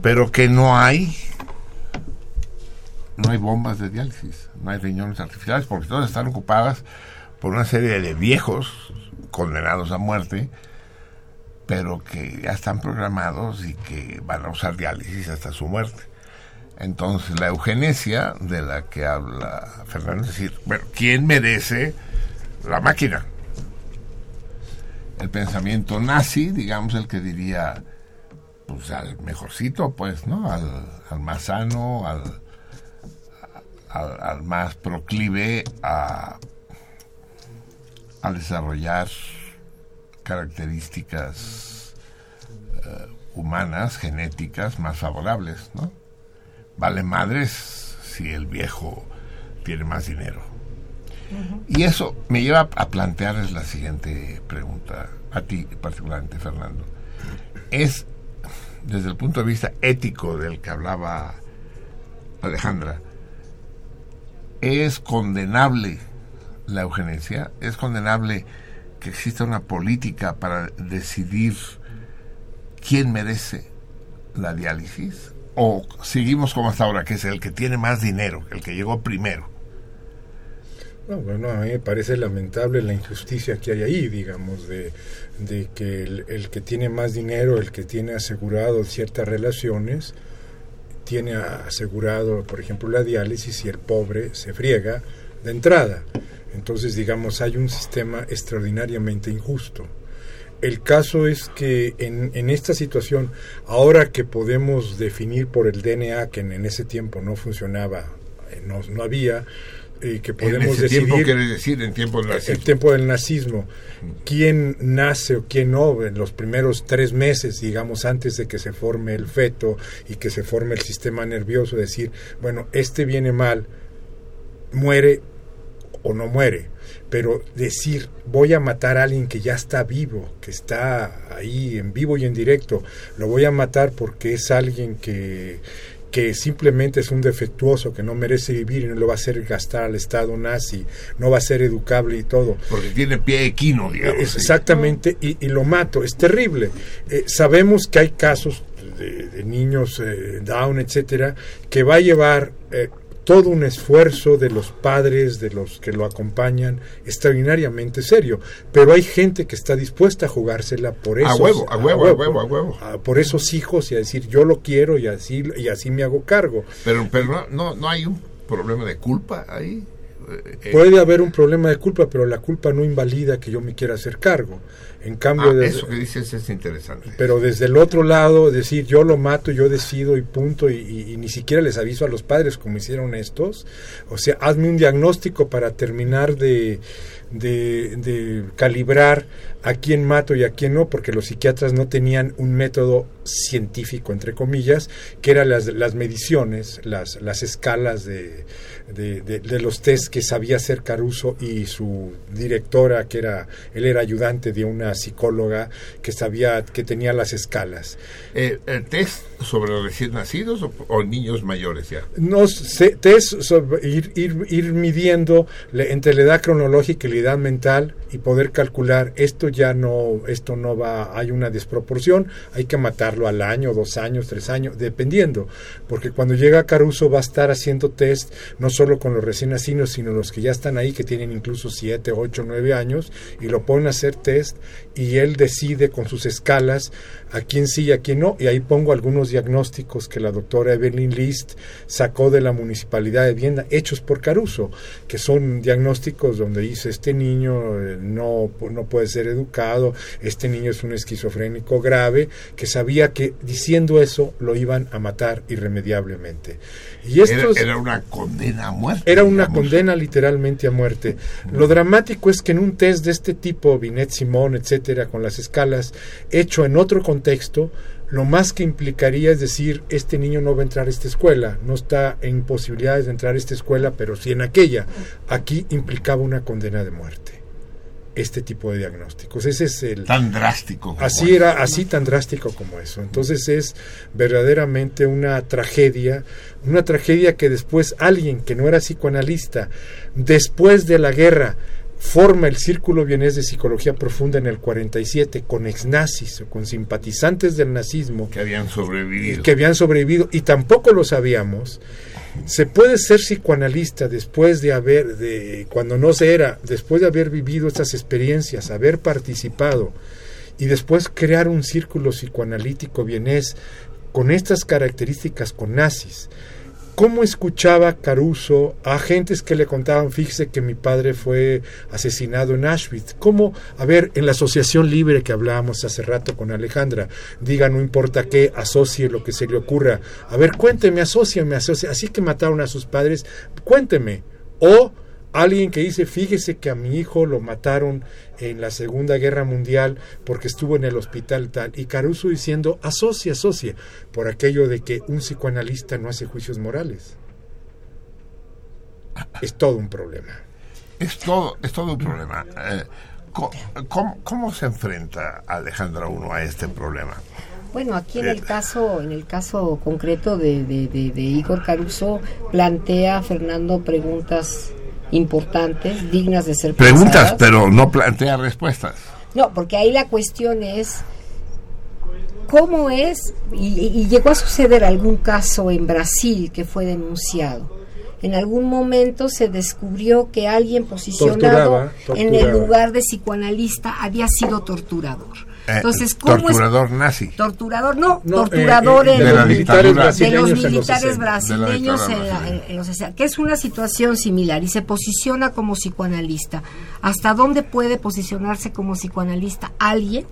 Pero 0.01 0.32
que 0.32 0.47
no 0.47 0.78
hay 0.78 1.16
no 3.18 3.32
hay 3.32 3.38
bombas 3.38 3.80
de 3.80 3.89
diálisis, 3.89 4.49
no 4.61 4.72
hay 4.72 4.78
riñones 4.78 5.20
artificiales, 5.20 5.66
porque 5.66 5.88
todas 5.88 6.09
están 6.09 6.28
ocupadas 6.28 6.84
por 7.39 7.53
una 7.53 7.66
serie 7.66 8.01
de 8.01 8.13
viejos 8.13 8.93
condenados 9.32 9.91
a 9.91 9.97
muerte, 9.97 10.49
pero 11.66 12.03
que 12.03 12.41
ya 12.43 12.51
están 12.51 12.82
programados 12.82 13.66
y 13.66 13.74
que 13.74 14.22
van 14.24 14.45
a 14.45 14.49
usar 14.49 14.76
diálisis 14.76 15.30
hasta 15.30 15.51
su 15.51 15.68
muerte. 15.68 16.03
Entonces, 16.78 17.39
la 17.39 17.47
eugenesia 17.47 18.34
de 18.41 18.61
la 18.61 18.84
que 18.84 19.05
habla 19.05 19.84
Fernando 19.86 20.24
es 20.24 20.30
decir, 20.30 20.53
bueno, 20.66 20.84
¿quién 20.93 21.26
merece 21.26 21.93
la 22.68 22.82
máquina? 22.82 23.26
El 25.20 25.30
pensamiento 25.30 26.01
nazi, 26.01 26.49
digamos, 26.49 26.93
el 26.95 27.07
que 27.07 27.22
diría, 27.22 27.82
pues 28.68 28.91
al 28.91 29.20
mejorcito, 29.20 29.91
pues, 29.91 30.28
¿no? 30.28 30.51
Al, 30.51 30.89
al 31.09 31.20
más 31.20 31.43
sano, 31.43 32.07
al, 32.07 32.41
al, 33.89 34.22
al 34.22 34.43
más 34.43 34.76
proclive 34.76 35.63
a, 35.84 36.38
a 38.22 38.32
desarrollar 38.32 39.07
características 40.24 41.93
eh, 42.84 43.07
humanas, 43.36 43.97
genéticas 43.97 44.80
más 44.80 44.97
favorables, 44.97 45.72
¿no? 45.76 45.91
Vale 46.78 47.03
madres 47.03 47.95
si 48.03 48.32
el 48.32 48.47
viejo 48.47 49.05
tiene 49.63 49.83
más 49.83 50.08
dinero. 50.08 50.42
Y 51.67 51.83
eso 51.83 52.16
me 52.29 52.43
lleva 52.43 52.70
a 52.75 52.89
plantearles 52.89 53.51
la 53.51 53.63
siguiente 53.63 54.42
pregunta, 54.47 55.09
a 55.32 55.42
ti 55.42 55.66
particularmente, 55.82 56.37
Fernando. 56.37 56.86
Es, 57.71 58.05
desde 58.86 59.09
el 59.09 59.16
punto 59.16 59.41
de 59.41 59.47
vista 59.47 59.74
ético 59.82 60.37
del 60.37 60.59
que 60.59 60.70
hablaba 60.70 61.36
Alejandra, 62.41 63.01
¿es 64.62 64.99
condenable 64.99 65.99
la 66.67 66.82
eugenesia? 66.82 67.51
¿Es 67.62 67.78
condenable 67.78 68.45
que 68.99 69.09
exista 69.09 69.43
una 69.43 69.62
política 69.62 70.36
para 70.36 70.67
decidir 70.78 71.55
quién 72.87 73.12
merece 73.12 73.71
la 74.36 74.53
diálisis? 74.53 75.33
¿O 75.55 75.83
seguimos 76.01 76.53
como 76.53 76.70
hasta 76.70 76.83
ahora, 76.83 77.05
que 77.05 77.16
es 77.16 77.25
el 77.25 77.39
que 77.39 77.51
tiene 77.51 77.78
más 77.78 78.01
dinero, 78.01 78.45
el 78.51 78.62
que 78.62 78.75
llegó 78.75 79.01
primero? 79.01 79.54
No, 81.07 81.19
bueno, 81.19 81.51
a 81.51 81.57
mí 81.57 81.69
me 81.69 81.79
parece 81.79 82.17
lamentable 82.17 82.82
la 82.82 82.93
injusticia 82.93 83.57
que 83.57 83.73
hay 83.73 83.83
ahí, 83.83 84.07
digamos, 84.09 84.67
de, 84.67 84.91
que 85.75 86.01
el, 86.03 86.49
que 86.49 86.61
tiene 86.61 86.89
más 86.89 87.13
dinero, 87.13 87.59
el 87.59 87.71
que 87.71 87.83
tiene 87.83 88.13
asegurado 88.13 88.83
ciertas 88.83 89.27
relaciones, 89.27 90.15
tiene 91.03 91.36
asegurado, 91.36 92.41
por 92.43 92.59
ejemplo, 92.59 92.89
la 92.89 93.03
diálisis 93.03 93.65
y 93.65 93.69
el 93.69 93.77
pobre 93.77 94.33
se 94.33 94.53
friega 94.53 95.03
de 95.43 95.51
entrada. 95.51 96.03
Entonces, 96.55 96.95
digamos, 96.95 97.39
hay 97.41 97.55
un 97.55 97.69
sistema 97.69 98.25
extraordinariamente 98.27 99.29
injusto. 99.29 99.86
El 100.61 100.82
caso 100.82 101.27
es 101.27 101.49
que 101.49 101.93
en, 101.99 102.49
esta 102.49 102.73
situación, 102.73 103.29
ahora 103.67 104.11
que 104.11 104.23
podemos 104.23 104.97
definir 104.97 105.45
por 105.47 105.67
el 105.67 105.83
DNA, 105.83 106.29
que 106.32 106.39
en, 106.39 106.65
ese 106.65 106.83
tiempo 106.83 107.21
no 107.21 107.36
funcionaba, 107.36 108.07
eh, 108.49 108.63
no 108.65 109.03
había, 109.03 109.45
eh, 110.01 110.20
que 110.22 110.32
En 110.32 110.38
podemos 110.38 110.74
ese 110.74 110.84
decidir 110.84 111.05
tiempo 111.05 111.24
quiere 111.24 111.47
decir 111.47 111.82
en 111.82 111.93
tiempo 111.93 112.17
del 112.20 112.28
el 112.28 112.36
nazismo. 112.36 112.63
tiempo 112.63 112.92
del 112.92 113.08
nazismo, 113.08 113.67
quién 114.26 114.78
nace 114.82 115.38
o 115.38 115.46
quién 115.47 115.72
no 115.72 116.04
en 116.04 116.16
los 116.16 116.32
primeros 116.32 116.86
tres 116.86 117.13
meses, 117.13 117.62
digamos, 117.62 118.05
antes 118.05 118.38
de 118.38 118.47
que 118.47 118.59
se 118.59 118.74
forme 118.74 119.16
el 119.16 119.28
feto 119.28 119.78
y 120.09 120.16
que 120.16 120.30
se 120.30 120.43
forme 120.43 120.76
el 120.76 120.82
sistema 120.82 121.26
nervioso, 121.26 121.78
decir, 121.78 122.12
bueno, 122.42 122.67
este 122.74 123.05
viene 123.05 123.32
mal, 123.32 123.67
muere 124.74 125.22
o 126.04 126.13
no 126.13 126.28
muere, 126.28 126.67
pero 127.09 127.43
decir, 127.55 128.09
voy 128.26 128.54
a 128.54 128.59
matar 128.59 128.97
a 128.97 129.04
alguien 129.04 129.28
que 129.28 129.39
ya 129.39 129.55
está 129.55 129.84
vivo, 129.84 130.34
que 130.42 130.51
está 130.51 131.36
ahí 131.36 131.78
en 131.78 131.93
vivo 131.93 132.17
y 132.17 132.26
en 132.26 132.34
directo, 132.34 132.84
lo 133.17 133.28
voy 133.28 133.46
a 133.46 133.51
matar 133.51 133.92
porque 133.92 134.34
es 134.34 134.51
alguien 134.51 134.96
que 134.96 135.59
que 136.16 136.33
simplemente 136.33 137.01
es 137.01 137.12
un 137.12 137.20
defectuoso 137.20 137.93
que 137.93 138.01
no 138.01 138.16
merece 138.16 138.54
vivir 138.54 138.83
y 138.83 138.87
no 138.87 138.96
lo 138.96 139.08
va 139.08 139.16
a 139.16 139.16
hacer 139.16 139.43
gastar 139.43 139.83
al 139.83 139.96
Estado 139.96 140.37
nazi, 140.37 140.86
no 141.17 141.29
va 141.29 141.39
a 141.39 141.42
ser 141.42 141.62
educable 141.62 142.17
y 142.17 142.24
todo. 142.24 142.55
Porque 142.70 142.92
tiene 142.92 143.17
pie 143.17 143.43
equino, 143.43 143.92
digamos. 143.92 144.21
Es 144.21 144.36
exactamente, 144.37 145.17
y, 145.20 145.36
y 145.46 145.50
lo 145.50 145.66
mato, 145.66 146.05
es 146.05 146.16
terrible. 146.16 146.70
Eh, 147.09 147.25
sabemos 147.28 147.87
que 147.87 148.00
hay 148.00 148.09
casos 148.12 148.63
de, 148.97 149.28
de 149.28 149.43
niños 149.43 150.01
eh, 150.01 150.39
down, 150.42 150.79
etcétera, 150.79 151.36
que 151.70 151.83
va 151.83 151.96
a 151.96 152.00
llevar 152.00 152.54
eh, 152.71 152.87
todo 153.25 153.49
un 153.49 153.63
esfuerzo 153.63 154.37
de 154.37 154.49
los 154.49 154.71
padres, 154.71 155.39
de 155.39 155.49
los 155.49 155.79
que 155.79 155.91
lo 155.91 156.05
acompañan, 156.05 156.79
extraordinariamente 157.05 158.01
serio. 158.01 158.39
Pero 158.71 158.93
hay 158.93 159.03
gente 159.03 159.45
que 159.45 159.55
está 159.55 159.75
dispuesta 159.75 160.27
a 160.27 160.29
jugársela 160.29 160.93
por 160.93 161.19
eso. 161.19 161.29
A 161.29 161.35
huevo, 161.35 161.65
a 161.69 161.77
huevo, 161.77 162.07
a 162.07 162.13
huevo, 162.13 162.39
a 162.39 162.45
huevo. 162.45 162.77
por 163.03 163.19
esos 163.19 163.53
hijos 163.53 163.91
y 163.91 163.95
a 163.95 163.97
decir 163.97 164.27
yo 164.27 164.45
lo 164.45 164.61
quiero 164.61 164.97
y 164.97 165.07
así 165.07 165.43
y 165.57 165.67
así 165.67 165.91
me 165.91 166.03
hago 166.03 166.23
cargo. 166.23 166.63
Pero, 166.85 167.07
pero 167.11 167.25
no, 167.25 167.47
no, 167.49 167.75
no 167.75 167.89
hay 167.89 168.05
un 168.05 168.21
problema 168.47 168.85
de 168.85 168.97
culpa 168.97 169.45
ahí. 169.49 169.83
Eh, 170.29 170.69
Puede 170.71 170.99
haber 170.99 171.21
un 171.21 171.31
problema 171.31 171.69
de 171.69 171.77
culpa, 171.77 172.09
pero 172.09 172.25
la 172.25 172.39
culpa 172.39 172.73
no 172.73 172.83
invalida 172.83 173.39
que 173.39 173.51
yo 173.51 173.61
me 173.61 173.75
quiera 173.75 173.93
hacer 173.95 174.17
cargo. 174.17 174.59
En 175.03 175.17
cambio, 175.17 175.51
ah, 175.51 175.65
eso 175.65 175.87
que 175.87 175.95
dices 175.95 176.33
es 176.33 176.49
interesante. 176.49 177.11
pero 177.15 177.39
desde 177.39 177.65
el 177.65 177.77
otro 177.77 178.01
lado, 178.01 178.49
decir 178.49 178.85
yo 178.87 179.03
lo 179.03 179.17
mato, 179.17 179.51
yo 179.51 179.69
decido 179.69 180.17
y 180.17 180.23
punto, 180.23 180.67
y, 180.69 180.77
y- 180.77 181.13
y 181.13 181.17
ni 181.17 181.29
siquiera 181.29 181.61
les 181.61 181.77
aviso 181.77 182.05
a 182.05 182.07
los 182.07 182.23
padres 182.23 182.57
como 182.57 182.77
hicieron 182.77 183.13
estos. 183.13 183.67
O 184.09 184.17
sea, 184.17 184.35
hazme 184.41 184.67
un 184.67 184.77
diagnóstico 184.77 185.47
para 185.47 185.71
terminar 185.71 186.35
de, 186.37 186.79
de, 187.31 187.95
de 187.97 188.45
calibrar 188.55 189.25
a 189.61 189.75
quién 189.75 190.03
mato 190.05 190.33
y 190.35 190.43
a 190.43 190.49
quién 190.51 190.73
no, 190.73 190.89
porque 190.89 191.11
los 191.11 191.25
psiquiatras 191.25 191.73
no 191.73 191.87
tenían 191.87 192.33
un 192.37 192.53
método 192.55 193.05
científico, 193.25 194.13
entre 194.13 194.33
comillas, 194.33 194.89
que 195.21 195.31
eran 195.31 195.49
las, 195.49 195.65
las 195.67 195.95
mediciones, 195.95 196.79
las, 196.83 197.21
las 197.21 197.43
escalas 197.43 198.05
de, 198.05 198.45
de, 198.93 199.21
de- 199.21 199.39
de 199.39 199.59
los 199.59 199.81
test 199.81 200.07
que 200.07 200.21
sabía 200.21 200.57
hacer 200.57 200.83
Caruso 200.83 201.35
y 201.39 201.65
su 201.65 202.13
directora, 202.33 203.07
que 203.07 203.17
era, 203.17 203.47
él 203.73 203.85
era 203.85 204.01
ayudante 204.01 204.51
de 204.53 204.63
una 204.63 204.93
psicóloga 204.95 205.69
que 206.01 206.11
sabía, 206.11 206.63
que 206.63 206.83
tenía 206.83 207.13
las 207.13 207.33
escalas. 207.33 207.97
Eh, 208.33 208.59
¿El 208.67 208.85
test 208.85 209.23
sobre 209.41 209.81
recién 209.81 210.13
nacidos 210.13 210.61
o, 210.63 210.71
o 210.87 211.03
niños 211.03 211.43
mayores 211.43 211.89
ya? 211.89 212.05
Nos 212.17 212.53
se- 212.55 212.95
test 212.95 213.41
sobre 213.41 213.87
ir, 213.87 214.11
ir, 214.15 214.45
ir 214.49 214.71
midiendo 214.73 215.47
le- 215.71 215.91
entre 215.91 216.13
la 216.13 216.21
edad 216.21 216.41
cronológica 216.41 217.07
y 217.07 217.11
la 217.11 217.17
edad 217.17 217.37
mental 217.37 217.95
y 218.11 218.17
poder 218.19 218.51
calcular 218.51 219.13
esto 219.15 219.49
ya 219.49 219.73
no 219.73 220.21
esto 220.27 220.55
no 220.55 220.77
va 220.77 221.17
hay 221.17 221.32
una 221.32 221.49
desproporción 221.49 222.27
hay 222.53 222.65
que 222.65 222.77
matarlo 222.77 223.27
al 223.27 223.41
año 223.41 223.73
dos 223.73 223.97
años 223.97 224.27
tres 224.27 224.49
años 224.49 224.77
dependiendo 224.77 225.47
porque 225.87 226.11
cuando 226.11 226.33
llega 226.33 226.65
Caruso 226.65 227.09
va 227.09 227.17
a 227.17 227.21
estar 227.21 227.51
haciendo 227.51 227.91
test 227.91 228.33
no 228.59 228.69
solo 228.69 228.99
con 228.99 229.13
los 229.13 229.23
recién 229.23 229.51
nacidos 229.51 229.91
sino 229.91 230.11
los 230.11 230.32
que 230.32 230.41
ya 230.41 230.51
están 230.51 230.77
ahí 230.77 230.93
que 230.93 231.03
tienen 231.03 231.32
incluso 231.32 231.69
siete 231.69 232.11
ocho 232.11 232.43
nueve 232.45 232.73
años 232.73 233.11
y 233.39 233.47
lo 233.47 233.65
ponen 233.65 233.87
a 233.87 233.89
hacer 233.91 234.15
test 234.15 234.57
y 234.96 235.17
él 235.17 235.36
decide 235.36 235.89
con 235.89 236.08
sus 236.08 236.26
escalas 236.26 236.92
a 237.32 237.42
quién 237.42 237.67
sí 237.67 237.84
y 237.84 237.92
a 237.92 238.00
quién 238.00 238.20
no 238.20 238.38
y 238.39 238.47
ahí 238.47 238.59
pongo 238.62 238.93
algunos 238.93 239.30
diagnósticos 239.30 240.08
que 240.08 240.20
la 240.20 240.32
doctora 240.32 240.74
Evelyn 240.74 241.13
List 241.13 241.54
sacó 241.86 242.30
de 242.30 242.39
la 242.42 242.54
municipalidad 242.54 243.26
de 243.26 243.34
Viena 243.34 243.66
hechos 243.70 244.00
por 244.00 244.22
Caruso 244.22 244.72
que 245.08 245.17
son 245.17 245.62
diagnósticos 245.62 246.38
donde 246.38 246.62
dice 246.62 246.89
este 246.89 247.13
niño 247.13 247.82
eh, 247.82 247.97
no, 248.00 248.50
no 248.72 248.86
puede 248.86 249.08
ser 249.08 249.28
educado 249.28 249.93
este 250.22 250.47
niño 250.47 250.72
es 250.72 250.84
un 250.84 250.93
esquizofrénico 250.93 251.82
grave 251.82 252.30
que 252.55 252.67
sabía 252.67 253.12
que 253.12 253.34
diciendo 253.42 254.01
eso 254.01 254.34
lo 254.39 254.55
iban 254.55 254.88
a 254.92 255.00
matar 255.00 255.43
irremediablemente 255.50 256.58
y 257.08 257.20
Era, 257.22 257.24
estos 257.24 257.58
era 257.58 257.78
una 257.78 258.01
condena 258.01 258.67
a 258.67 258.72
muerte. 258.72 259.12
era 259.12 259.24
una 259.24 259.43
digamos. 259.43 259.55
condena 259.55 259.96
literalmente 259.96 260.67
a 260.67 260.72
muerte. 260.72 261.17
Lo 261.51 261.67
dramático 261.67 262.30
es 262.30 262.42
que 262.42 262.51
en 262.51 262.59
un 262.59 262.78
test 262.78 263.05
de 263.05 263.12
este 263.12 263.34
tipo, 263.36 263.78
Binet 263.78 264.09
Simón, 264.09 264.55
etcétera, 264.86 265.07
con 265.07 265.24
las 265.24 265.39
escalas, 265.39 265.93
hecho 266.32 266.66
en 266.66 266.78
otro 266.78 267.01
contexto, 267.01 267.71
lo 268.09 268.24
más 268.24 268.53
que 268.53 268.63
implicaría 268.63 269.32
es 269.32 269.39
decir, 269.39 269.83
este 269.89 270.20
niño 270.20 270.41
no 270.41 270.55
va 270.55 270.62
a 270.62 270.63
entrar 270.63 270.86
a 270.87 270.89
esta 270.89 271.07
escuela, 271.07 271.57
no 271.66 271.74
está 271.74 272.17
en 272.21 272.43
posibilidades 272.43 273.05
de 273.05 273.12
entrar 273.12 273.33
a 273.33 273.37
esta 273.37 273.55
escuela, 273.55 273.91
pero 273.97 274.16
sí 274.16 274.32
en 274.32 274.41
aquella. 274.41 274.86
Aquí 275.28 275.66
implicaba 275.70 276.21
una 276.21 276.41
condena 276.41 276.83
de 276.83 276.91
muerte. 276.91 277.41
Este 278.13 278.41
tipo 278.41 278.71
de 278.71 278.78
diagnósticos. 278.78 279.45
Ese 279.45 279.66
es 279.66 279.83
el 279.83 280.05
Tan 280.05 280.32
drástico. 280.32 280.93
como 280.95 281.01
Así 281.05 281.25
eso. 281.25 281.36
era, 281.36 281.51
así 281.62 281.83
tan 281.83 282.05
drástico 282.05 282.51
como 282.51 282.79
eso. 282.79 283.01
Entonces 283.01 283.49
es 283.49 283.75
verdaderamente 284.13 285.05
una 285.05 285.41
tragedia, 285.41 286.24
una 286.66 286.86
tragedia 286.86 287.36
que 287.36 287.49
después 287.49 287.93
alguien 287.97 288.39
que 288.39 288.55
no 288.55 288.70
era 288.70 288.79
psicoanalista, 288.79 289.67
después 290.16 290.86
de 290.86 290.97
la 290.99 291.12
guerra, 291.12 291.57
forma 292.05 292.47
el 292.47 292.55
Círculo 292.55 293.03
Vienés 293.03 293.36
de 293.36 293.43
Psicología 293.43 293.93
Profunda 293.93 294.37
en 294.37 294.45
el 294.45 294.59
47 294.59 295.43
con 295.45 295.67
exnazis 295.67 296.41
o 296.41 296.45
con 296.45 296.65
simpatizantes 296.65 297.57
del 297.57 297.73
nazismo 297.73 298.29
Que 298.29 298.39
habían 298.39 298.69
sobrevivido. 298.69 299.43
que 299.43 299.51
habían 299.51 299.75
sobrevivido 299.75 300.29
y 300.32 300.41
tampoco 300.41 300.93
lo 300.93 301.03
sabíamos. 301.03 301.82
Se 302.45 302.65
puede 302.65 302.97
ser 302.97 303.19
psicoanalista 303.19 304.07
después 304.07 304.61
de 304.61 304.71
haber, 304.71 305.17
de, 305.17 305.67
cuando 305.69 305.97
no 305.97 306.13
se 306.13 306.33
era, 306.33 306.59
después 306.63 307.01
de 307.01 307.07
haber 307.07 307.29
vivido 307.29 307.67
estas 307.67 307.93
experiencias, 307.93 308.71
haber 308.71 308.99
participado 308.99 309.91
y 310.57 310.65
después 310.65 311.09
crear 311.13 311.47
un 311.47 311.63
círculo 311.63 312.11
psicoanalítico 312.11 313.03
vienés 313.03 313.57
con 314.11 314.32
estas 314.32 314.63
características 314.63 315.51
con 315.51 315.75
nazis. 315.75 316.29
¿Cómo 316.96 317.24
escuchaba 317.24 317.97
Caruso 317.97 318.78
a 318.86 318.96
agentes 318.96 319.42
que 319.42 319.55
le 319.55 319.66
contaban, 319.66 320.13
fíjese 320.13 320.47
que 320.47 320.62
mi 320.62 320.76
padre 320.76 321.13
fue 321.13 321.62
asesinado 321.92 322.55
en 322.55 322.63
Auschwitz? 322.63 323.16
¿Cómo, 323.20 323.54
a 323.78 323.84
ver, 323.84 324.12
en 324.16 324.26
la 324.26 324.32
asociación 324.32 324.89
libre 324.89 325.22
que 325.22 325.34
hablábamos 325.34 325.84
hace 325.84 326.04
rato 326.04 326.38
con 326.38 326.54
Alejandra, 326.54 327.09
diga, 327.42 327.67
no 327.67 327.82
importa 327.82 328.24
qué, 328.24 328.54
asocie 328.55 329.09
lo 329.09 329.26
que 329.26 329.34
se 329.34 329.46
le 329.46 329.58
ocurra. 329.58 330.00
A 330.30 330.38
ver, 330.38 330.54
cuénteme, 330.55 331.01
asóciame, 331.01 331.58
asocie. 331.58 331.89
Así 331.89 332.08
que 332.08 332.22
mataron 332.22 332.62
a 332.62 332.67
sus 332.67 332.86
padres, 332.86 333.26
cuénteme. 333.66 334.24
O 334.59 334.93
alguien 335.41 335.71
que 335.71 335.82
dice, 335.82 336.05
fíjese 336.05 336.57
que 336.57 336.70
a 336.70 336.75
mi 336.75 336.97
hijo 336.97 337.25
lo 337.25 337.39
mataron 337.39 338.03
en 338.39 338.62
la 338.62 338.71
Segunda 338.71 339.17
Guerra 339.17 339.43
Mundial 339.43 339.97
porque 340.25 340.47
estuvo 340.47 340.75
en 340.75 340.83
el 340.83 340.95
hospital 340.97 341.49
tal, 341.49 341.71
y 341.75 341.86
Caruso 341.86 342.29
diciendo, 342.29 342.79
asocia, 342.82 343.33
asocia, 343.33 343.75
por 344.12 344.28
aquello 344.28 344.67
de 344.67 344.82
que 344.82 345.01
un 345.07 345.17
psicoanalista 345.20 345.97
no 345.97 346.09
hace 346.09 346.25
juicios 346.25 346.57
morales. 346.57 347.17
Es 349.41 349.53
todo 349.53 349.78
un 349.78 349.89
problema. 349.89 350.41
Es 350.99 351.20
todo, 351.20 351.57
es 351.62 351.71
todo 351.71 351.93
un 351.93 351.97
problema. 351.97 352.45
Eh, 352.70 352.83
¿cómo, 353.32 354.20
cómo 354.24 354.53
se 354.53 354.66
enfrenta 354.66 355.43
Alejandra 355.47 356.07
uno 356.07 356.33
a 356.33 356.43
este 356.43 356.67
problema? 356.67 357.13
Bueno, 357.74 357.95
aquí 357.95 358.20
en 358.20 358.28
Eh. 358.28 358.32
el 358.32 358.41
caso, 358.43 359.01
en 359.01 359.12
el 359.12 359.25
caso 359.25 359.79
concreto 359.83 360.37
de, 360.37 360.63
de, 360.63 360.87
de- 360.87 361.12
de 361.12 361.21
Igor 361.21 361.63
Caruso, 361.63 362.21
plantea 362.51 363.21
Fernando 363.21 363.82
preguntas 363.83 364.71
importantes, 365.11 366.11
dignas 366.11 366.45
de 366.45 366.55
ser 366.55 366.73
Preguntas, 366.75 367.32
pensadas. 367.32 367.36
pero 367.37 367.69
no 367.69 367.91
plantea 367.91 368.37
respuestas. 368.37 368.95
No, 369.33 369.53
porque 369.53 369.77
ahí 369.77 369.91
la 369.91 370.07
cuestión 370.07 370.63
es 370.63 371.01
cómo 372.47 372.89
es, 372.89 373.33
y, 373.53 373.67
y 373.79 374.07
llegó 374.07 374.29
a 374.29 374.36
suceder 374.36 374.83
algún 374.83 375.17
caso 375.17 375.71
en 375.71 375.87
Brasil 375.87 376.51
que 376.51 376.65
fue 376.65 376.86
denunciado. 376.86 377.75
En 378.21 378.33
algún 378.33 378.65
momento 378.65 379.29
se 379.29 379.49
descubrió 379.49 380.32
que 380.32 380.47
alguien 380.47 380.86
posicionado 380.86 381.37
Torturaba, 381.37 381.91
en 382.15 382.33
el 382.33 382.49
lugar 382.49 382.91
de 382.91 383.01
psicoanalista 383.01 384.01
había 384.01 384.27
sido 384.27 384.61
torturador. 384.61 385.37
Eh, 385.67 385.74
Entonces, 385.78 386.13
¿cómo 386.16 386.36
es 386.36 386.43
torturador 386.43 386.92
nazi. 386.92 387.28
Torturador, 387.29 387.97
no, 387.97 388.21
No, 388.24 388.36
torturador 388.36 389.08
eh, 389.08 389.12
eh, 389.12 389.16
en 389.17 389.24
de 389.25 389.33
los 389.33 389.47
militares 389.47 389.83
de 389.83 389.93
brasileños 389.93 390.42
los 390.42 390.50
en 390.50 390.55
los 390.63 390.71
militares 390.71 391.01
60. 391.01 391.24
brasileños 391.25 392.01
en, 392.09 392.12
la- 392.12 392.24
dictadura 392.24 392.47
en- 392.50 392.63
en 392.71 392.78
los 392.78 392.87
60, 392.87 393.16
que 393.16 393.24
es 393.24 393.39
una 393.39 393.55
situación 393.55 394.17
similar 394.17 394.63
y 394.63 394.67
se 394.67 394.82
posiciona 394.83 395.51
como 395.51 395.74
psicoanalista. 395.74 396.62
¿Hasta 397.01 397.33
dónde 397.33 397.63
puede 397.63 397.97
posicionarse 397.97 398.71
como 398.71 398.93
psicoanalista 398.93 399.71
alguien 399.79 400.25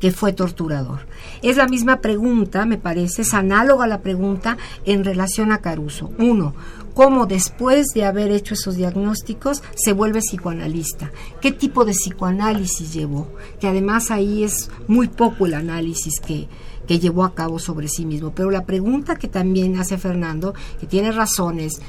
que 0.00 0.10
fue 0.12 0.32
torturador? 0.32 1.06
Es 1.42 1.56
la 1.56 1.66
misma 1.66 2.00
pregunta, 2.00 2.64
me 2.66 2.78
parece, 2.78 3.22
es 3.22 3.34
análoga 3.34 3.84
a 3.84 3.88
la 3.88 4.00
pregunta 4.00 4.56
en 4.84 5.04
relación 5.04 5.52
a 5.52 5.58
Caruso. 5.58 6.10
Uno, 6.18 6.54
¿cómo 6.98 7.26
después 7.26 7.86
de 7.94 8.04
haber 8.04 8.32
hecho 8.32 8.54
esos 8.54 8.74
diagnósticos 8.74 9.62
se 9.76 9.92
vuelve 9.92 10.18
psicoanalista? 10.18 11.12
¿Qué 11.40 11.52
tipo 11.52 11.84
de 11.84 11.92
psicoanálisis 11.92 12.92
llevó? 12.92 13.28
Que 13.60 13.68
además 13.68 14.10
ahí 14.10 14.42
es 14.42 14.68
muy 14.88 15.06
poco 15.06 15.46
el 15.46 15.54
análisis 15.54 16.18
que, 16.18 16.48
que 16.88 16.98
llevó 16.98 17.22
a 17.22 17.36
cabo 17.36 17.60
sobre 17.60 17.86
sí 17.86 18.04
mismo. 18.04 18.32
Pero 18.34 18.50
la 18.50 18.66
pregunta 18.66 19.14
que 19.14 19.28
también 19.28 19.78
hace 19.78 19.96
Fernando, 19.96 20.54
que 20.80 20.88
tiene 20.88 21.12
razones, 21.12 21.80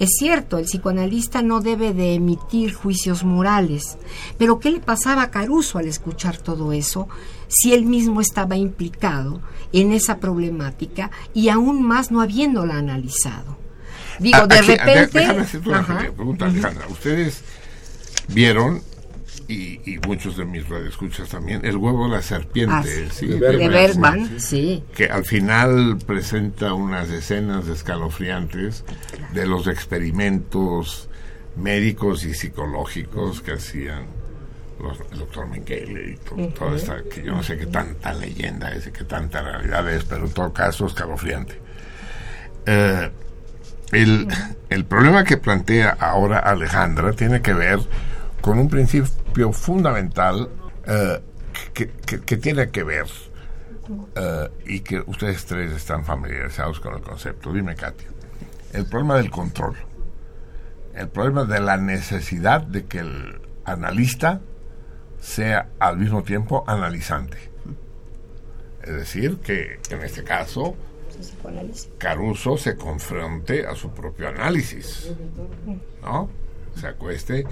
es 0.00 0.08
cierto, 0.18 0.58
el 0.58 0.64
psicoanalista 0.64 1.42
no 1.42 1.60
debe 1.60 1.94
de 1.94 2.14
emitir 2.14 2.74
juicios 2.74 3.22
morales, 3.22 3.98
pero 4.36 4.58
¿qué 4.58 4.72
le 4.72 4.80
pasaba 4.80 5.22
a 5.22 5.30
Caruso 5.30 5.78
al 5.78 5.86
escuchar 5.86 6.38
todo 6.38 6.72
eso 6.72 7.06
si 7.46 7.72
él 7.72 7.84
mismo 7.84 8.20
estaba 8.20 8.56
implicado 8.56 9.42
en 9.72 9.92
esa 9.92 10.18
problemática 10.18 11.12
y 11.34 11.50
aún 11.50 11.84
más 11.84 12.10
no 12.10 12.20
habiéndola 12.20 12.78
analizado? 12.78 13.59
Digo, 14.20 14.38
Ah, 14.42 14.46
de 14.46 14.58
aquí, 14.58 14.76
repente... 14.76 15.18
Déjame 15.18 15.40
hacerte 15.40 15.68
una 15.68 15.78
Ajá. 15.80 15.94
pequeña 15.96 16.14
pregunta, 16.16 16.44
Alejandra. 16.44 16.86
Ustedes 16.88 17.42
vieron, 18.28 18.82
y, 19.48 19.80
y 19.90 19.98
muchos 20.06 20.36
de 20.36 20.44
mis 20.44 20.68
radioescuchas 20.68 21.28
también, 21.28 21.64
El 21.64 21.76
huevo 21.76 22.04
de 22.04 22.12
la 22.16 22.22
serpiente. 22.22 22.72
Ah, 22.76 22.82
sí. 22.84 23.08
¿sí? 23.10 23.26
De 23.26 23.38
de 23.56 23.68
Bergman, 23.68 24.38
sí. 24.38 24.84
que 24.94 25.06
al 25.06 25.24
final 25.24 25.98
presenta 26.06 26.74
unas 26.74 27.08
escenas 27.10 27.66
escalofriantes 27.66 28.84
de 29.32 29.46
los 29.46 29.66
experimentos 29.66 31.08
médicos 31.56 32.24
y 32.24 32.34
psicológicos 32.34 33.40
que 33.40 33.52
hacían 33.54 34.06
los- 34.80 35.00
el 35.12 35.18
doctor 35.18 35.48
Mengele 35.48 36.12
y 36.12 36.16
to- 36.16 36.36
toda 36.58 36.76
esta, 36.76 37.02
que 37.02 37.22
yo 37.24 37.32
no 37.32 37.42
sé 37.42 37.58
qué 37.58 37.66
tanta 37.66 38.14
leyenda 38.14 38.72
es 38.72 38.86
y 38.86 38.92
qué 38.92 39.04
tanta 39.04 39.42
realidad 39.42 39.90
es, 39.92 40.04
pero 40.04 40.26
en 40.26 40.32
todo 40.32 40.52
caso 40.52 40.86
escalofriante. 40.86 41.60
Eh, 42.66 43.10
el, 43.92 44.28
el 44.68 44.84
problema 44.84 45.24
que 45.24 45.36
plantea 45.36 45.96
ahora 46.00 46.38
Alejandra 46.38 47.12
tiene 47.12 47.42
que 47.42 47.52
ver 47.54 47.78
con 48.40 48.58
un 48.58 48.68
principio 48.68 49.52
fundamental 49.52 50.48
eh, 50.86 51.20
que, 51.74 51.90
que- 51.90 52.20
que 52.20 52.36
tiene 52.36 52.70
que 52.70 52.82
ver 52.84 53.06
eh, 54.16 54.48
y 54.66 54.80
que 54.80 55.00
ustedes 55.00 55.44
tres 55.46 55.72
están 55.72 56.04
familiarizados 56.04 56.80
con 56.80 56.94
el 56.94 57.00
concepto. 57.02 57.52
Dime, 57.52 57.74
Katia. 57.74 58.08
El 58.72 58.86
problema 58.86 59.16
del 59.16 59.30
control. 59.30 59.76
El 60.94 61.08
problema 61.08 61.44
de 61.44 61.60
la 61.60 61.76
necesidad 61.76 62.60
de 62.62 62.84
que 62.86 62.98
el 63.00 63.40
analista 63.64 64.40
sea 65.20 65.68
al 65.78 65.98
mismo 65.98 66.22
tiempo 66.22 66.64
analizante. 66.66 67.38
Es 68.82 68.94
decir, 68.94 69.38
que 69.38 69.78
en 69.90 70.02
este 70.02 70.24
caso 70.24 70.74
Caruso 71.98 72.56
se 72.56 72.76
confronte 72.76 73.66
a 73.66 73.74
su 73.74 73.90
propio 73.90 74.28
análisis, 74.28 75.10
¿no? 76.02 76.28
Se 76.76 76.86
acueste 76.86 77.46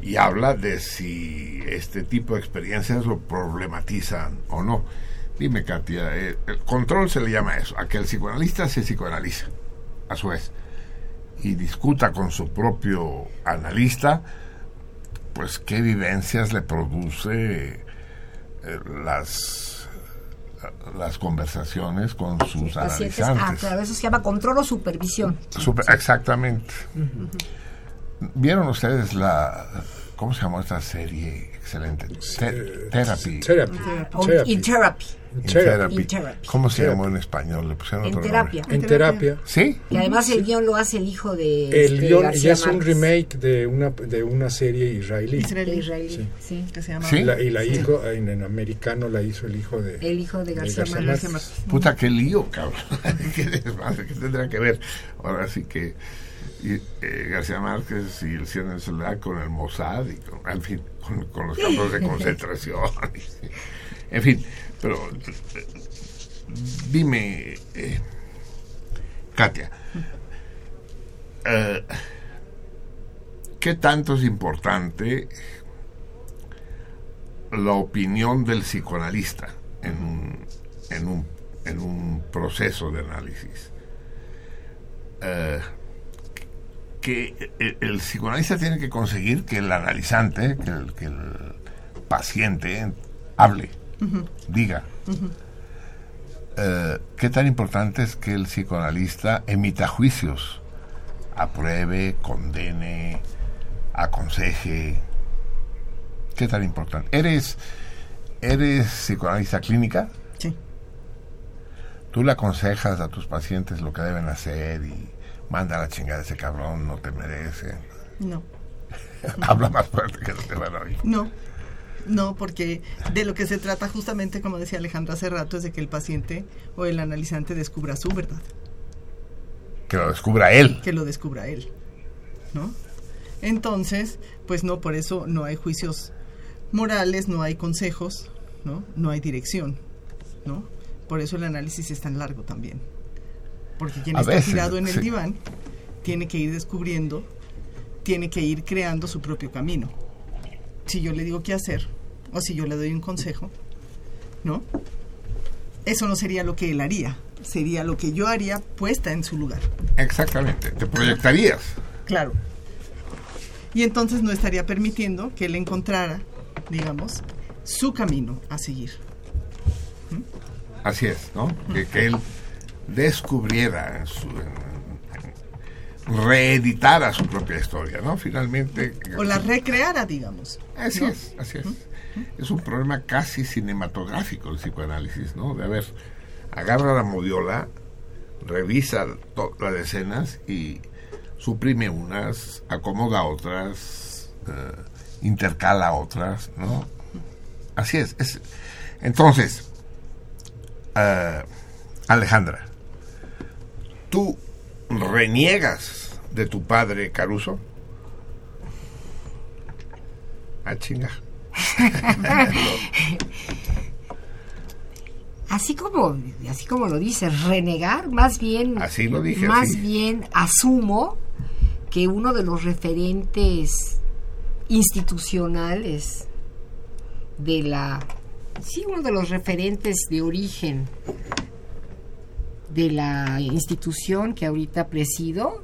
y 0.00 0.16
habla 0.16 0.54
de 0.54 0.80
si 0.80 1.62
este 1.66 2.02
tipo 2.02 2.34
de 2.34 2.40
experiencias 2.40 3.06
lo 3.06 3.18
problematizan 3.18 4.38
o 4.48 4.62
no. 4.62 4.84
Dime, 5.38 5.64
Katia, 5.64 6.16
eh, 6.16 6.36
el 6.46 6.58
control 6.60 7.08
se 7.08 7.20
le 7.20 7.30
llama 7.30 7.56
eso, 7.56 7.78
a 7.78 7.86
que 7.88 7.98
el 7.98 8.04
psicoanalista 8.04 8.68
se 8.68 8.82
psicoanaliza, 8.82 9.46
a 10.08 10.16
su 10.16 10.28
vez, 10.28 10.52
y 11.42 11.54
discuta 11.54 12.12
con 12.12 12.30
su 12.30 12.48
propio 12.52 13.26
analista, 13.44 14.22
pues 15.32 15.58
qué 15.58 15.80
vivencias 15.80 16.52
le 16.52 16.62
produce 16.62 17.80
eh, 18.64 18.78
las 19.04 19.71
las 20.96 21.18
conversaciones 21.18 22.14
con 22.14 22.38
sus 22.46 22.72
Pacientes, 22.72 23.20
ah, 23.20 23.30
analizantes. 23.30 23.60
claro, 23.60 23.80
eso 23.82 23.94
se 23.94 24.02
llama 24.02 24.22
control 24.22 24.58
o 24.58 24.64
supervisión. 24.64 25.38
Super- 25.50 25.84
exactamente. 25.94 26.72
¿Vieron 28.34 28.68
ustedes 28.68 29.14
la... 29.14 29.66
¿Cómo 30.16 30.32
se 30.32 30.42
llamó 30.42 30.60
esta 30.60 30.80
serie 30.80 31.50
excelente? 31.54 32.06
Te- 32.38 32.52
Therapy. 32.90 33.40
Therapy. 33.40 33.78
O 34.14 34.24
Therapy. 34.26 34.52
in 34.52 34.62
therapy. 34.62 35.06
In 35.34 35.42
Therapy. 35.44 35.94
In 35.96 36.06
Therapy. 36.06 36.46
¿Cómo 36.46 36.68
se 36.70 36.82
Therapy. 36.82 36.96
llamó 36.98 37.08
en 37.08 37.16
español? 37.16 37.68
Le 37.68 37.74
pusieron 37.74 38.06
En 38.06 38.10
otro 38.12 38.20
terapia. 38.22 38.60
nombre. 38.62 38.76
En 38.76 38.86
terapia. 38.86 39.38
¿Sí? 39.44 39.80
Y 39.90 39.96
además 39.96 40.28
el 40.30 40.44
guion 40.44 40.66
lo 40.66 40.76
hace 40.76 40.98
el 40.98 41.06
hijo 41.08 41.34
de 41.36 41.68
El 41.68 41.94
este, 41.94 42.06
guion 42.08 42.22
García 42.22 42.42
ya 42.42 42.52
es 42.52 42.66
un 42.66 42.80
remake 42.80 43.38
de 43.38 43.66
una, 43.66 43.90
de 43.90 44.22
una 44.22 44.50
serie 44.50 44.92
israelí. 44.92 45.38
Israelí, 45.38 45.78
israelí, 45.78 46.08
Sí. 46.10 46.28
sí. 46.40 46.64
que 46.72 46.82
se 46.82 46.92
llama 46.92 47.08
Sí. 47.08 47.16
Y 47.16 47.24
la, 47.24 47.40
y 47.40 47.50
la 47.50 47.64
hijo, 47.64 48.04
en, 48.06 48.28
en 48.28 48.42
americano 48.42 49.08
la 49.08 49.22
hizo 49.22 49.46
el 49.46 49.56
hijo 49.56 49.80
de... 49.80 49.96
El 49.96 50.18
hijo 50.20 50.44
de 50.44 50.54
García 50.54 50.84
García 50.84 51.00
Márquez. 51.00 51.30
Márquez. 51.30 51.52
Puta, 51.68 51.96
qué 51.96 52.10
lío, 52.10 52.50
cabrón. 52.50 52.80
¿Qué 53.34 53.44
tendrá 54.20 54.48
que 54.48 54.58
ver? 54.58 54.80
Ahora 55.22 55.48
sí 55.48 55.64
que 55.64 55.94
y, 56.62 56.74
eh, 56.74 57.28
García 57.30 57.58
Márquez 57.60 58.22
y 58.22 58.34
el 58.34 58.46
Cien 58.46 58.70
en 58.70 58.78
Soledad 58.80 59.18
con 59.18 59.36
el 59.38 59.48
Mossad 59.50 60.06
y 60.06 60.14
con, 60.16 60.40
en 60.48 60.62
fin, 60.62 60.80
con, 61.00 61.24
con 61.26 61.48
los 61.48 61.58
campos 61.58 61.90
de 61.92 62.00
concentración. 62.06 62.78
en 64.12 64.22
fin, 64.22 64.44
pero 64.80 65.08
dime, 66.90 67.54
eh, 67.74 67.98
Katia, 69.34 69.70
eh, 71.46 71.82
¿qué 73.58 73.74
tanto 73.74 74.14
es 74.14 74.24
importante 74.24 75.28
la 77.52 77.72
opinión 77.72 78.44
del 78.44 78.60
psicoanalista 78.60 79.48
en 79.82 79.96
un, 79.96 80.46
en 80.90 81.08
un, 81.08 81.26
en 81.64 81.78
un 81.80 82.22
proceso 82.30 82.90
de 82.90 83.00
análisis? 83.00 83.70
Eh, 85.22 85.60
que 87.00 87.50
el, 87.58 87.78
el 87.80 87.98
psicoanalista 87.98 88.58
tiene 88.58 88.78
que 88.78 88.90
conseguir 88.90 89.44
que 89.46 89.56
el 89.56 89.72
analizante, 89.72 90.58
que 90.62 90.70
el, 90.70 90.92
que 90.92 91.06
el 91.06 91.54
paciente 92.08 92.92
hable, 93.36 93.70
diga. 94.48 94.82
Eh, 96.56 96.98
¿Qué 97.16 97.30
tan 97.30 97.46
importante 97.46 98.02
es 98.02 98.16
que 98.16 98.34
el 98.34 98.44
psicoanalista 98.44 99.42
emita 99.46 99.88
juicios? 99.88 100.60
Apruebe, 101.34 102.16
condene, 102.20 103.22
aconseje. 103.94 105.00
¿Qué 106.36 106.48
tan 106.48 106.62
importante? 106.62 107.16
¿Eres, 107.16 107.56
eres 108.40 108.86
psicoanalista 108.86 109.60
clínica? 109.60 110.08
Sí. 110.38 110.54
Tú 112.10 112.22
le 112.22 112.32
aconsejas 112.32 113.00
a 113.00 113.08
tus 113.08 113.26
pacientes 113.26 113.80
lo 113.80 113.92
que 113.92 114.02
deben 114.02 114.28
hacer 114.28 114.82
y 114.84 115.08
manda 115.48 115.76
a 115.76 115.80
la 115.80 115.88
chingada 115.88 116.22
ese 116.22 116.36
cabrón, 116.36 116.86
no 116.86 116.96
te 116.98 117.10
merece. 117.12 117.74
No. 118.18 118.42
Habla 119.40 119.70
más 119.70 119.86
fuerte 119.86 120.18
que 120.18 120.32
no 120.32 120.42
te 120.42 120.54
van 120.54 120.76
a 120.76 120.80
oír. 120.80 120.98
No, 121.04 121.30
no, 122.06 122.34
porque 122.36 122.82
de 123.14 123.24
lo 123.24 123.34
que 123.34 123.46
se 123.46 123.58
trata 123.58 123.88
justamente, 123.88 124.40
como 124.40 124.58
decía 124.58 124.78
Alejandra 124.78 125.14
hace 125.14 125.28
rato, 125.30 125.56
es 125.56 125.62
de 125.62 125.72
que 125.72 125.80
el 125.80 125.88
paciente 125.88 126.44
o 126.76 126.84
el 126.86 126.98
analizante 126.98 127.54
descubra 127.54 127.96
su 127.96 128.08
verdad, 128.10 128.40
Que 129.88 129.96
lo 129.96 130.08
descubra 130.08 130.52
él. 130.52 130.80
que 130.82 130.92
lo 130.92 131.04
descubra 131.04 131.48
él, 131.48 131.68
¿no? 132.54 132.72
Entonces, 133.40 134.18
pues 134.46 134.62
no, 134.64 134.80
por 134.80 134.94
eso 134.94 135.26
no 135.26 135.44
hay 135.44 135.56
juicios 135.56 136.12
morales, 136.70 137.28
no 137.28 137.42
hay 137.42 137.56
consejos, 137.56 138.30
¿no? 138.64 138.84
No 138.96 139.10
hay 139.10 139.20
dirección, 139.20 139.78
¿no? 140.46 140.64
Por 141.08 141.20
eso 141.20 141.36
el 141.36 141.44
análisis 141.44 141.90
es 141.90 142.00
tan 142.00 142.18
largo 142.18 142.42
también. 142.42 142.80
Porque 143.78 144.00
quien 144.02 144.16
A 144.16 144.20
está 144.20 144.32
veces, 144.32 144.46
tirado 144.50 144.78
en 144.78 144.86
el 144.86 144.94
sí. 144.94 145.00
diván 145.00 145.34
tiene 146.02 146.28
que 146.28 146.38
ir 146.38 146.52
descubriendo, 146.52 147.24
tiene 148.04 148.30
que 148.30 148.40
ir 148.40 148.64
creando 148.64 149.06
su 149.08 149.20
propio 149.20 149.50
camino. 149.50 149.90
Si 150.86 151.00
yo 151.00 151.12
le 151.12 151.24
digo 151.24 151.42
qué 151.42 151.54
hacer, 151.54 151.86
o 152.32 152.40
si 152.40 152.54
yo 152.54 152.66
le 152.66 152.76
doy 152.76 152.92
un 152.92 153.00
consejo, 153.00 153.50
¿no? 154.44 154.62
Eso 155.84 156.06
no 156.08 156.16
sería 156.16 156.44
lo 156.44 156.54
que 156.56 156.70
él 156.70 156.80
haría, 156.80 157.16
sería 157.42 157.82
lo 157.84 157.96
que 157.96 158.12
yo 158.12 158.26
haría 158.28 158.58
puesta 158.60 159.12
en 159.12 159.24
su 159.24 159.36
lugar. 159.36 159.60
Exactamente. 159.96 160.70
Te 160.70 160.86
proyectarías. 160.86 161.60
Claro. 162.04 162.32
Y 163.74 163.82
entonces 163.82 164.22
no 164.22 164.30
estaría 164.32 164.66
permitiendo 164.66 165.34
que 165.34 165.46
él 165.46 165.54
encontrara, 165.56 166.20
digamos, 166.70 167.22
su 167.64 167.92
camino 167.94 168.40
a 168.50 168.58
seguir. 168.58 168.90
Así 170.84 171.06
es, 171.06 171.30
¿no? 171.34 171.48
Que, 171.72 171.86
que 171.86 172.06
él 172.06 172.16
descubriera, 172.88 173.98
en 174.00 174.06
su, 174.06 174.28
en- 174.28 174.71
reeditara 176.12 177.12
su 177.12 177.26
propia 177.26 177.58
historia, 177.58 178.00
¿no? 178.02 178.16
Finalmente. 178.16 178.94
O 179.16 179.24
la 179.24 179.38
recreara, 179.38 180.06
digamos. 180.06 180.58
Así 180.76 181.00
¿no? 181.00 181.08
es, 181.08 181.34
así 181.38 181.58
es. 181.58 181.66
Es 182.38 182.50
un 182.50 182.60
problema 182.60 183.02
casi 183.02 183.44
cinematográfico 183.44 184.50
el 184.50 184.56
psicoanálisis, 184.56 185.34
¿no? 185.36 185.54
De 185.54 185.64
a 185.64 185.68
ver, 185.68 185.84
agarra 186.50 186.94
la 186.94 187.02
modiola, 187.02 187.68
revisa 188.46 189.06
las 189.60 189.74
escenas 189.74 190.40
y 190.46 190.80
suprime 191.38 191.88
unas, 191.88 192.62
acomoda 192.68 193.22
otras, 193.24 194.30
eh, 194.46 194.76
intercala 195.22 195.92
otras, 195.92 196.50
¿no? 196.56 196.86
Así 197.74 197.96
es. 197.96 198.14
es 198.18 198.40
entonces, 199.00 199.68
eh, 200.94 201.42
Alejandra, 202.06 202.66
¿tú 204.10 204.38
reniegas 204.90 206.01
de 206.34 206.46
tu 206.46 206.62
padre 206.62 207.10
Caruso? 207.10 207.58
Ah, 210.64 210.76
chinga. 210.76 211.10
Así 215.48 215.74
como, 215.74 216.16
así 216.48 216.64
como 216.66 216.86
lo 216.88 216.98
dices, 216.98 217.42
renegar, 217.42 218.10
más 218.10 218.38
bien, 218.38 218.80
Así 218.80 219.08
lo 219.08 219.20
dije, 219.20 219.46
más 219.46 219.68
así. 219.68 219.80
bien 219.80 220.24
asumo 220.32 221.18
que 221.90 222.08
uno 222.08 222.32
de 222.32 222.42
los 222.42 222.64
referentes 222.64 224.00
institucionales 224.68 226.26
de 227.36 227.64
la, 227.64 228.00
sí, 228.62 228.82
uno 228.88 229.02
de 229.02 229.12
los 229.12 229.28
referentes 229.28 230.06
de 230.08 230.22
origen 230.22 230.88
de 232.70 232.90
la 232.90 233.38
institución 233.38 234.32
que 234.34 234.46
ahorita 234.46 234.88
presido, 234.88 235.62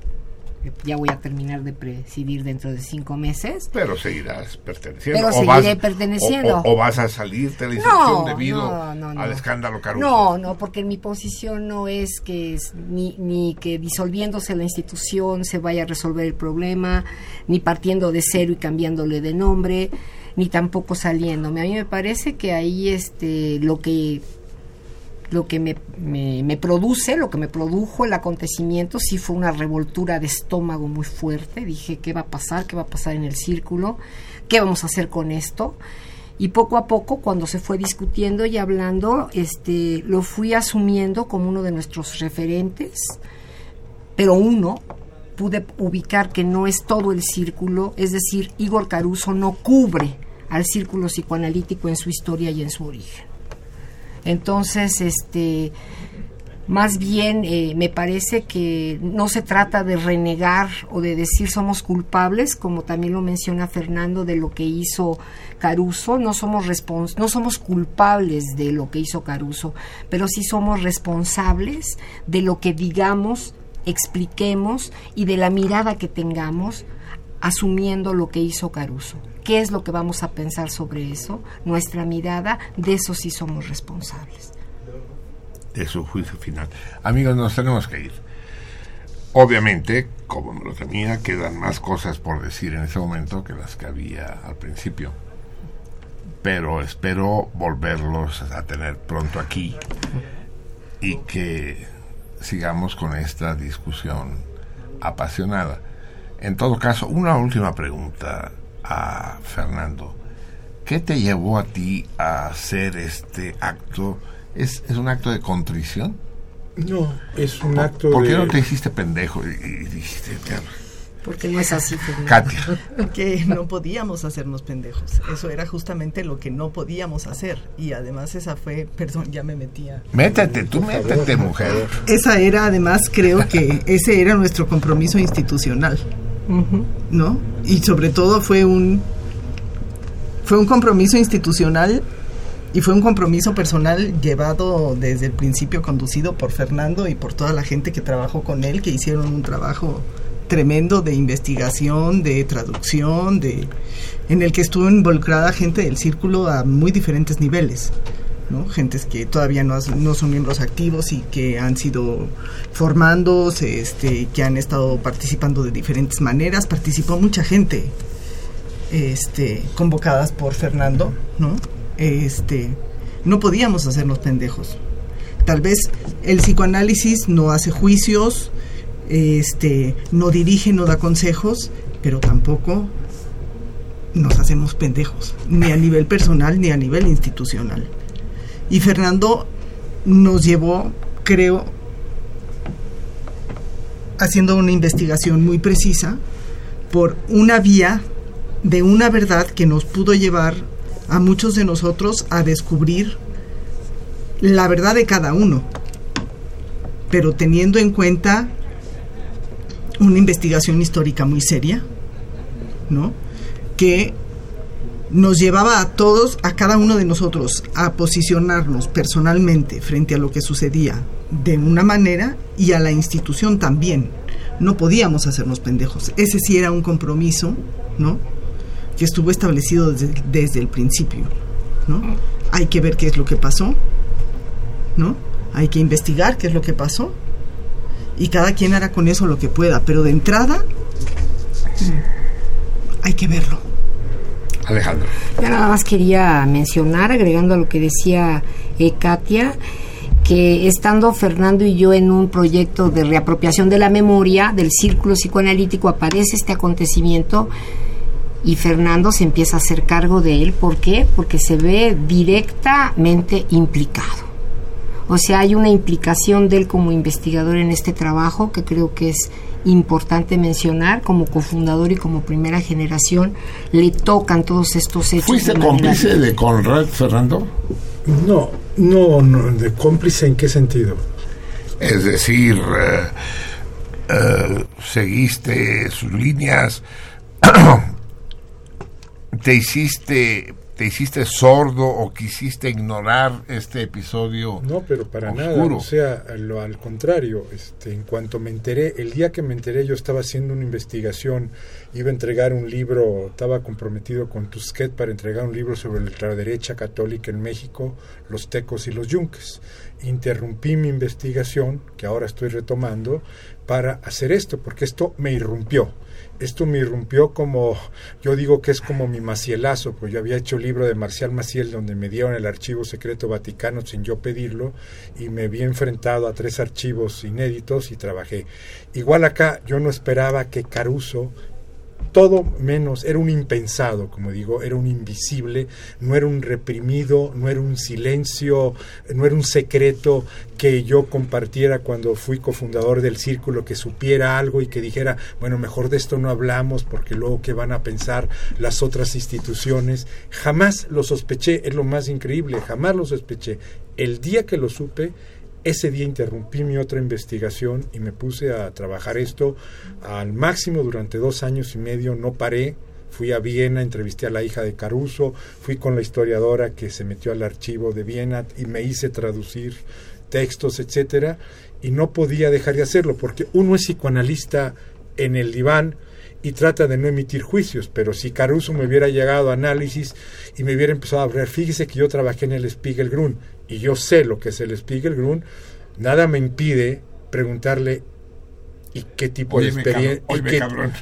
ya 0.84 0.96
voy 0.96 1.08
a 1.10 1.20
terminar 1.20 1.62
de 1.62 1.72
presidir 1.72 2.44
dentro 2.44 2.70
de 2.72 2.78
cinco 2.80 3.16
meses, 3.16 3.70
Pero 3.72 3.96
seguirás 3.96 4.56
perteneciendo. 4.56 5.18
Pero 5.20 5.28
o 5.28 5.32
seguiré 5.32 5.74
vas- 5.74 5.82
perteneciendo. 5.82 6.62
O, 6.64 6.76
vas 6.76 6.98
a 6.98 7.08
salirte 7.08 7.64
de 7.66 7.74
la 7.74 7.74
institución 7.76 8.24
debido 8.26 8.62
no, 8.62 8.94
no, 8.94 9.14
no. 9.14 9.20
al 9.20 9.32
escándalo 9.32 9.80
Caruso. 9.80 10.04
No, 10.06 10.38
no, 10.38 10.58
porque 10.58 10.84
mi 10.84 10.98
posición 10.98 11.68
no 11.68 11.88
es 11.88 12.20
que 12.20 12.54
es 12.54 12.74
ni, 12.74 13.14
ni 13.18 13.56
que 13.60 13.78
disolviéndose 13.78 14.54
la 14.56 14.64
institución 14.64 15.44
se 15.44 15.58
vaya 15.58 15.84
a 15.84 15.86
resolver 15.86 16.26
el 16.26 16.34
problema, 16.34 17.04
ni 17.46 17.60
partiendo 17.60 18.12
de 18.12 18.20
cero 18.22 18.52
y 18.52 18.56
cambiándole 18.56 19.20
de 19.20 19.34
nombre, 19.34 19.90
ni 20.36 20.48
tampoco 20.48 20.94
saliéndome. 20.94 21.60
A 21.60 21.64
mí 21.64 21.74
me 21.74 21.84
parece 21.84 22.36
que 22.36 22.52
ahí 22.52 22.88
este 22.88 23.58
lo 23.60 23.78
que 23.80 24.20
lo 25.30 25.46
que 25.46 25.60
me, 25.60 25.76
me, 25.98 26.56
produce, 26.56 27.16
lo 27.16 27.28
que 27.28 27.38
me 27.38 27.48
produjo 27.48 28.04
el 28.04 28.12
acontecimiento, 28.12 28.98
sí 28.98 29.18
fue 29.18 29.36
una 29.36 29.52
revoltura 29.52 30.18
de 30.18 30.26
estómago 30.26 30.88
muy 30.88 31.04
fuerte. 31.04 31.64
Dije, 31.64 31.98
¿qué 31.98 32.12
va 32.12 32.22
a 32.22 32.26
pasar? 32.26 32.66
¿Qué 32.66 32.76
va 32.76 32.82
a 32.82 32.86
pasar 32.86 33.14
en 33.14 33.24
el 33.24 33.36
círculo? 33.36 33.98
¿Qué 34.48 34.60
vamos 34.60 34.84
a 34.84 34.86
hacer 34.86 35.08
con 35.08 35.30
esto? 35.30 35.76
Y 36.38 36.48
poco 36.48 36.76
a 36.76 36.86
poco, 36.86 37.18
cuando 37.18 37.46
se 37.46 37.58
fue 37.58 37.78
discutiendo 37.78 38.46
y 38.46 38.58
hablando, 38.58 39.28
este, 39.32 40.02
lo 40.06 40.22
fui 40.22 40.54
asumiendo 40.54 41.26
como 41.26 41.48
uno 41.48 41.62
de 41.62 41.72
nuestros 41.72 42.20
referentes, 42.20 43.00
pero 44.14 44.34
uno, 44.34 44.76
pude 45.38 45.64
ubicar 45.78 46.30
que 46.30 46.42
no 46.42 46.66
es 46.66 46.84
todo 46.84 47.12
el 47.12 47.22
círculo, 47.22 47.94
es 47.96 48.10
decir, 48.10 48.50
Igor 48.58 48.88
Caruso 48.88 49.34
no 49.34 49.52
cubre 49.52 50.16
al 50.48 50.64
círculo 50.64 51.06
psicoanalítico 51.06 51.88
en 51.88 51.96
su 51.96 52.10
historia 52.10 52.50
y 52.50 52.62
en 52.62 52.70
su 52.70 52.84
origen. 52.84 53.27
Entonces, 54.24 55.00
este, 55.00 55.72
más 56.68 56.98
bien 56.98 57.46
eh, 57.46 57.72
me 57.76 57.88
parece 57.88 58.42
que 58.42 58.98
no 59.00 59.28
se 59.28 59.40
trata 59.40 59.84
de 59.84 59.96
renegar 59.96 60.68
o 60.90 61.00
de 61.00 61.16
decir 61.16 61.50
somos 61.50 61.82
culpables, 61.82 62.56
como 62.56 62.82
también 62.82 63.14
lo 63.14 63.22
menciona 63.22 63.68
Fernando 63.68 64.26
de 64.26 64.36
lo 64.36 64.50
que 64.50 64.64
hizo 64.64 65.18
Caruso, 65.58 66.18
no 66.18 66.34
somos 66.34 66.66
respons 66.66 67.16
no 67.18 67.28
somos 67.28 67.58
culpables 67.58 68.44
de 68.54 68.70
lo 68.72 68.90
que 68.90 68.98
hizo 68.98 69.24
Caruso, 69.24 69.74
pero 70.10 70.28
sí 70.28 70.44
somos 70.44 70.82
responsables 70.82 71.96
de 72.26 72.42
lo 72.42 72.60
que 72.60 72.74
digamos 72.74 73.54
expliquemos 73.86 74.92
y 75.14 75.24
de 75.24 75.38
la 75.38 75.48
mirada 75.48 75.96
que 75.96 76.08
tengamos 76.08 76.84
asumiendo 77.40 78.12
lo 78.12 78.28
que 78.28 78.40
hizo 78.40 78.70
Caruso. 78.70 79.16
¿Qué 79.48 79.62
es 79.62 79.70
lo 79.70 79.82
que 79.82 79.92
vamos 79.92 80.22
a 80.22 80.32
pensar 80.32 80.68
sobre 80.68 81.10
eso? 81.10 81.42
Nuestra 81.64 82.04
mirada, 82.04 82.58
de 82.76 82.92
eso 82.92 83.14
sí 83.14 83.30
somos 83.30 83.66
responsables. 83.66 84.52
De 85.72 85.86
su 85.86 86.04
juicio 86.04 86.36
final. 86.36 86.68
Amigos, 87.02 87.34
nos 87.34 87.54
tenemos 87.54 87.88
que 87.88 87.98
ir. 87.98 88.12
Obviamente, 89.32 90.06
como 90.26 90.52
me 90.52 90.62
lo 90.62 90.74
tenía, 90.74 91.22
quedan 91.22 91.58
más 91.58 91.80
cosas 91.80 92.18
por 92.18 92.42
decir 92.42 92.74
en 92.74 92.82
ese 92.82 92.98
momento 92.98 93.42
que 93.42 93.54
las 93.54 93.76
que 93.76 93.86
había 93.86 94.38
al 94.44 94.56
principio. 94.56 95.12
Pero 96.42 96.82
espero 96.82 97.48
volverlos 97.54 98.42
a 98.42 98.64
tener 98.64 98.98
pronto 98.98 99.40
aquí 99.40 99.74
y 101.00 101.20
que 101.20 101.86
sigamos 102.42 102.96
con 102.96 103.16
esta 103.16 103.54
discusión 103.54 104.40
apasionada. 105.00 105.80
En 106.38 106.58
todo 106.58 106.78
caso, 106.78 107.06
una 107.06 107.38
última 107.38 107.74
pregunta 107.74 108.52
a 108.88 109.38
Fernando. 109.42 110.14
¿Qué 110.84 111.00
te 111.00 111.20
llevó 111.20 111.58
a 111.58 111.64
ti 111.64 112.06
a 112.16 112.46
hacer 112.46 112.96
este 112.96 113.54
acto? 113.60 114.18
¿Es, 114.54 114.82
es 114.88 114.96
un 114.96 115.08
acto 115.08 115.30
de 115.30 115.40
contrición? 115.40 116.16
No, 116.76 117.12
es 117.36 117.62
un 117.62 117.78
acto 117.78 118.10
¿Por 118.10 118.22
de... 118.22 118.28
qué 118.30 118.36
no 118.36 118.46
te 118.46 118.58
hiciste 118.60 118.88
pendejo 118.90 119.42
y, 119.46 119.50
y 119.52 119.84
dijiste, 119.86 120.38
"Ya, 120.48 120.60
Porque 121.28 121.48
no 121.48 121.60
es 121.60 121.72
así. 121.72 121.96
Fernando. 121.96 122.26
Katia? 122.26 123.10
que 123.14 123.44
no 123.46 123.68
podíamos 123.68 124.24
hacernos 124.24 124.62
pendejos. 124.62 125.20
Eso 125.32 125.50
era 125.50 125.66
justamente 125.66 126.24
lo 126.24 126.38
que 126.38 126.50
no 126.50 126.70
podíamos 126.70 127.26
hacer. 127.26 127.58
Y 127.76 127.92
además 127.92 128.34
esa 128.34 128.56
fue, 128.56 128.88
perdón, 128.96 129.30
ya 129.30 129.42
me 129.42 129.56
metía. 129.56 130.02
Métete, 130.12 130.64
tú 130.64 130.82
métete, 130.82 131.36
mujer. 131.36 131.86
Esa 132.06 132.40
era 132.40 132.66
además, 132.66 133.10
creo 133.12 133.46
que 133.48 133.82
ese 133.86 134.20
era 134.20 134.34
nuestro 134.34 134.66
compromiso 134.66 135.18
institucional, 135.18 135.98
¿no? 137.10 137.38
Y 137.64 137.78
sobre 137.78 138.08
todo 138.08 138.40
fue 138.40 138.64
un 138.64 139.02
fue 140.44 140.58
un 140.58 140.64
compromiso 140.64 141.18
institucional 141.18 142.02
y 142.72 142.80
fue 142.80 142.94
un 142.94 143.00
compromiso 143.00 143.54
personal 143.54 144.20
llevado 144.20 144.94
desde 144.94 145.26
el 145.26 145.32
principio 145.32 145.82
conducido 145.82 146.34
por 146.34 146.52
Fernando 146.52 147.08
y 147.08 147.14
por 147.14 147.34
toda 147.34 147.52
la 147.52 147.62
gente 147.62 147.92
que 147.92 148.00
trabajó 148.00 148.42
con 148.42 148.64
él, 148.64 148.82
que 148.82 148.90
hicieron 148.90 149.26
un 149.26 149.42
trabajo 149.42 150.00
tremendo 150.48 151.02
de 151.02 151.14
investigación, 151.14 152.22
de 152.22 152.42
traducción, 152.44 153.40
de 153.40 153.68
en 154.28 154.42
el 154.42 154.52
que 154.52 154.60
estuvo 154.60 154.88
involucrada 154.88 155.52
gente 155.52 155.82
del 155.82 155.96
círculo 155.96 156.48
a 156.48 156.64
muy 156.64 156.90
diferentes 156.90 157.40
niveles. 157.40 157.92
¿no? 158.50 158.66
Gentes 158.66 159.04
que 159.04 159.26
todavía 159.26 159.62
no, 159.62 159.78
no 159.96 160.14
son 160.14 160.30
miembros 160.30 160.60
activos 160.60 161.12
y 161.12 161.20
que 161.30 161.58
han 161.58 161.76
sido 161.76 162.26
formándose, 162.72 163.80
este, 163.80 164.26
que 164.32 164.42
han 164.42 164.56
estado 164.56 164.96
participando 164.98 165.62
de 165.62 165.70
diferentes 165.70 166.20
maneras. 166.20 166.66
Participó 166.66 167.18
mucha 167.18 167.44
gente 167.44 167.84
este, 168.90 169.62
convocadas 169.74 170.32
por 170.32 170.54
Fernando, 170.54 171.12
¿no? 171.38 171.56
Este, 171.98 172.70
no 173.24 173.38
podíamos 173.40 173.86
hacernos 173.86 174.18
pendejos. 174.18 174.78
Tal 175.44 175.60
vez 175.60 175.90
el 176.22 176.38
psicoanálisis 176.38 177.28
no 177.28 177.50
hace 177.50 177.70
juicios, 177.70 178.50
este, 179.08 179.94
no 180.12 180.30
dirige, 180.30 180.72
no 180.72 180.84
da 180.84 180.98
consejos, 180.98 181.70
pero 182.02 182.20
tampoco 182.20 182.86
nos 184.14 184.38
hacemos 184.38 184.74
pendejos, 184.74 185.34
ni 185.48 185.70
a 185.70 185.76
nivel 185.76 186.06
personal 186.06 186.60
ni 186.60 186.70
a 186.70 186.76
nivel 186.76 187.06
institucional. 187.06 187.86
Y 188.70 188.80
Fernando 188.80 189.46
nos 190.04 190.44
llevó, 190.44 190.92
creo, 191.24 191.64
haciendo 194.18 194.56
una 194.56 194.72
investigación 194.72 195.44
muy 195.44 195.58
precisa 195.58 196.18
por 196.90 197.16
una 197.28 197.60
vía 197.60 198.02
de 198.62 198.82
una 198.82 199.10
verdad 199.10 199.46
que 199.46 199.66
nos 199.66 199.84
pudo 199.84 200.14
llevar 200.14 200.54
a 201.08 201.18
muchos 201.20 201.54
de 201.54 201.64
nosotros 201.64 202.26
a 202.30 202.42
descubrir 202.42 203.16
la 204.40 204.68
verdad 204.68 204.94
de 204.94 205.06
cada 205.06 205.32
uno, 205.32 205.62
pero 207.10 207.32
teniendo 207.32 207.78
en 207.78 207.90
cuenta 207.90 208.48
una 210.00 210.18
investigación 210.18 210.80
histórica 210.80 211.24
muy 211.24 211.40
seria, 211.40 211.82
¿no? 212.90 213.12
Que 213.76 214.14
nos 215.10 215.38
llevaba 215.38 215.80
a 215.80 215.92
todos, 215.92 216.38
a 216.42 216.54
cada 216.54 216.76
uno 216.76 216.96
de 216.96 217.04
nosotros, 217.04 217.64
a 217.74 217.92
posicionarnos 217.92 218.88
personalmente 218.88 219.80
frente 219.80 220.14
a 220.14 220.18
lo 220.18 220.30
que 220.30 220.40
sucedía 220.40 221.02
de 221.30 221.56
una 221.56 221.82
manera 221.82 222.36
y 222.56 222.72
a 222.72 222.78
la 222.78 222.90
institución 222.90 223.58
también. 223.58 224.10
No 224.60 224.76
podíamos 224.76 225.26
hacernos 225.26 225.60
pendejos. 225.60 226.12
Ese 226.16 226.38
sí 226.40 226.58
era 226.58 226.72
un 226.72 226.82
compromiso, 226.82 227.54
¿no? 227.96 228.18
Que 228.96 229.04
estuvo 229.04 229.30
establecido 229.30 229.92
desde, 229.92 230.58
el 230.58 230.68
principio, 230.68 231.20
¿no? 231.86 232.02
Hay 232.50 232.66
que 232.66 232.80
ver 232.80 232.96
qué 232.96 233.06
es 233.06 233.16
lo 233.16 233.24
que 233.24 233.36
pasó, 233.36 233.74
¿no? 234.96 235.16
Hay 235.54 235.68
que 235.68 235.78
investigar 235.78 236.36
qué 236.36 236.48
es 236.48 236.54
lo 236.54 236.60
que 236.60 236.72
pasó 236.72 237.12
y 238.18 238.28
cada 238.28 238.52
quien 238.52 238.74
hará 238.74 238.92
con 238.92 239.08
eso 239.08 239.26
lo 239.26 239.38
que 239.38 239.48
pueda, 239.48 239.80
pero 239.80 240.02
de 240.02 240.10
entrada 240.10 240.64
hay 243.02 243.14
que 243.14 243.28
verlo. 243.28 243.58
Alejandro. 244.66 245.08
Yo 245.40 245.48
nada 245.48 245.68
más 245.68 245.82
quería 245.82 246.44
mencionar, 246.46 247.10
agregando 247.10 247.54
a 247.54 247.56
lo 247.56 247.68
que 247.68 247.80
decía 247.80 248.42
eh, 248.78 248.92
Katia, 248.98 249.54
que 250.24 250.68
estando 250.68 251.14
Fernando 251.14 251.64
y 251.64 251.74
yo 251.74 251.94
en 251.94 252.10
un 252.10 252.28
proyecto 252.28 252.90
de 252.90 253.04
reapropiación 253.04 253.70
de 253.70 253.78
la 253.78 253.88
memoria 253.88 254.52
del 254.54 254.70
círculo 254.70 255.14
psicoanalítico, 255.14 255.88
aparece 255.88 256.36
este 256.36 256.52
acontecimiento 256.52 257.48
y 258.44 258.56
Fernando 258.56 259.10
se 259.10 259.24
empieza 259.24 259.56
a 259.56 259.60
hacer 259.60 259.84
cargo 259.84 260.20
de 260.20 260.42
él. 260.42 260.52
¿Por 260.52 260.76
qué? 260.76 261.06
Porque 261.16 261.38
se 261.38 261.56
ve 261.56 261.96
directamente 262.06 263.46
implicado. 263.50 264.27
O 265.08 265.18
sea, 265.18 265.40
hay 265.40 265.54
una 265.54 265.68
implicación 265.68 266.48
de 266.48 266.58
él 266.58 266.68
como 266.68 266.92
investigador 266.92 267.56
en 267.56 267.70
este 267.70 267.92
trabajo 267.92 268.52
que 268.52 268.62
creo 268.62 268.94
que 268.94 269.10
es 269.10 269.30
importante 269.64 270.36
mencionar. 270.36 271.02
Como 271.02 271.24
cofundador 271.24 271.92
y 271.92 271.96
como 271.96 272.22
primera 272.22 272.60
generación, 272.60 273.34
le 273.72 273.90
tocan 273.90 274.44
todos 274.44 274.76
estos 274.76 275.12
hechos. 275.12 275.26
¿Fuiste 275.26 275.54
de 275.54 275.60
cómplice 275.60 276.16
de 276.16 276.34
Conrad, 276.34 276.86
Fernando? 276.86 277.46
No, 278.26 278.50
no, 278.76 279.22
no, 279.22 279.52
de 279.52 279.72
cómplice 279.72 280.26
en 280.26 280.36
qué 280.36 280.48
sentido. 280.48 280.96
Es 281.80 282.04
decir, 282.04 282.56
eh, 282.56 283.00
eh, 284.08 284.64
seguiste 284.82 285.90
sus 285.90 286.12
líneas, 286.12 286.82
te 289.42 289.54
hiciste, 289.54 290.54
te 290.78 290.84
hiciste 290.84 291.24
sordo 291.24 291.88
o 291.88 292.14
quisiste 292.14 292.68
ignorar 292.68 293.42
este 293.48 293.82
episodio. 293.82 294.62
No, 294.62 294.84
pero 294.86 295.10
para 295.10 295.32
nada, 295.32 295.60
o 295.64 295.80
sea, 295.80 296.24
lo, 296.36 296.60
al 296.60 296.78
contrario, 296.78 297.46
este, 297.52 297.92
en 297.92 298.04
cuanto 298.04 298.38
me 298.38 298.50
enteré, 298.50 298.94
el 298.96 299.10
día 299.10 299.32
que 299.32 299.42
me 299.42 299.54
enteré 299.54 299.84
yo 299.84 299.94
estaba 299.94 300.20
haciendo 300.20 300.54
una 300.54 300.62
investigación, 300.62 301.50
iba 301.94 302.10
a 302.10 302.12
entregar 302.12 302.52
un 302.52 302.70
libro, 302.70 303.26
estaba 303.26 303.60
comprometido 303.60 304.28
con 304.28 304.50
Tusquet 304.50 304.92
para 304.92 305.10
entregar 305.10 305.46
un 305.46 305.52
libro 305.52 305.74
sobre 305.74 305.98
la 305.98 306.10
ultraderecha 306.10 306.76
católica 306.76 307.32
en 307.32 307.40
México, 307.40 307.96
los 308.28 308.48
tecos 308.48 308.86
y 308.86 308.92
los 308.92 309.08
yunques. 309.08 309.60
Interrumpí 310.04 310.76
mi 310.76 310.86
investigación, 310.86 311.82
que 311.96 312.06
ahora 312.06 312.26
estoy 312.26 312.50
retomando, 312.50 313.20
para 313.66 313.94
hacer 314.04 314.30
esto, 314.30 314.58
porque 314.58 314.84
esto 314.84 315.12
me 315.18 315.32
irrumpió. 315.32 315.92
Esto 316.40 316.66
me 316.66 316.78
irrumpió 316.78 317.34
como, 317.34 317.76
yo 318.22 318.36
digo 318.36 318.62
que 318.62 318.70
es 318.70 318.80
como 318.80 319.08
mi 319.08 319.20
macielazo, 319.20 319.96
pues 319.96 320.12
yo 320.12 320.20
había 320.20 320.36
hecho 320.36 320.56
el 320.56 320.62
libro 320.62 320.86
de 320.86 320.94
Marcial 320.94 321.32
Maciel 321.32 321.72
donde 321.72 321.96
me 321.96 322.08
dieron 322.08 322.34
el 322.34 322.46
archivo 322.46 322.84
secreto 322.84 323.26
vaticano 323.26 323.84
sin 323.84 324.04
yo 324.04 324.20
pedirlo 324.20 324.72
y 325.18 325.30
me 325.30 325.48
vi 325.48 325.62
enfrentado 325.62 326.28
a 326.28 326.34
tres 326.34 326.60
archivos 326.60 327.24
inéditos 327.24 327.90
y 327.90 327.96
trabajé. 327.96 328.46
Igual 328.94 329.24
acá 329.24 329.60
yo 329.66 329.80
no 329.80 329.90
esperaba 329.90 330.48
que 330.48 330.62
Caruso 330.62 331.32
todo 332.12 332.44
menos, 332.58 333.04
era 333.04 333.18
un 333.18 333.28
impensado, 333.28 334.10
como 334.10 334.32
digo, 334.32 334.62
era 334.62 334.76
un 334.76 334.86
invisible, 334.86 335.68
no 336.00 336.16
era 336.16 336.26
un 336.26 336.42
reprimido, 336.42 337.32
no 337.34 337.48
era 337.48 337.60
un 337.60 337.76
silencio, 337.76 338.74
no 339.14 339.26
era 339.26 339.34
un 339.34 339.44
secreto 339.44 340.24
que 340.56 340.84
yo 340.84 341.06
compartiera 341.06 341.80
cuando 341.80 342.14
fui 342.14 342.38
cofundador 342.38 343.02
del 343.02 343.18
círculo, 343.18 343.64
que 343.64 343.76
supiera 343.76 344.38
algo 344.38 344.62
y 344.62 344.66
que 344.66 344.80
dijera, 344.80 345.16
bueno, 345.40 345.58
mejor 345.58 345.88
de 345.88 345.96
esto 345.96 346.18
no 346.18 346.30
hablamos 346.30 346.84
porque 346.84 347.14
luego 347.14 347.42
qué 347.42 347.52
van 347.52 347.72
a 347.72 347.82
pensar 347.82 348.28
las 348.58 348.82
otras 348.82 349.14
instituciones. 349.14 350.06
Jamás 350.30 350.88
lo 350.90 351.02
sospeché, 351.02 351.68
es 351.68 351.74
lo 351.74 351.84
más 351.84 352.08
increíble, 352.08 352.60
jamás 352.60 352.96
lo 352.96 353.04
sospeché. 353.04 353.58
El 353.96 354.20
día 354.20 354.46
que 354.46 354.56
lo 354.56 354.68
supe, 354.68 355.12
ese 355.68 355.90
día 355.90 356.04
interrumpí 356.04 356.64
mi 356.64 356.78
otra 356.78 356.98
investigación 356.98 357.84
y 357.92 358.00
me 358.00 358.12
puse 358.12 358.52
a 358.52 358.70
trabajar 358.70 359.18
esto 359.18 359.54
al 360.02 360.32
máximo 360.32 360.82
durante 360.82 361.18
dos 361.18 361.42
años 361.42 361.74
y 361.74 361.78
medio, 361.78 362.14
no 362.14 362.32
paré. 362.32 362.74
Fui 363.10 363.32
a 363.32 363.38
Viena, 363.38 363.82
entrevisté 363.82 364.26
a 364.26 364.30
la 364.30 364.42
hija 364.42 364.62
de 364.62 364.74
Caruso, 364.74 365.34
fui 365.60 365.76
con 365.76 365.94
la 365.94 366.02
historiadora 366.02 366.70
que 366.70 366.90
se 366.90 367.04
metió 367.04 367.32
al 367.32 367.42
archivo 367.42 367.92
de 367.92 368.02
Viena 368.02 368.46
y 368.56 368.66
me 368.66 368.82
hice 368.82 369.08
traducir 369.08 369.76
textos, 370.28 370.78
etcétera, 370.78 371.38
y 371.82 371.90
no 371.90 372.12
podía 372.12 372.50
dejar 372.50 372.74
de 372.74 372.82
hacerlo 372.82 373.16
porque 373.16 373.46
uno 373.52 373.74
es 373.74 373.82
psicoanalista 373.82 374.74
en 375.16 375.36
el 375.36 375.52
diván 375.52 375.96
y 376.42 376.52
trata 376.52 376.86
de 376.86 376.96
no 376.96 377.08
emitir 377.08 377.42
juicios, 377.42 377.90
pero 377.92 378.12
si 378.12 378.30
Caruso 378.30 378.72
me 378.72 378.86
hubiera 378.86 379.08
llegado 379.08 379.50
a 379.50 379.54
análisis 379.54 380.14
y 380.56 380.64
me 380.64 380.74
hubiera 380.74 380.92
empezado 380.92 381.22
a 381.22 381.24
hablar, 381.24 381.46
fíjese 381.46 381.86
que 381.86 381.98
yo 381.98 382.08
trabajé 382.08 382.44
en 382.44 382.52
el 382.52 382.70
Spiegelgrund 382.70 383.36
y 383.68 383.78
yo 383.78 383.96
sé 383.96 384.24
lo 384.24 384.38
que 384.38 384.48
es 384.48 384.60
el 384.60 384.76
Spiegelgrund, 384.76 385.44
nada 385.98 386.26
me 386.26 386.38
impide 386.38 387.02
preguntarle 387.30 388.02
y 388.94 389.04
qué 389.16 389.28
tipo 389.28 389.60
de 389.60 389.68
experiencia 389.68 390.22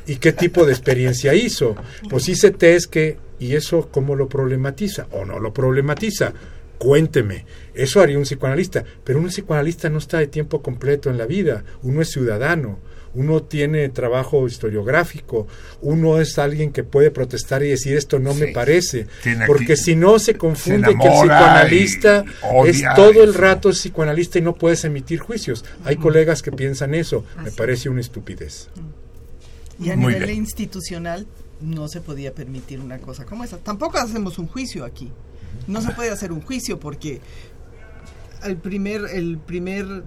y, 0.07 0.13
y, 0.13 0.17
qué 0.17 0.33
tipo 0.33 0.67
de 0.67 0.73
experiencia 0.73 1.35
hizo. 1.35 1.77
Pues 2.11 2.29
hice 2.29 2.51
test 2.51 2.91
que 2.91 3.17
y 3.39 3.55
eso 3.55 3.89
cómo 3.91 4.17
lo 4.17 4.29
problematiza 4.29 5.07
o 5.13 5.25
no 5.25 5.39
lo 5.39 5.53
problematiza. 5.53 6.33
Cuénteme, 6.79 7.47
eso 7.75 8.03
haría 8.03 8.19
un 8.19 8.25
psicoanalista, 8.25 8.85
pero 9.03 9.19
un 9.19 9.29
psicoanalista 9.29 9.89
no 9.89 9.99
está 9.99 10.19
de 10.19 10.27
tiempo 10.27 10.61
completo 10.61 11.09
en 11.09 11.17
la 11.17 11.25
vida, 11.25 11.65
uno 11.83 12.03
es 12.03 12.11
ciudadano, 12.11 12.79
uno 13.17 13.43
tiene 13.43 13.89
trabajo 13.89 14.47
historiográfico, 14.47 15.47
uno 15.81 16.21
es 16.21 16.39
alguien 16.39 16.71
que 16.71 16.85
puede 16.85 17.11
protestar 17.11 17.63
y 17.63 17.69
decir 17.69 17.97
esto 17.97 18.19
no 18.19 18.35
me 18.35 18.49
parece, 18.49 19.07
porque 19.47 19.77
si 19.77 19.97
no 19.97 20.19
se 20.19 20.37
confunde 20.37 20.95
que 21.01 21.07
el 21.07 21.13
psicoanalista 21.13 22.25
es 22.67 22.83
todo 22.95 23.25
el 23.25 23.33
rato 23.33 23.71
psicoanalista 23.71 24.39
y 24.39 24.43
no 24.43 24.55
puedes 24.55 24.85
emitir 24.85 25.19
juicios. 25.19 25.65
Hay 25.85 25.97
colegas 25.97 26.43
que 26.43 26.53
piensan 26.53 26.95
eso, 26.95 27.25
me 27.43 27.51
parece 27.51 27.89
una 27.89 28.03
estupidez. 28.03 28.69
Y 29.81 29.91
a 29.91 29.97
nivel 29.97 30.31
institucional 30.31 31.27
no 31.61 31.89
se 31.89 32.03
podía 32.03 32.35
permitir 32.35 32.81
una 32.81 32.99
cosa 32.99 33.25
como 33.25 33.45
esa. 33.45 33.57
Tampoco 33.57 33.97
hacemos 33.97 34.39
un 34.39 34.47
juicio 34.47 34.85
aquí. 34.85 35.11
No 35.67 35.81
se 35.81 35.91
puede 35.93 36.11
hacer 36.11 36.33
un 36.33 36.43
juicio 36.43 36.79
porque 36.79 37.21
el 38.45 38.59
primer, 38.59 39.07
el 39.11 39.39
primer 39.39 40.05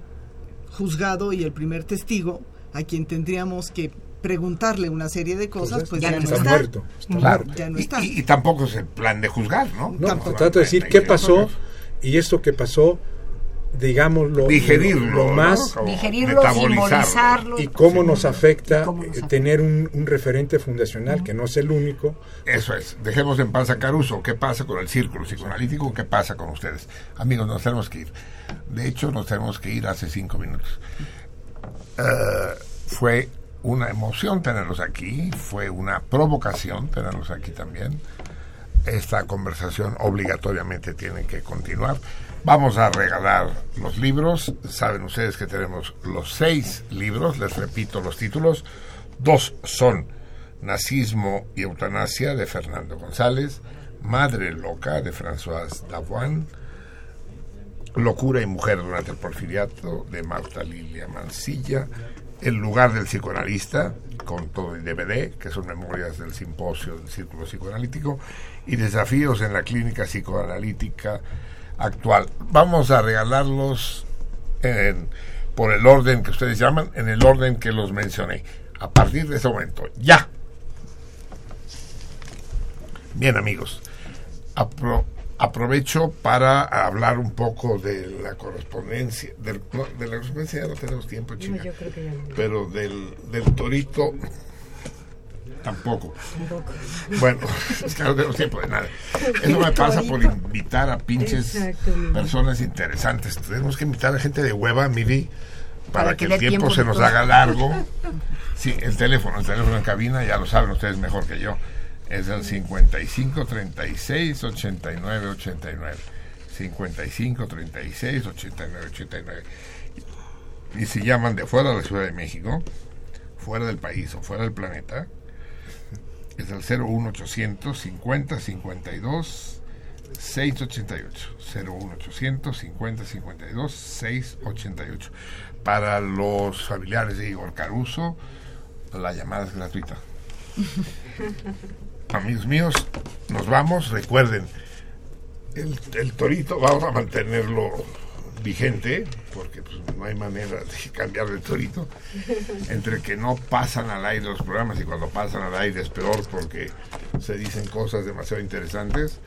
juzgado 0.71 1.33
y 1.33 1.43
el 1.43 1.51
primer 1.51 1.83
testigo 1.83 2.41
a 2.73 2.83
quien 2.83 3.05
tendríamos 3.05 3.71
que 3.71 3.91
preguntarle 4.21 4.89
una 4.89 5.09
serie 5.09 5.35
de 5.35 5.49
cosas, 5.49 5.87
pues, 5.89 6.01
ya, 6.01 6.11
no 6.11 6.17
está. 6.17 6.43
Muerto. 6.43 6.83
Claro. 7.19 7.45
Ya 7.55 7.69
no 7.69 7.77
está. 7.77 8.03
Y, 8.03 8.23
tampoco 8.23 8.65
es 8.65 8.75
el 8.75 8.85
plan 8.85 9.21
de 9.21 9.27
juzgar, 9.27 9.71
¿no? 9.73 9.95
No, 9.97 10.17
trato 10.17 10.59
de 10.59 10.65
decir 10.65 10.87
qué 10.89 11.01
pasó 11.01 11.49
y 12.01 12.17
esto 12.17 12.41
que 12.41 12.53
pasó 12.53 12.99
digámoslo 13.77 14.47
digerirlo 14.47 15.27
lo, 15.27 15.31
más 15.31 15.75
digerirlo 15.85 16.41
simbolizarlo. 16.51 17.59
y 17.59 17.67
cómo 17.67 18.01
nos 18.01 18.25
afecta 18.25 18.83
eh, 18.83 19.21
tener 19.27 19.61
un, 19.61 19.87
un, 19.93 20.07
referente 20.07 20.57
fundacional 20.57 21.23
que 21.23 21.35
no 21.35 21.45
es 21.45 21.55
el 21.57 21.69
único. 21.69 22.15
Eso 22.45 22.73
es. 22.75 22.97
Dejemos 23.03 23.37
en 23.37 23.51
paz 23.51 23.69
a 23.69 23.77
Caruso. 23.77 24.23
Qué 24.23 24.33
pasa 24.33 24.65
con 24.65 24.79
el 24.79 24.87
círculo 24.87 25.23
psicoanalítico 25.25 25.93
qué 25.93 26.03
pasa 26.03 26.35
con 26.35 26.49
ustedes 26.49 26.89
amigos 27.17 27.47
nos 27.47 27.61
tenemos 27.61 27.89
que 27.89 27.99
ir. 27.99 28.13
De 28.69 28.87
hecho 28.87 29.11
nos 29.11 29.27
tenemos 29.27 29.59
que 29.59 29.71
ir 29.71 29.85
hace 29.85 30.09
cinco 30.09 30.39
minutos 30.39 30.79
fue 32.87 33.29
una 33.63 33.89
emoción 33.89 34.41
tenerlos 34.41 34.79
aquí, 34.79 35.31
fue 35.31 35.69
una 35.69 35.99
provocación 35.99 36.87
tenerlos 36.89 37.31
aquí 37.31 37.51
también. 37.51 37.99
Esta 38.85 39.25
conversación 39.25 39.95
obligatoriamente 39.99 40.93
tiene 40.93 41.25
que 41.25 41.41
continuar. 41.41 41.97
Vamos 42.43 42.77
a 42.77 42.89
regalar 42.89 43.49
los 43.77 43.97
libros. 43.97 44.53
Saben 44.69 45.03
ustedes 45.03 45.35
que 45.35 45.45
tenemos 45.45 45.93
los 46.03 46.33
seis 46.33 46.85
libros, 46.89 47.37
les 47.37 47.55
repito 47.57 47.99
los 47.99 48.17
títulos. 48.17 48.63
Dos 49.19 49.53
son 49.63 50.07
Nazismo 50.61 51.45
y 51.55 51.63
Eutanasia 51.63 52.35
de 52.35 52.45
Fernando 52.45 52.97
González, 52.97 53.61
Madre 54.01 54.51
Loca 54.51 55.01
de 55.01 55.11
François 55.11 55.83
Lavoine, 55.89 56.45
Locura 57.95 58.41
y 58.41 58.45
Mujer 58.45 58.77
durante 58.77 59.11
el 59.11 59.17
Porfiriato 59.17 60.05
de 60.09 60.23
Marta 60.23 60.63
Lilia 60.63 61.07
Mansilla, 61.07 61.87
El 62.41 62.55
lugar 62.55 62.93
del 62.93 63.03
psicoanalista, 63.03 63.93
con 64.23 64.49
todo 64.49 64.75
el 64.75 64.85
DVD, 64.85 65.31
que 65.37 65.49
son 65.49 65.67
memorias 65.67 66.17
del 66.17 66.33
simposio 66.33 66.95
del 66.95 67.09
Círculo 67.09 67.45
Psicoanalítico, 67.45 68.19
y 68.65 68.75
Desafíos 68.75 69.41
en 69.41 69.53
la 69.53 69.63
Clínica 69.63 70.03
Psicoanalítica 70.03 71.21
Actual. 71.77 72.29
Vamos 72.51 72.91
a 72.91 73.01
regalarlos 73.01 74.05
por 75.55 75.73
el 75.73 75.85
orden 75.85 76.23
que 76.23 76.31
ustedes 76.31 76.59
llaman, 76.59 76.91
en 76.93 77.09
el 77.09 77.25
orden 77.25 77.57
que 77.57 77.71
los 77.71 77.91
mencioné. 77.91 78.43
A 78.79 78.89
partir 78.89 79.27
de 79.27 79.37
ese 79.37 79.49
momento, 79.49 79.83
ya. 79.97 80.29
Bien 83.15 83.35
amigos, 83.35 83.81
apro 84.55 85.05
aprovecho 85.39 86.11
para 86.21 86.63
hablar 86.63 87.17
un 87.17 87.31
poco 87.31 87.79
de 87.79 88.07
la 88.21 88.35
correspondencia. 88.35 89.31
de 89.37 89.53
la 89.53 90.17
correspondencia 90.17 90.61
ya 90.61 90.67
no 90.67 90.75
tenemos 90.75 91.07
tiempo, 91.07 91.35
chica. 91.35 91.63
Pero 92.35 92.69
del, 92.69 93.15
del 93.31 93.55
torito 93.55 94.13
tampoco. 95.63 96.13
Bueno, 97.19 97.39
es 97.85 97.95
que 97.95 98.03
no 98.03 98.15
tenemos 98.15 98.35
tiempo 98.35 98.61
de 98.61 98.67
nada. 98.67 98.87
Eso 99.43 99.59
me 99.59 99.71
pasa 99.71 100.01
por 100.03 100.21
invitar 100.21 100.89
a 100.89 100.97
pinches 100.97 101.57
personas 102.13 102.59
interesantes. 102.61 103.37
Tenemos 103.37 103.77
que 103.77 103.85
invitar 103.85 104.13
a 104.13 104.19
gente 104.19 104.43
de 104.43 104.51
hueva, 104.51 104.89
Miri, 104.89 105.29
para, 105.93 106.17
que, 106.17 106.25
el 106.25 106.37
tiempo, 106.37 106.69
se 106.69 106.83
nos 106.83 106.99
haga 106.99 107.25
largo. 107.25 107.73
Sí, 108.59 108.75
el 108.81 108.97
teléfono, 108.97 109.39
el 109.39 109.45
teléfono 109.45 109.77
en 109.77 109.83
cabina, 109.83 110.21
ya 110.25 110.35
lo 110.35 110.45
saben 110.45 110.69
ustedes 110.71 110.97
mejor 110.97 111.25
que 111.25 111.39
yo 111.39 111.55
es 112.09 112.27
el 112.27 112.43
55 112.43 113.45
36 113.45 114.43
89 114.43 115.27
89. 115.27 115.97
55 116.51 117.47
36 117.47 118.25
89 118.25 118.87
89. 118.87 119.43
Y 120.75 120.85
si 120.85 121.01
llaman 121.01 121.35
de 121.35 121.45
fuera 121.45 121.69
de 121.69 121.77
la 121.77 121.83
Ciudad 121.83 122.03
de 122.03 122.11
México, 122.11 122.63
fuera 123.37 123.65
del 123.65 123.77
país 123.77 124.13
o 124.15 124.21
fuera 124.21 124.43
del 124.43 124.53
planeta, 124.53 125.07
es 126.37 126.49
el 126.49 126.79
01800 126.79 127.77
50 127.77 128.39
52 128.39 129.61
688. 130.17 131.29
01800 131.55 132.57
50 132.57 133.05
52 133.05 133.71
688. 133.71 135.11
Para 135.63 135.99
los 135.99 136.65
familiares 136.65 137.17
de 137.17 137.29
Igor 137.29 137.53
Caruso, 137.53 138.17
la 138.93 139.13
llamada 139.13 139.45
es 139.45 139.55
gratuita. 139.55 139.97
amigos 142.13 142.45
míos, 142.45 142.73
nos 143.29 143.47
vamos. 143.47 143.89
Recuerden, 143.91 144.45
el, 145.55 146.13
torito 146.13 146.59
vamos 146.59 146.83
a 146.83 146.91
mantenerlo 146.91 147.71
vigente, 148.43 149.05
porque 149.33 149.61
pues, 149.61 149.77
no 149.97 150.05
hay 150.05 150.15
manera 150.15 150.63
de 150.63 150.91
cambiar 150.93 151.27
el 151.29 151.41
torito. 151.41 151.87
Entre 152.69 153.01
que 153.01 153.17
no 153.17 153.35
pasan 153.35 153.89
al 153.89 154.05
aire 154.05 154.25
los 154.25 154.41
programas 154.41 154.79
y 154.79 154.83
cuando 154.83 155.09
pasan 155.09 155.41
al 155.43 155.55
aire 155.55 155.81
es 155.81 155.89
peor 155.89 156.27
porque 156.29 156.71
se 157.19 157.37
dicen 157.37 157.67
cosas 157.67 158.05
demasiado 158.05 158.41
interesantes. 158.41 159.19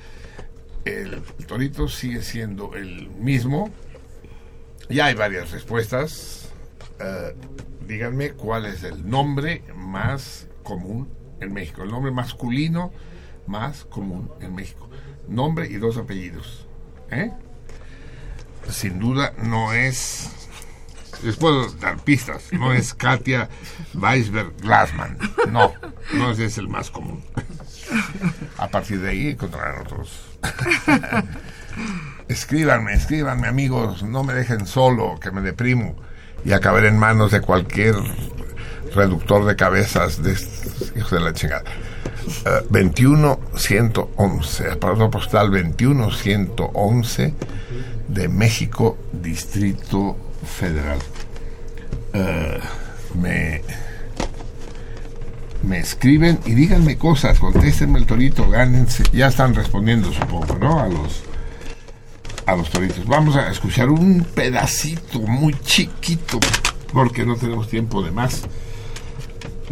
El, 0.84 1.22
torito 1.46 1.88
sigue 1.88 2.22
siendo 2.22 2.74
el 2.74 3.08
mismo. 3.10 3.70
Ya 4.88 5.06
hay 5.06 5.14
varias 5.14 5.52
respuestas. 5.52 6.48
Eh, 6.98 7.34
díganme 7.86 8.32
cuál 8.32 8.66
es 8.66 8.82
el 8.82 9.08
nombre 9.08 9.62
más 9.74 10.46
común 10.62 11.21
en 11.42 11.52
México, 11.52 11.82
el 11.82 11.90
nombre 11.90 12.10
masculino 12.10 12.92
más 13.46 13.84
común 13.84 14.30
en 14.40 14.54
México. 14.54 14.88
Nombre 15.28 15.66
y 15.66 15.74
dos 15.74 15.96
apellidos. 15.96 16.66
¿eh? 17.10 17.32
Sin 18.68 18.98
duda 18.98 19.32
no 19.42 19.72
es 19.72 20.30
Les 21.22 21.36
puedo 21.36 21.70
dar 21.74 21.98
pistas. 21.98 22.52
No 22.52 22.72
es 22.72 22.94
Katia 22.94 23.48
Weisberg 23.94 24.56
Glassman. 24.60 25.18
No, 25.50 25.72
no 26.14 26.30
es 26.32 26.58
el 26.58 26.68
más 26.68 26.90
común. 26.90 27.22
A 28.58 28.68
partir 28.68 29.00
de 29.00 29.10
ahí 29.10 29.28
encontrarán 29.30 29.82
otros. 29.82 30.20
Escríbanme, 32.28 32.94
escríbanme 32.94 33.48
amigos, 33.48 34.02
no 34.02 34.24
me 34.24 34.32
dejen 34.32 34.66
solo, 34.66 35.18
que 35.20 35.30
me 35.30 35.42
deprimo 35.42 35.96
y 36.44 36.52
acabar 36.52 36.84
en 36.86 36.98
manos 36.98 37.30
de 37.30 37.40
cualquier 37.40 37.94
reductor 38.94 39.44
de 39.44 39.56
cabezas 39.56 40.22
de 40.22 40.32
estos 40.32 40.92
hijos 40.96 41.10
de 41.10 41.20
la 41.20 41.32
chingada. 41.32 41.64
211, 42.70 44.70
aparato 44.70 45.10
postal 45.10 45.50
21111 45.50 47.34
de 48.08 48.28
México, 48.28 48.96
Distrito 49.12 50.16
Federal. 50.44 50.98
Eh, 52.12 52.60
me, 53.14 53.62
me 55.62 55.78
escriben 55.78 56.40
y 56.46 56.54
díganme 56.54 56.98
cosas, 56.98 57.38
contéstenme 57.38 57.98
el 57.98 58.06
torito, 58.06 58.48
gánense. 58.48 59.04
Ya 59.12 59.28
están 59.28 59.54
respondiendo, 59.54 60.12
supongo, 60.12 60.56
¿no? 60.58 60.80
A 60.80 60.88
los 60.88 61.22
a 62.46 62.56
los 62.56 62.70
toritos. 62.70 63.06
Vamos 63.06 63.36
a 63.36 63.50
escuchar 63.50 63.88
un 63.88 64.26
pedacito 64.34 65.20
muy 65.20 65.54
chiquito, 65.60 66.40
porque 66.92 67.24
no 67.24 67.36
tenemos 67.36 67.68
tiempo 67.68 68.02
de 68.02 68.10
más, 68.10 68.42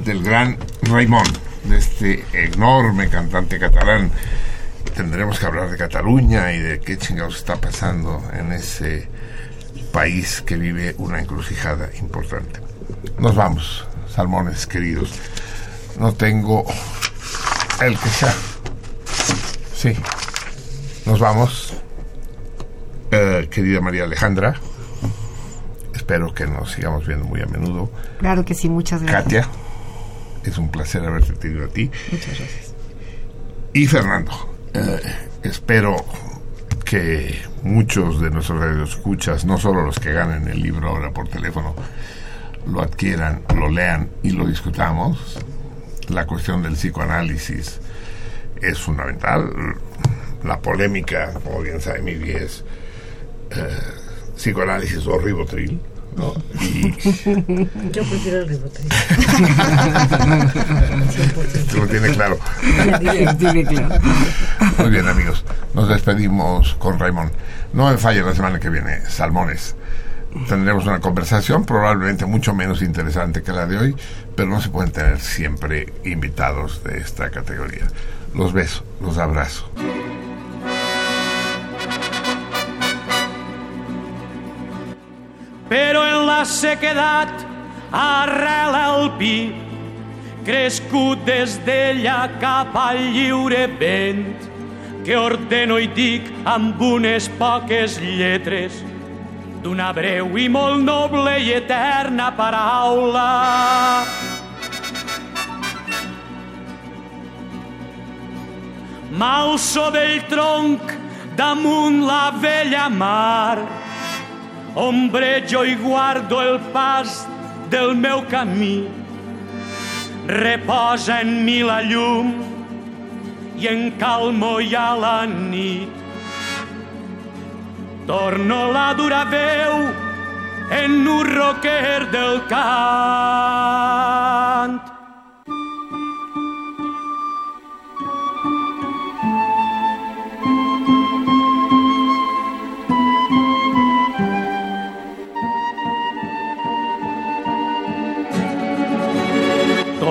del 0.05 0.22
gran 0.22 0.56
Raymond, 0.82 1.39
de 1.64 1.78
este 1.78 2.24
enorme 2.32 3.09
cantante 3.09 3.59
catalán. 3.59 4.10
Tendremos 4.94 5.39
que 5.39 5.47
hablar 5.47 5.70
de 5.70 5.77
Cataluña 5.77 6.52
y 6.52 6.59
de 6.59 6.81
qué 6.81 6.98
chingados 6.98 7.36
está 7.36 7.56
pasando 7.56 8.22
en 8.32 8.52
ese 8.52 9.09
país 9.93 10.43
que 10.43 10.56
vive 10.56 10.94
una 10.98 11.20
encrucijada 11.20 11.90
importante. 12.01 12.60
Nos 13.18 13.35
vamos, 13.35 13.86
salmones 14.09 14.66
queridos. 14.66 15.12
No 15.98 16.12
tengo 16.12 16.64
el 17.81 17.98
que 17.98 18.09
sea. 18.09 18.35
Sí. 19.74 19.97
Nos 21.06 21.18
vamos. 21.18 21.74
Eh, 23.10 23.48
querida 23.51 23.81
María 23.81 24.05
Alejandra, 24.05 24.55
espero 25.94 26.32
que 26.32 26.47
nos 26.47 26.70
sigamos 26.70 27.06
viendo 27.06 27.24
muy 27.24 27.40
a 27.40 27.47
menudo. 27.47 27.90
Claro 28.20 28.44
que 28.44 28.55
sí, 28.55 28.68
muchas 28.68 29.02
gracias. 29.02 29.24
Katia, 29.24 29.48
es 30.44 30.58
un 30.58 30.70
placer 30.70 31.04
haberte 31.04 31.32
tenido 31.34 31.64
a 31.64 31.68
ti. 31.68 31.90
Muchas 32.10 32.38
gracias. 32.38 32.74
Y 33.72 33.86
Fernando, 33.86 34.32
eh, 34.74 35.00
espero 35.42 35.96
que 36.84 37.40
muchos 37.62 38.20
de 38.20 38.30
nuestros 38.30 38.58
radioescuchas, 38.60 39.44
no 39.44 39.58
solo 39.58 39.82
los 39.82 39.98
que 40.00 40.12
ganen 40.12 40.48
el 40.48 40.60
libro 40.60 40.88
ahora 40.88 41.12
por 41.12 41.28
teléfono, 41.28 41.74
lo 42.66 42.82
adquieran, 42.82 43.42
lo 43.54 43.70
lean 43.70 44.10
y 44.22 44.30
lo 44.30 44.46
discutamos. 44.46 45.38
La 46.08 46.26
cuestión 46.26 46.62
del 46.62 46.74
psicoanálisis 46.74 47.80
es 48.60 48.78
fundamental. 48.78 49.76
La 50.44 50.58
polémica, 50.58 51.32
como 51.44 51.60
bien 51.60 51.80
sabe 51.80 52.00
es 52.42 52.64
eh, 53.50 53.78
psicoanálisis 54.36 55.06
o 55.06 55.18
ribotril. 55.18 55.80
¿No? 56.16 56.35
Y 56.61 56.91
Yo 57.93 58.03
prefiero 58.05 58.41
el 58.41 58.49
ribotril. 58.49 58.89
lo 61.77 61.87
tiene 61.87 62.11
claro. 62.11 62.39
Tiene 63.39 63.65
claro. 63.65 63.95
Muy 64.78 64.91
bien, 64.91 65.09
amigos. 65.09 65.45
Nos 65.74 65.89
despedimos 65.89 66.74
con 66.74 66.99
Raymond. 66.99 67.31
No 67.73 67.91
me 67.91 67.99
falle 67.99 68.23
la 68.23 68.35
semana 68.35 68.59
que 68.59 68.70
viene, 68.70 69.01
Salmones. 69.09 69.77
Tendremos 70.49 70.87
una 70.87 71.01
conversación 71.01 71.65
probablemente 71.65 72.24
mucho 72.24 72.55
menos 72.55 72.82
interesante 72.82 73.43
que 73.43 73.53
la 73.53 73.66
de 73.66 73.78
hoy, 73.78 73.97
pero 74.37 74.49
no 74.49 74.61
se 74.61 74.69
pueden 74.69 74.93
tener 74.93 75.20
siempre 75.20 75.93
invitados 76.05 76.85
de 76.85 76.99
esta 76.99 77.31
categoría. 77.31 77.89
Los 78.35 78.53
beso, 78.53 78.85
los 79.01 79.19
abrazo. 79.19 79.69
La 86.40 86.46
sequedat 86.48 87.32
arrela 87.92 88.80
el 88.96 89.10
pi, 89.18 89.52
crescut 90.46 91.20
des 91.26 91.58
d'ella 91.66 92.30
cap 92.40 92.72
al 92.80 92.96
lliure 93.12 93.66
vent, 93.80 94.30
que 95.04 95.18
ordeno 95.20 95.76
i 95.76 95.90
dic 95.92 96.30
amb 96.48 96.80
unes 96.80 97.26
poques 97.36 97.98
lletres 98.00 98.78
d'una 99.60 99.90
breu 99.92 100.38
i 100.40 100.46
molt 100.48 100.80
noble 100.80 101.34
i 101.44 101.52
eterna 101.58 102.30
paraula. 102.38 103.26
M'alço 109.12 109.90
del 109.92 110.24
tronc 110.32 110.96
damunt 111.36 112.00
la 112.08 112.24
vella 112.40 112.88
mar, 112.88 113.58
ombrejo 114.74 115.64
i 115.64 115.74
guardo 115.74 116.40
el 116.42 116.59
pas 116.72 117.26
del 117.70 117.94
meu 117.94 118.22
camí. 118.28 118.88
Reposa 120.26 121.20
en 121.20 121.44
mi 121.44 121.62
la 121.62 121.82
llum 121.82 122.34
i 123.56 123.66
en 123.68 123.90
calmo 123.98 124.60
hi 124.60 124.74
ha 124.74 124.94
la 124.97 125.26
nit. 125.26 125.88
Torno 128.06 128.72
la 128.72 128.94
dura 128.94 129.24
veu 129.24 129.88
en 130.70 131.09
un 131.09 131.24
roquer 131.34 132.10
del 132.10 132.40
cant. 132.48 133.70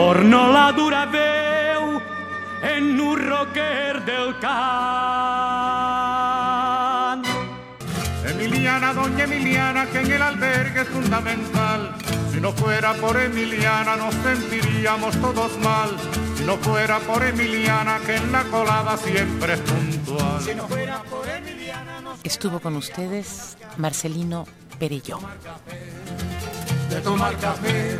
Torno 0.10 0.52
la 0.52 0.72
dura 0.72 1.06
veu 1.06 2.02
en 2.64 3.00
un 3.00 3.16
roquer 3.16 4.04
del 4.06 4.36
cant. 4.40 4.50
Emiliana, 8.26 8.92
doña 8.92 9.26
Emiliana, 9.26 9.86
que 9.86 10.00
en 10.00 10.12
el 10.12 10.22
albergue 10.24 10.82
es 10.82 10.88
fundamental. 10.88 11.94
Si 12.32 12.42
no 12.42 12.54
fuera 12.54 12.96
por 12.96 13.22
Emiliana 13.22 13.98
nos 13.98 14.16
sentiríamos 14.16 15.16
todos 15.22 15.56
mal. 15.60 15.96
Si 16.36 16.44
no 16.44 16.58
fuera 16.58 16.98
por 17.02 17.24
Emiliana, 17.24 18.00
que 18.04 18.16
en 18.16 18.32
la 18.32 18.46
colada 18.46 18.98
siempre 18.98 19.54
es 19.54 19.60
puntual. 19.60 20.42
Si 20.42 20.56
no 20.56 20.68
fuera 20.68 21.04
por 21.04 21.30
Emiliana 21.30 22.02
nos 22.02 22.20
Estuvo 22.24 22.60
con 22.60 22.76
ustedes 22.78 23.60
Marcelino 23.78 24.48
Perelló. 24.80 25.20
de 26.90 27.00
tomar 27.02 27.38
café, 27.38 28.00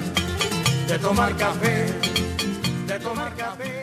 de 0.91 0.97
tomar 0.99 1.33
café, 1.37 1.85
de 2.85 2.99
tomar 2.99 3.33
café. 3.35 3.80